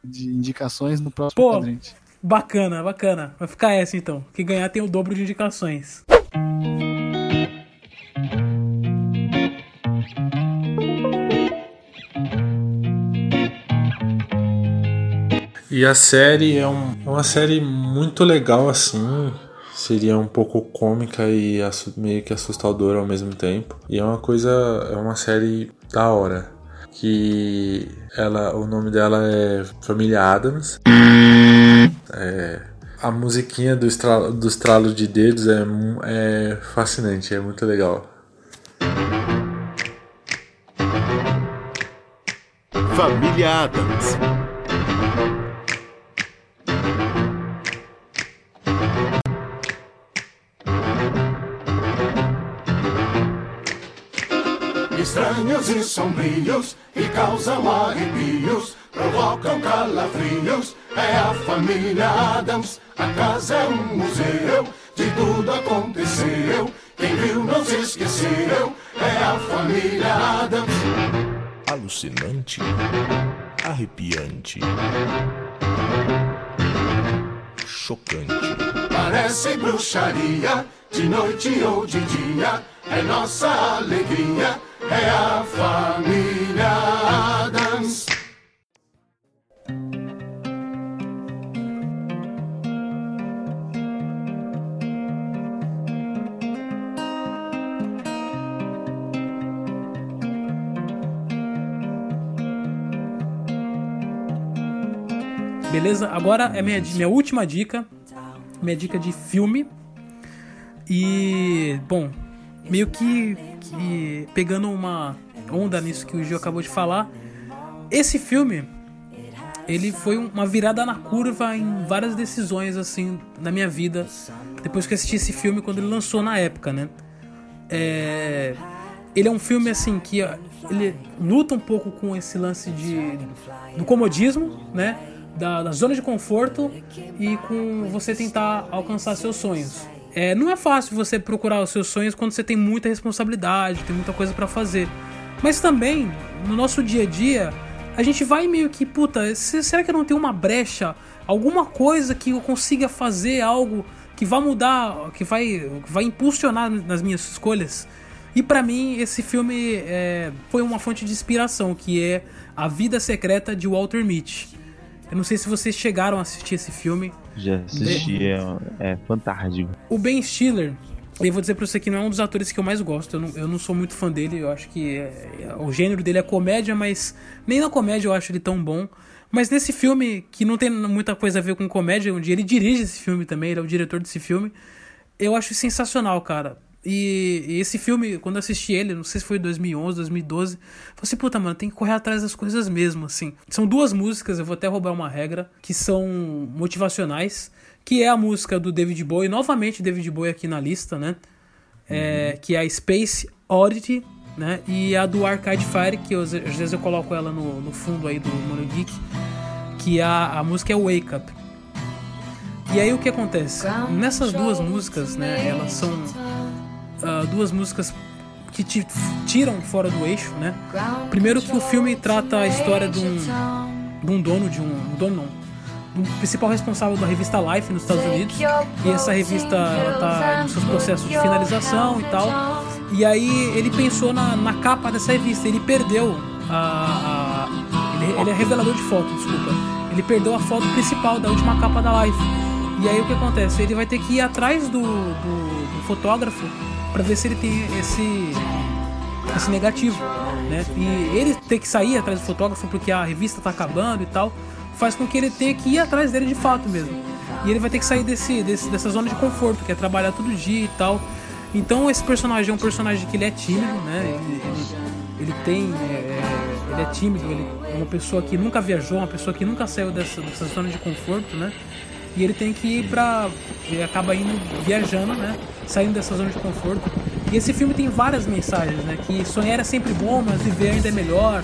[0.04, 1.52] de indicações no próximo Pô.
[1.52, 1.94] quadrante.
[2.22, 3.34] Bacana, bacana.
[3.38, 4.24] Vai ficar essa então.
[4.32, 6.04] Quem ganhar tem o dobro de indicações.
[15.72, 19.32] E a série é um- é uma série muito legal assim.
[19.74, 21.60] Seria um pouco cômica e
[21.96, 23.74] meio que assustadora ao mesmo tempo.
[23.88, 24.50] E é uma coisa,
[24.92, 26.50] é uma série da hora.
[26.92, 30.78] Que ela, o nome dela é Família Adams.
[32.12, 32.60] É,
[33.02, 35.64] a musiquinha do estralo, do estralo de dedos é,
[36.04, 38.06] é fascinante, é muito legal.
[42.94, 44.18] Família Adams.
[55.82, 60.76] Sombrios e causam arrepios, provocam calafrios.
[60.96, 66.70] É a família Adams, a casa é um museu, de tudo aconteceu.
[66.96, 70.72] Quem viu não se esqueceu, é a família Adams.
[71.70, 72.60] Alucinante.
[73.64, 74.60] Arrepiante.
[77.66, 78.34] Chocante.
[78.90, 84.60] Parece bruxaria, de noite ou de dia, é nossa alegria,
[84.92, 86.68] é a família
[87.46, 88.06] Adams.
[105.72, 106.08] Beleza?
[106.08, 107.86] Agora é minha, minha última dica.
[108.60, 109.66] Minha dica de filme.
[110.88, 112.10] E, bom,
[112.68, 115.16] meio que, que pegando uma
[115.50, 117.10] onda nisso que o Gil acabou de falar.
[117.90, 118.64] Esse filme,
[119.68, 124.06] ele foi uma virada na curva em várias decisões, assim, na minha vida.
[124.62, 126.88] Depois que assisti esse filme, quando ele lançou na época, né?
[127.68, 128.54] É...
[129.14, 130.20] Ele é um filme, assim, que
[130.70, 133.18] ele luta um pouco com esse lance de
[133.76, 134.98] do comodismo, né?
[135.36, 136.70] Da, da zona de conforto
[137.18, 139.86] e com você tentar alcançar seus sonhos.
[140.14, 143.96] É, não é fácil você procurar os seus sonhos quando você tem muita responsabilidade, tem
[143.96, 144.88] muita coisa para fazer.
[145.42, 146.10] Mas também,
[146.46, 147.52] no nosso dia a dia,
[147.96, 150.94] a gente vai meio que, puta, será que eu não tenho uma brecha?
[151.26, 153.84] Alguma coisa que eu consiga fazer algo
[154.14, 157.88] que vai mudar, que vai, vai impulsionar nas minhas escolhas?
[158.34, 162.24] E para mim, esse filme é, foi uma fonte de inspiração, que é
[162.56, 164.58] A Vida Secreta de Walter Mitty.
[165.10, 167.12] Eu não sei se vocês chegaram a assistir esse filme.
[167.36, 168.38] Já assisti, é,
[168.80, 169.70] é fantástico.
[169.88, 170.72] O Ben Stiller,
[171.20, 173.16] eu vou dizer pra você que não é um dos atores que eu mais gosto.
[173.16, 174.38] Eu não, eu não sou muito fã dele.
[174.38, 177.14] Eu acho que é, é, o gênero dele é comédia, mas
[177.46, 178.88] nem na comédia eu acho ele tão bom.
[179.30, 182.82] Mas nesse filme, que não tem muita coisa a ver com comédia, onde ele dirige
[182.82, 184.52] esse filme também, ele é o diretor desse filme,
[185.18, 186.58] eu acho sensacional, cara.
[186.84, 190.66] E, e, esse filme, quando eu assisti ele, não sei se foi 2011, 2012, falei
[191.02, 193.34] assim, puta, mano, tem que correr atrás das coisas mesmo, assim.
[193.48, 196.04] São duas músicas, eu vou até roubar uma regra, que são
[196.54, 197.52] motivacionais,
[197.84, 201.16] que é a música do David Bowie, novamente David Bowie aqui na lista, né?
[201.88, 204.04] É, que é a Space Oddity,
[204.36, 204.60] né?
[204.66, 208.08] E a do Arcade Fire, que eu, às vezes eu coloco ela no, no fundo
[208.08, 208.92] aí do Mono Geek,
[209.78, 211.32] que a, a música é Wake Up.
[212.74, 213.66] E aí o que acontece?
[213.90, 215.46] Nessas duas músicas, né?
[215.46, 215.90] Elas são
[217.02, 217.92] uh, duas músicas
[218.52, 218.86] que te
[219.26, 220.54] tiram fora do eixo, né?
[221.10, 223.16] Primeiro que o filme trata a história de um,
[224.02, 227.82] de um dono de um, um dono não, do principal responsável da revista Life nos
[227.82, 228.36] Estados Unidos.
[228.84, 232.64] E essa revista ela tá nos seus processos de finalização e tal.
[232.92, 236.20] E aí ele pensou na, na capa dessa revista, ele perdeu
[236.50, 239.50] a, a ele, ele, é revelador de foto, desculpa.
[239.90, 242.18] Ele perdeu a foto principal da última capa da Life.
[242.82, 243.62] E aí o que acontece?
[243.62, 246.44] Ele vai ter que ir atrás do, do, do fotógrafo
[246.92, 248.32] para ver se ele tem esse
[249.36, 249.98] esse negativo,
[250.50, 250.64] né?
[250.76, 254.32] E ele ter que sair atrás do fotógrafo porque a revista tá acabando e tal,
[254.76, 257.02] faz com que ele tenha que ir atrás dele de fato mesmo.
[257.44, 260.12] E ele vai ter que sair desse, desse dessa zona de conforto, que é trabalhar
[260.12, 261.00] todo dia e tal.
[261.54, 264.02] Então esse personagem é um personagem que ele é tímido, né?
[264.04, 264.66] Ele, ele,
[265.20, 266.20] ele tem, é,
[266.72, 269.90] ele é tímido, ele é uma pessoa que nunca viajou, uma pessoa que nunca saiu
[269.90, 271.52] dessa, dessa zona de conforto, né?
[272.16, 273.28] E ele tem que ir pra.
[273.68, 275.36] Ele acaba indo viajando, né?
[275.66, 276.82] Saindo dessa zona de conforto.
[277.32, 278.98] E esse filme tem várias mensagens, né?
[279.06, 281.42] Que sonhar é sempre bom, mas viver ainda é melhor.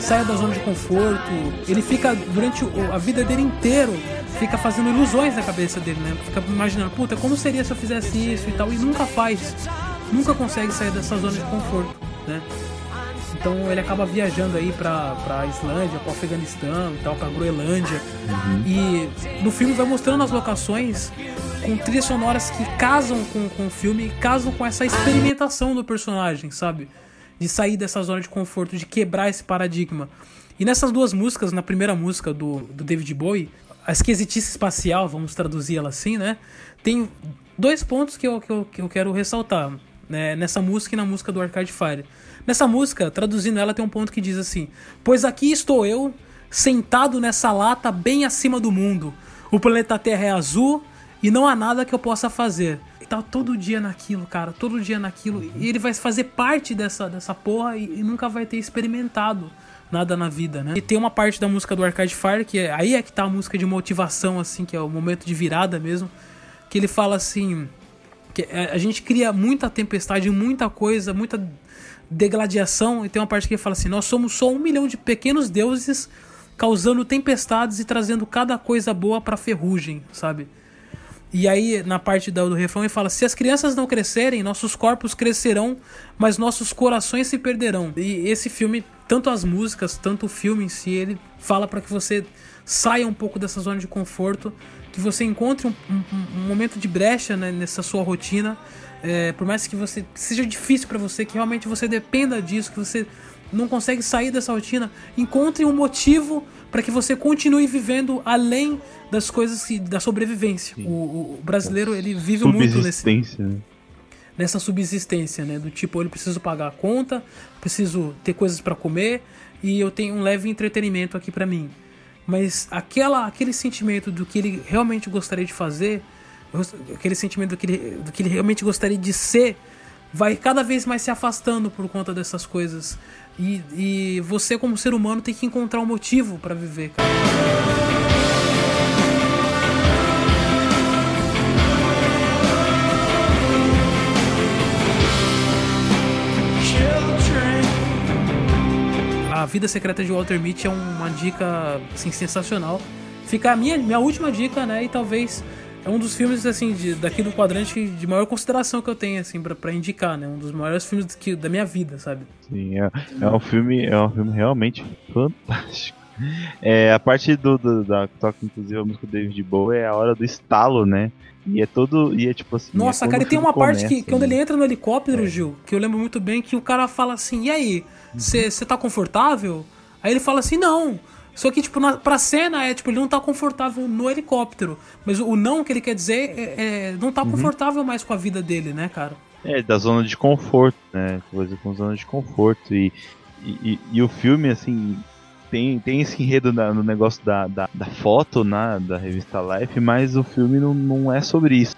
[0.00, 1.30] Saia da zona de conforto.
[1.68, 3.92] Ele fica durante a vida dele inteiro
[4.40, 6.16] fica fazendo ilusões na cabeça dele, né?
[6.24, 9.54] Fica imaginando, puta, como seria se eu fizesse isso e tal, e nunca faz.
[10.10, 11.94] Nunca consegue sair dessa zona de conforto,
[12.26, 12.40] né?
[13.34, 18.00] Então ele acaba viajando aí pra, pra Islândia, pro Afeganistão e tal, pra Groenlândia.
[18.28, 18.62] Uhum.
[18.66, 21.12] E no filme vai mostrando as locações
[21.64, 26.50] com trilhas sonoras que casam com, com o filme, casam com essa experimentação do personagem,
[26.50, 26.88] sabe?
[27.40, 30.08] De sair dessa zona de conforto, de quebrar esse paradigma.
[30.58, 33.48] E nessas duas músicas, na primeira música do, do David Bowie,
[33.86, 36.36] a esquisitice espacial, vamos traduzir ela assim, né?
[36.82, 37.08] Tem
[37.56, 39.72] dois pontos que eu, que eu, que eu quero ressaltar
[40.08, 40.34] né?
[40.34, 42.04] nessa música e na música do Arcade Fire.
[42.46, 44.68] Nessa música, traduzindo ela, tem um ponto que diz assim:
[45.04, 46.12] Pois aqui estou eu,
[46.50, 49.14] sentado nessa lata bem acima do mundo.
[49.50, 50.82] O planeta Terra é azul
[51.22, 52.80] e não há nada que eu possa fazer.
[53.10, 55.42] Tá todo dia naquilo, cara, todo dia naquilo.
[55.56, 59.50] E ele vai fazer parte dessa, dessa porra e, e nunca vai ter experimentado
[59.90, 60.74] nada na vida, né?
[60.76, 63.24] E tem uma parte da música do Arcade Fire que é, aí é que tá
[63.24, 66.08] a música de motivação assim, que é o momento de virada mesmo,
[66.70, 67.68] que ele fala assim,
[68.32, 71.44] que a gente cria muita tempestade, muita coisa, muita
[72.08, 74.96] degladiação, e tem uma parte que ele fala assim: "Nós somos só um milhão de
[74.96, 76.08] pequenos deuses
[76.56, 80.46] causando tempestades e trazendo cada coisa boa para ferrugem", sabe?
[81.32, 85.14] E aí, na parte do refrão, ele fala: Se as crianças não crescerem, nossos corpos
[85.14, 85.76] crescerão,
[86.18, 87.92] mas nossos corações se perderão.
[87.96, 91.90] E esse filme, tanto as músicas, tanto o filme em si, ele fala para que
[91.90, 92.24] você
[92.64, 94.52] saia um pouco dessa zona de conforto,
[94.92, 96.02] que você encontre um, um,
[96.36, 98.58] um momento de brecha né, nessa sua rotina.
[99.02, 102.78] É, por mais que você seja difícil para você, que realmente você dependa disso, que
[102.78, 103.06] você
[103.52, 108.80] não consegue sair dessa rotina, encontre um motivo para que você continue vivendo além
[109.10, 110.76] das coisas que, da sobrevivência.
[110.78, 113.56] O, o- brasileiro ele vive muito nesse, Subsistência, né?
[114.38, 115.58] nessa subsistência, né?
[115.58, 117.22] Do tipo, eu preciso pagar a conta,
[117.60, 119.22] preciso ter coisas pra comer
[119.62, 121.68] e eu tenho um leve entretenimento aqui pra mim.
[122.26, 126.00] Mas aquela, aquele sentimento do que ele realmente gostaria de fazer,
[126.94, 129.56] aquele sentimento do que, ele, do que ele realmente gostaria de ser,
[130.12, 132.96] vai cada vez mais se afastando por conta dessas coisas.
[133.38, 137.08] E, e você, como ser humano, tem que encontrar um motivo pra viver, cara.
[149.32, 152.78] A Vida Secreta de Walter Mitty é uma dica assim, sensacional.
[153.24, 154.84] Fica a minha, minha última dica, né?
[154.84, 155.42] E talvez
[155.84, 159.20] é um dos filmes assim de, daqui do quadrante de maior consideração que eu tenho
[159.20, 160.26] assim pra, pra indicar, né?
[160.28, 162.26] Um dos maiores filmes que, da minha vida, sabe?
[162.48, 162.90] Sim, é,
[163.20, 165.98] é um filme, é um filme realmente fantástico.
[166.60, 169.86] É, a parte do, do- da que toca inclusive a música do David Bowie é
[169.86, 171.10] a hora do estalo, né?
[171.46, 172.70] E é todo, e é tipo assim.
[172.74, 174.26] Nossa, é cara, e tem uma parte que, começa, que quando né?
[174.28, 177.44] ele entra no helicóptero, Gil, que eu lembro muito bem, que o cara fala assim,
[177.44, 177.84] e aí,
[178.14, 179.64] você tá confortável?
[180.02, 181.00] Aí ele fala assim, não.
[181.34, 184.78] Só que, tipo, na, pra cena é, tipo, ele não tá confortável no helicóptero.
[185.06, 186.54] Mas o, o não que ele quer dizer é,
[186.92, 189.14] é não tá confortável mais com a vida dele, né, cara?
[189.44, 191.20] É, da zona de conforto, né?
[191.30, 192.74] Coisa com zona de conforto.
[192.74, 192.92] E,
[193.42, 194.98] e, e- e o filme, assim,
[195.50, 199.80] tem, tem esse enredo na- no negócio da, da, da foto né, da revista Life,
[199.80, 201.74] mas o filme não, não é sobre isso.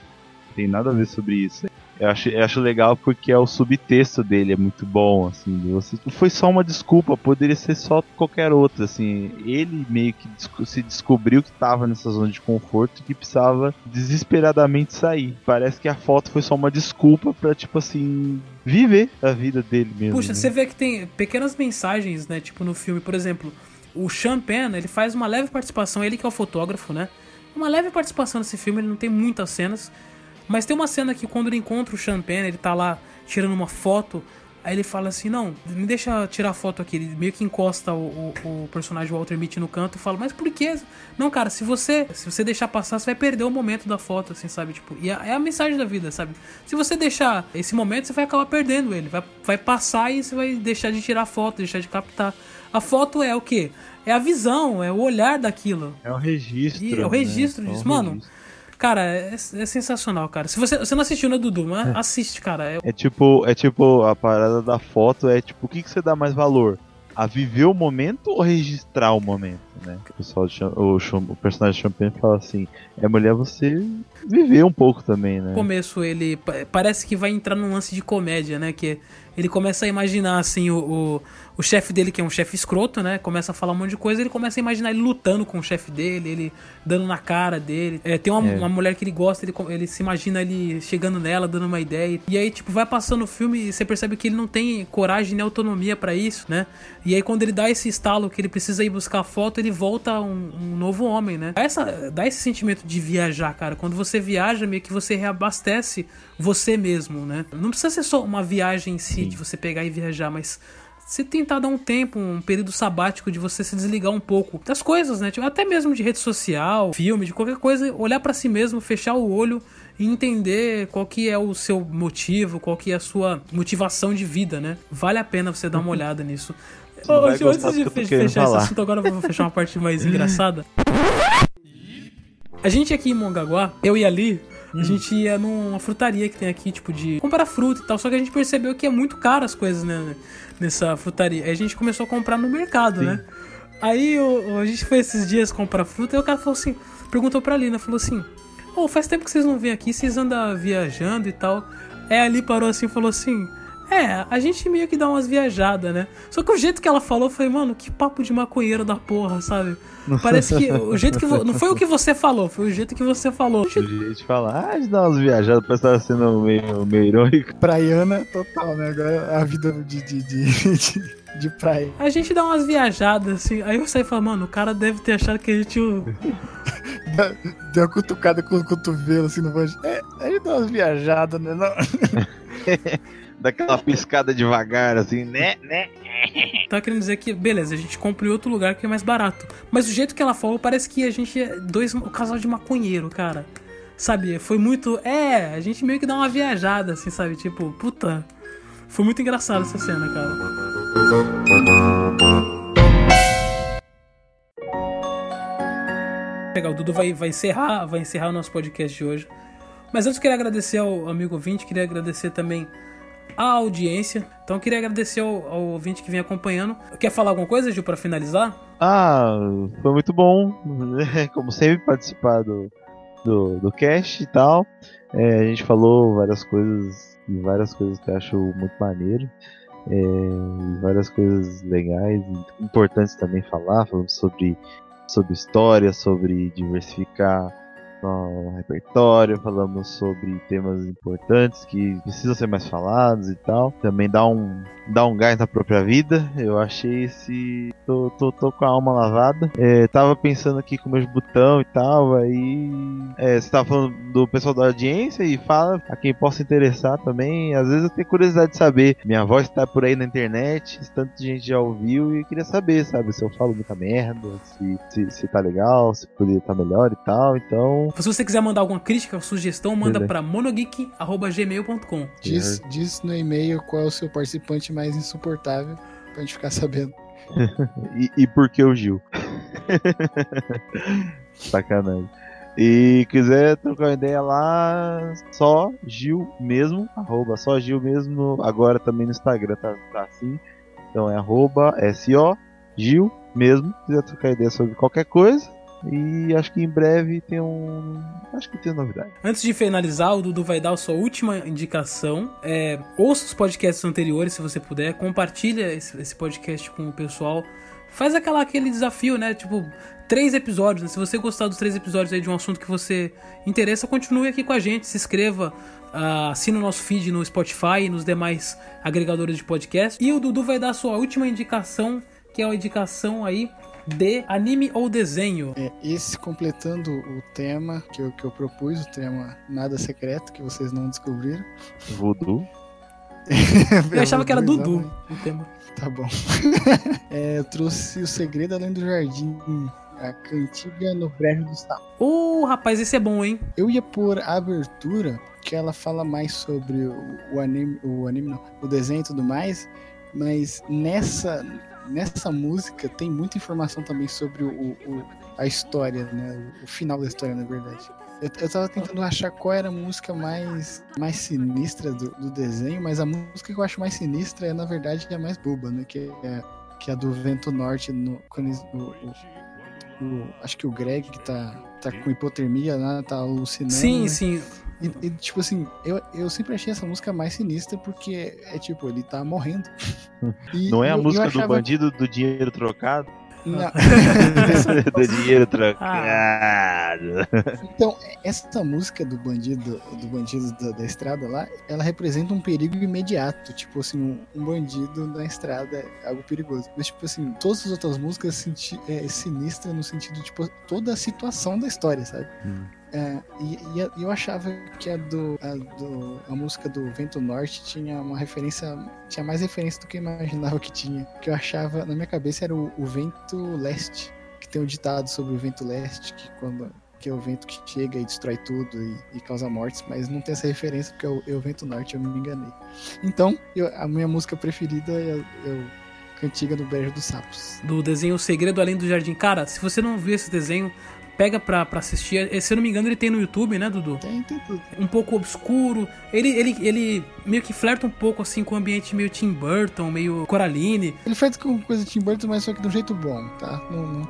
[0.48, 1.66] Não tem nada a ver sobre isso.
[2.02, 5.56] Eu acho, eu acho legal porque é o subtexto dele, é muito bom, assim.
[5.70, 9.30] Você, foi só uma desculpa, poderia ser só qualquer outra, assim.
[9.46, 10.28] Ele meio que
[10.66, 15.36] se descobriu que estava nessa zona de conforto e que precisava desesperadamente sair.
[15.46, 19.92] Parece que a foto foi só uma desculpa pra, tipo assim, viver a vida dele
[19.96, 20.16] mesmo.
[20.16, 20.34] Puxa, né?
[20.34, 22.40] você vê que tem pequenas mensagens, né?
[22.40, 23.52] Tipo, no filme, por exemplo,
[23.94, 27.08] o Sean Penn, ele faz uma leve participação, ele que é o fotógrafo, né?
[27.54, 29.92] Uma leve participação nesse filme, ele não tem muitas cenas.
[30.48, 33.68] Mas tem uma cena que quando ele encontra o Penn, ele tá lá tirando uma
[33.68, 34.22] foto,
[34.64, 36.96] aí ele fala assim, não, me deixa tirar foto aqui.
[36.96, 40.32] Ele meio que encosta o, o, o personagem Walter Mitty no canto e fala, mas
[40.32, 40.78] por quê?
[41.18, 44.32] Não, cara, se você se você deixar passar, você vai perder o momento da foto,
[44.32, 44.72] assim, sabe?
[44.72, 46.34] Tipo, e é a mensagem da vida, sabe?
[46.66, 49.08] Se você deixar esse momento, você vai acabar perdendo ele.
[49.08, 52.34] Vai, vai passar e você vai deixar de tirar foto, deixar de captar.
[52.72, 53.70] A foto é o quê?
[54.04, 55.94] É a visão, é o olhar daquilo.
[56.02, 56.84] É o registro.
[56.84, 57.18] E é o né?
[57.18, 57.86] registro É um disso.
[57.86, 58.41] Mano, registro.
[58.82, 60.48] Cara, é, é sensacional, cara.
[60.48, 61.64] Se você, você não assistiu, né, Dudu?
[61.64, 62.68] Mas assiste, cara.
[62.68, 66.02] É, É tipo, é tipo, a parada da foto é tipo, o que, que você
[66.02, 66.76] dá mais valor?
[67.14, 69.98] A viver o momento ou registrar o momento, né?
[70.10, 72.66] O, pessoal, o, o personagem de Champagne fala assim,
[73.00, 73.86] é mulher você
[74.26, 75.48] viver um pouco também, né?
[75.50, 78.72] no começo ele pa- parece que vai entrar num lance de comédia, né?
[78.72, 78.98] Que
[79.36, 81.22] ele começa a imaginar assim o, o,
[81.56, 83.16] o chefe dele, que é um chefe escroto, né?
[83.16, 85.62] Começa a falar um monte de coisa, ele começa a imaginar ele lutando com o
[85.62, 86.52] chefe dele, ele
[86.84, 87.98] dando na cara dele.
[88.04, 88.56] É, tem uma, É.
[88.58, 92.20] uma mulher que ele gosta, ele, ele se imagina ele chegando nela, dando uma ideia.
[92.28, 95.34] E aí, tipo, vai passando o filme e você percebe que ele não tem coragem
[95.34, 96.66] nem autonomia pra isso, né?
[97.02, 99.70] E aí, quando ele dá esse estalo que ele precisa ir buscar a foto, ele
[99.70, 101.52] volta um, um novo homem, né?
[101.56, 103.74] Essa, dá esse sentimento de viajar, cara.
[103.76, 106.06] Quando você viaja, meio que você reabastece
[106.38, 107.44] você mesmo, né?
[107.52, 110.58] Não precisa ser só uma viagem em si, de você pegar e viajar, mas
[111.06, 114.80] você tentar dar um tempo, um período sabático de você se desligar um pouco das
[114.80, 115.30] coisas, né?
[115.30, 119.14] Tipo, até mesmo de rede social, filme, de qualquer coisa, olhar pra si mesmo, fechar
[119.14, 119.60] o olho
[119.98, 124.24] e entender qual que é o seu motivo, qual que é a sua motivação de
[124.24, 124.78] vida, né?
[124.90, 126.54] Vale a pena você dar uma olhada nisso.
[127.02, 130.64] Você Ô, antes de fechar esse assunto, agora eu vou fechar uma parte mais engraçada.
[132.62, 134.40] A gente aqui em Mongaguá, eu e a Li,
[134.74, 137.98] a gente ia numa frutaria que tem aqui, tipo, de comprar fruta e tal.
[137.98, 140.14] Só que a gente percebeu que é muito caro as coisas, né?
[140.60, 141.44] Nessa frutaria.
[141.44, 143.22] Aí a gente começou a comprar no mercado, né?
[143.82, 146.76] Aí o- a gente foi esses dias comprar fruta e o cara falou assim,
[147.10, 148.24] perguntou pra Lina, falou assim,
[148.76, 151.68] ô, faz tempo que vocês não vêm aqui, vocês andam viajando e tal.
[152.08, 153.48] Aí Ali parou assim e falou assim,
[153.92, 156.06] é, a gente meio que dá umas viajadas, né?
[156.30, 159.40] Só que o jeito que ela falou foi, mano, que papo de maconheiro da porra,
[159.42, 159.76] sabe?
[160.22, 162.94] Parece que o jeito que vo- não foi o que você falou, foi o jeito
[162.94, 163.66] que você falou.
[163.66, 167.04] O jeito de falar, ah, de dar umas viajadas, parece que tava sendo meio, meio
[167.04, 167.54] irônico.
[167.56, 168.88] Praiana total, né?
[168.88, 171.88] Agora a vida de, de, de, de, praia.
[171.98, 175.00] A gente dá umas viajadas assim, aí eu saí e falei, mano, o cara deve
[175.00, 175.78] ter achado que a gente
[177.72, 179.78] Deu uma cutucada com o cotovelo assim no banjo.
[179.84, 181.54] É, a gente dá umas viajadas, né?
[181.54, 181.68] Não?
[183.42, 185.88] Daquela piscada devagar, assim, né, né?
[186.68, 189.44] Tá querendo dizer que, beleza, a gente compra em outro lugar que é mais barato.
[189.68, 192.46] Mas o jeito que ela falou, parece que a gente é dois, um casal de
[192.46, 193.44] maconheiro, cara.
[193.96, 194.38] Sabe?
[194.38, 195.00] Foi muito.
[195.02, 197.34] É, a gente meio que dá uma viajada, assim, sabe?
[197.34, 198.24] Tipo, puta.
[198.88, 200.28] Foi muito engraçado essa cena, cara.
[206.54, 209.26] Legal, o Dudu vai, vai encerrar, vai encerrar o nosso podcast de hoje.
[209.92, 212.68] Mas antes queria agradecer ao amigo ouvinte, queria agradecer também
[213.36, 214.26] a audiência.
[214.44, 216.76] Então queria agradecer ao, ao ouvinte que vem acompanhando.
[216.98, 218.56] Quer falar alguma coisa, Gil, para finalizar?
[218.80, 219.38] Ah,
[219.80, 220.52] foi muito bom,
[221.34, 222.70] como sempre, participar do,
[223.24, 224.66] do, do cast e tal.
[225.14, 229.28] É, a gente falou várias coisas, várias coisas que eu acho muito maneiro.
[229.88, 232.22] É, várias coisas legais,
[232.60, 234.56] importantes também falar, falamos sobre,
[235.08, 237.61] sobre história, sobre diversificar
[238.02, 243.72] no repertório, falamos sobre temas importantes que precisam ser mais falados e tal.
[243.80, 246.28] Também dá um, dá um gás na própria vida.
[246.36, 247.72] Eu achei esse.
[247.86, 249.50] Tô, tô, tô com a alma lavada.
[249.56, 252.16] É, tava pensando aqui com meus botão e tal.
[252.16, 252.70] Aí.
[253.16, 257.54] É, você tava falando do pessoal da audiência e fala a quem possa interessar também.
[257.54, 258.96] Às vezes eu tenho curiosidade de saber.
[259.04, 263.12] Minha voz tá por aí na internet, tanta gente já ouviu e queria saber, sabe?
[263.12, 266.92] Se eu falo muita merda, se, se, se tá legal, se poderia estar tá melhor
[266.92, 267.36] e tal.
[267.36, 267.91] Então.
[267.96, 272.08] Se você quiser mandar alguma crítica ou sugestão, manda para monogeek.gmail.com.
[272.20, 275.76] Diz, diz no e-mail qual é o seu participante mais insuportável
[276.12, 276.92] pra gente ficar sabendo.
[277.96, 279.00] e, e por que o Gil?
[281.34, 282.08] Sacanagem.
[282.56, 289.06] E quiser trocar uma ideia lá, só Gil mesmo, arroba só Gil mesmo, agora também
[289.06, 290.38] no Instagram tá, tá assim.
[290.90, 292.36] Então é arroba SO
[292.76, 293.68] Gil mesmo.
[293.68, 295.50] Se quiser trocar ideia sobre qualquer coisa,
[295.90, 298.00] e acho que em breve tem um.
[298.32, 299.10] Acho que tem novidade.
[299.24, 302.34] Antes de finalizar, o Dudu vai dar a sua última indicação.
[302.42, 304.94] É, ouça os podcasts anteriores, se você puder.
[304.94, 307.42] Compartilha esse, esse podcast com o pessoal.
[307.90, 309.34] Faz aquela, aquele desafio, né?
[309.34, 309.64] Tipo,
[310.08, 310.82] três episódios.
[310.82, 310.88] Né?
[310.88, 313.12] Se você gostar dos três episódios aí de um assunto que você
[313.46, 314.86] interessa, continue aqui com a gente.
[314.86, 315.52] Se inscreva,
[315.92, 320.02] uh, assina o nosso feed no Spotify e nos demais agregadores de podcast.
[320.02, 322.02] E o Dudu vai dar a sua última indicação,
[322.32, 323.50] que é a indicação aí
[323.86, 325.52] de anime ou desenho.
[325.56, 330.42] É, esse completando o tema que eu, que eu propus, o tema Nada Secreto, que
[330.42, 331.44] vocês não descobriram.
[331.96, 332.46] Voodoo.
[333.92, 335.46] eu achava que era Dudu o tema.
[335.76, 336.08] Tá bom.
[337.10, 339.36] é, eu trouxe O Segredo Além do Jardim.
[339.98, 341.82] A cantiga no brejo do sapo.
[342.00, 343.38] Ô, oh, rapaz, esse é bom, hein?
[343.56, 348.30] Eu ia por a abertura, que ela fala mais sobre o, o anime, o anime
[348.30, 349.68] não, o desenho e tudo mais,
[350.12, 351.46] mas nessa
[351.88, 355.04] nessa música tem muita informação também sobre o, o
[355.38, 356.52] a história, né?
[356.62, 357.90] O, final da história, na verdade.
[358.20, 362.82] Eu, eu tava tentando achar qual era a música mais, mais sinistra do, do desenho,
[362.82, 365.84] mas a música que eu acho mais sinistra é, na verdade, a mais boba, né?
[365.84, 366.42] Que é,
[366.78, 371.20] que é a do Vento Norte, no, quando o, o, acho que o Greg que
[371.20, 373.74] tá, tá com hipotermia lá, tá alucinando.
[373.74, 374.08] Sim, né?
[374.08, 374.42] sim.
[374.82, 378.88] E, e, tipo assim, eu, eu sempre achei essa música mais sinistra porque é tipo,
[378.88, 379.68] ele tá morrendo.
[380.54, 381.48] E, Não é a música achava...
[381.48, 383.10] do bandido do dinheiro trocado?
[383.44, 383.70] Não.
[384.94, 387.26] do dinheiro trocado.
[387.74, 392.76] Então, essa música do bandido, do bandido da, da, estrada lá, ela representa um perigo
[392.76, 393.52] imediato.
[393.52, 396.68] Tipo assim, um, um, bandido na estrada é algo perigoso.
[396.76, 400.96] Mas, tipo assim, todas as outras músicas senti, é sinistra no sentido, tipo, toda a
[400.96, 402.28] situação da história, sabe?
[402.46, 402.64] Hum.
[402.92, 407.64] É, e, e, eu achava que a do, a do a música do Vento Norte
[407.64, 408.78] tinha uma referência,
[409.08, 411.04] tinha mais referência do que eu imaginava que tinha.
[411.22, 415.08] Que eu achava, na minha cabeça era o, o Vento Leste, que tem um ditado
[415.08, 416.70] sobre o Vento Leste, que quando
[417.02, 420.20] que é o vento que chega e destrói tudo e, e causa mortes, mas não
[420.20, 422.52] tem essa referência porque é o, é Vento Norte, eu me enganei.
[423.02, 427.60] Então, eu, a minha música preferida é, é o Cantiga do Beijo dos Sapos.
[427.64, 429.14] Do desenho O Segredo Além do Jardim.
[429.14, 430.72] Cara, se você não viu esse desenho,
[431.22, 432.42] pega pra, pra assistir.
[432.42, 433.96] Se eu não me engano, ele tem no YouTube, né, Dudu?
[433.98, 434.60] Tem, tem tudo.
[434.76, 435.86] Um pouco obscuro.
[436.12, 439.88] Ele, ele, ele meio que flerta um pouco assim com o ambiente meio Tim Burton,
[439.88, 440.92] meio Coraline.
[441.06, 443.62] Ele flerta com coisa Tim Burton, mas só que de um jeito bom, tá?
[443.70, 444.08] Não, não...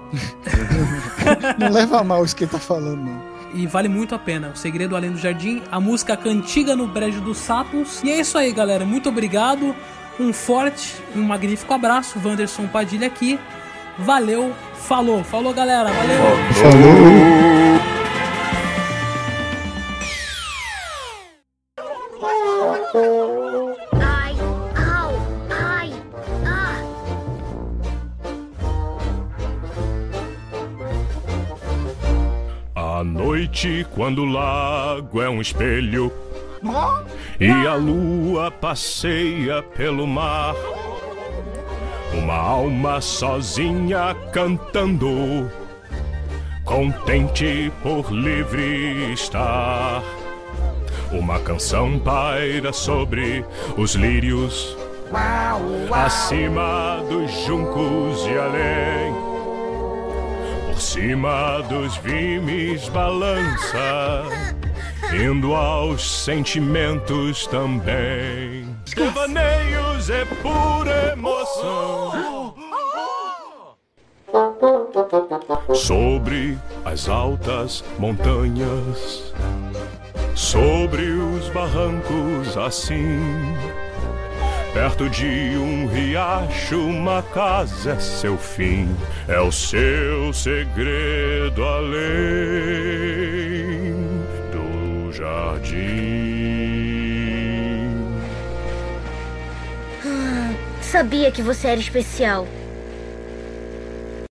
[1.61, 4.49] não leva a mal isso que ele tá falando, não e vale muito a pena.
[4.55, 8.03] O Segredo Além do Jardim, a música Cantiga no Brejo dos Sapos.
[8.03, 8.87] E é isso aí, galera.
[8.87, 9.77] Muito obrigado.
[10.19, 12.19] Um forte, um magnífico abraço.
[12.25, 13.39] Wanderson Padilha aqui.
[13.99, 15.23] Valeu, falou.
[15.23, 15.91] Falou, galera.
[15.93, 16.19] Valeu.
[16.55, 17.43] Falou.
[32.75, 36.13] À noite, quando o lago é um espelho
[37.41, 40.55] e a lua passeia pelo mar
[42.15, 45.51] uma alma sozinha cantando,
[46.65, 50.03] contente por livre estar.
[51.11, 53.45] Uma canção paira sobre
[53.77, 54.77] os lírios
[55.93, 59.15] acima dos juncos e além.
[60.67, 64.25] Por cima dos vimes balança,
[65.13, 68.62] indo aos sentimentos também.
[68.95, 72.55] Devaneios é pura emoção.
[75.75, 79.33] Sobre as altas montanhas,
[80.35, 83.21] sobre os barrancos assim.
[84.75, 88.89] Perto de um riacho, uma casa é seu fim,
[89.29, 91.93] é o seu segredo além
[94.51, 96.42] do jardim.
[100.93, 102.47] Sabia que você era especial.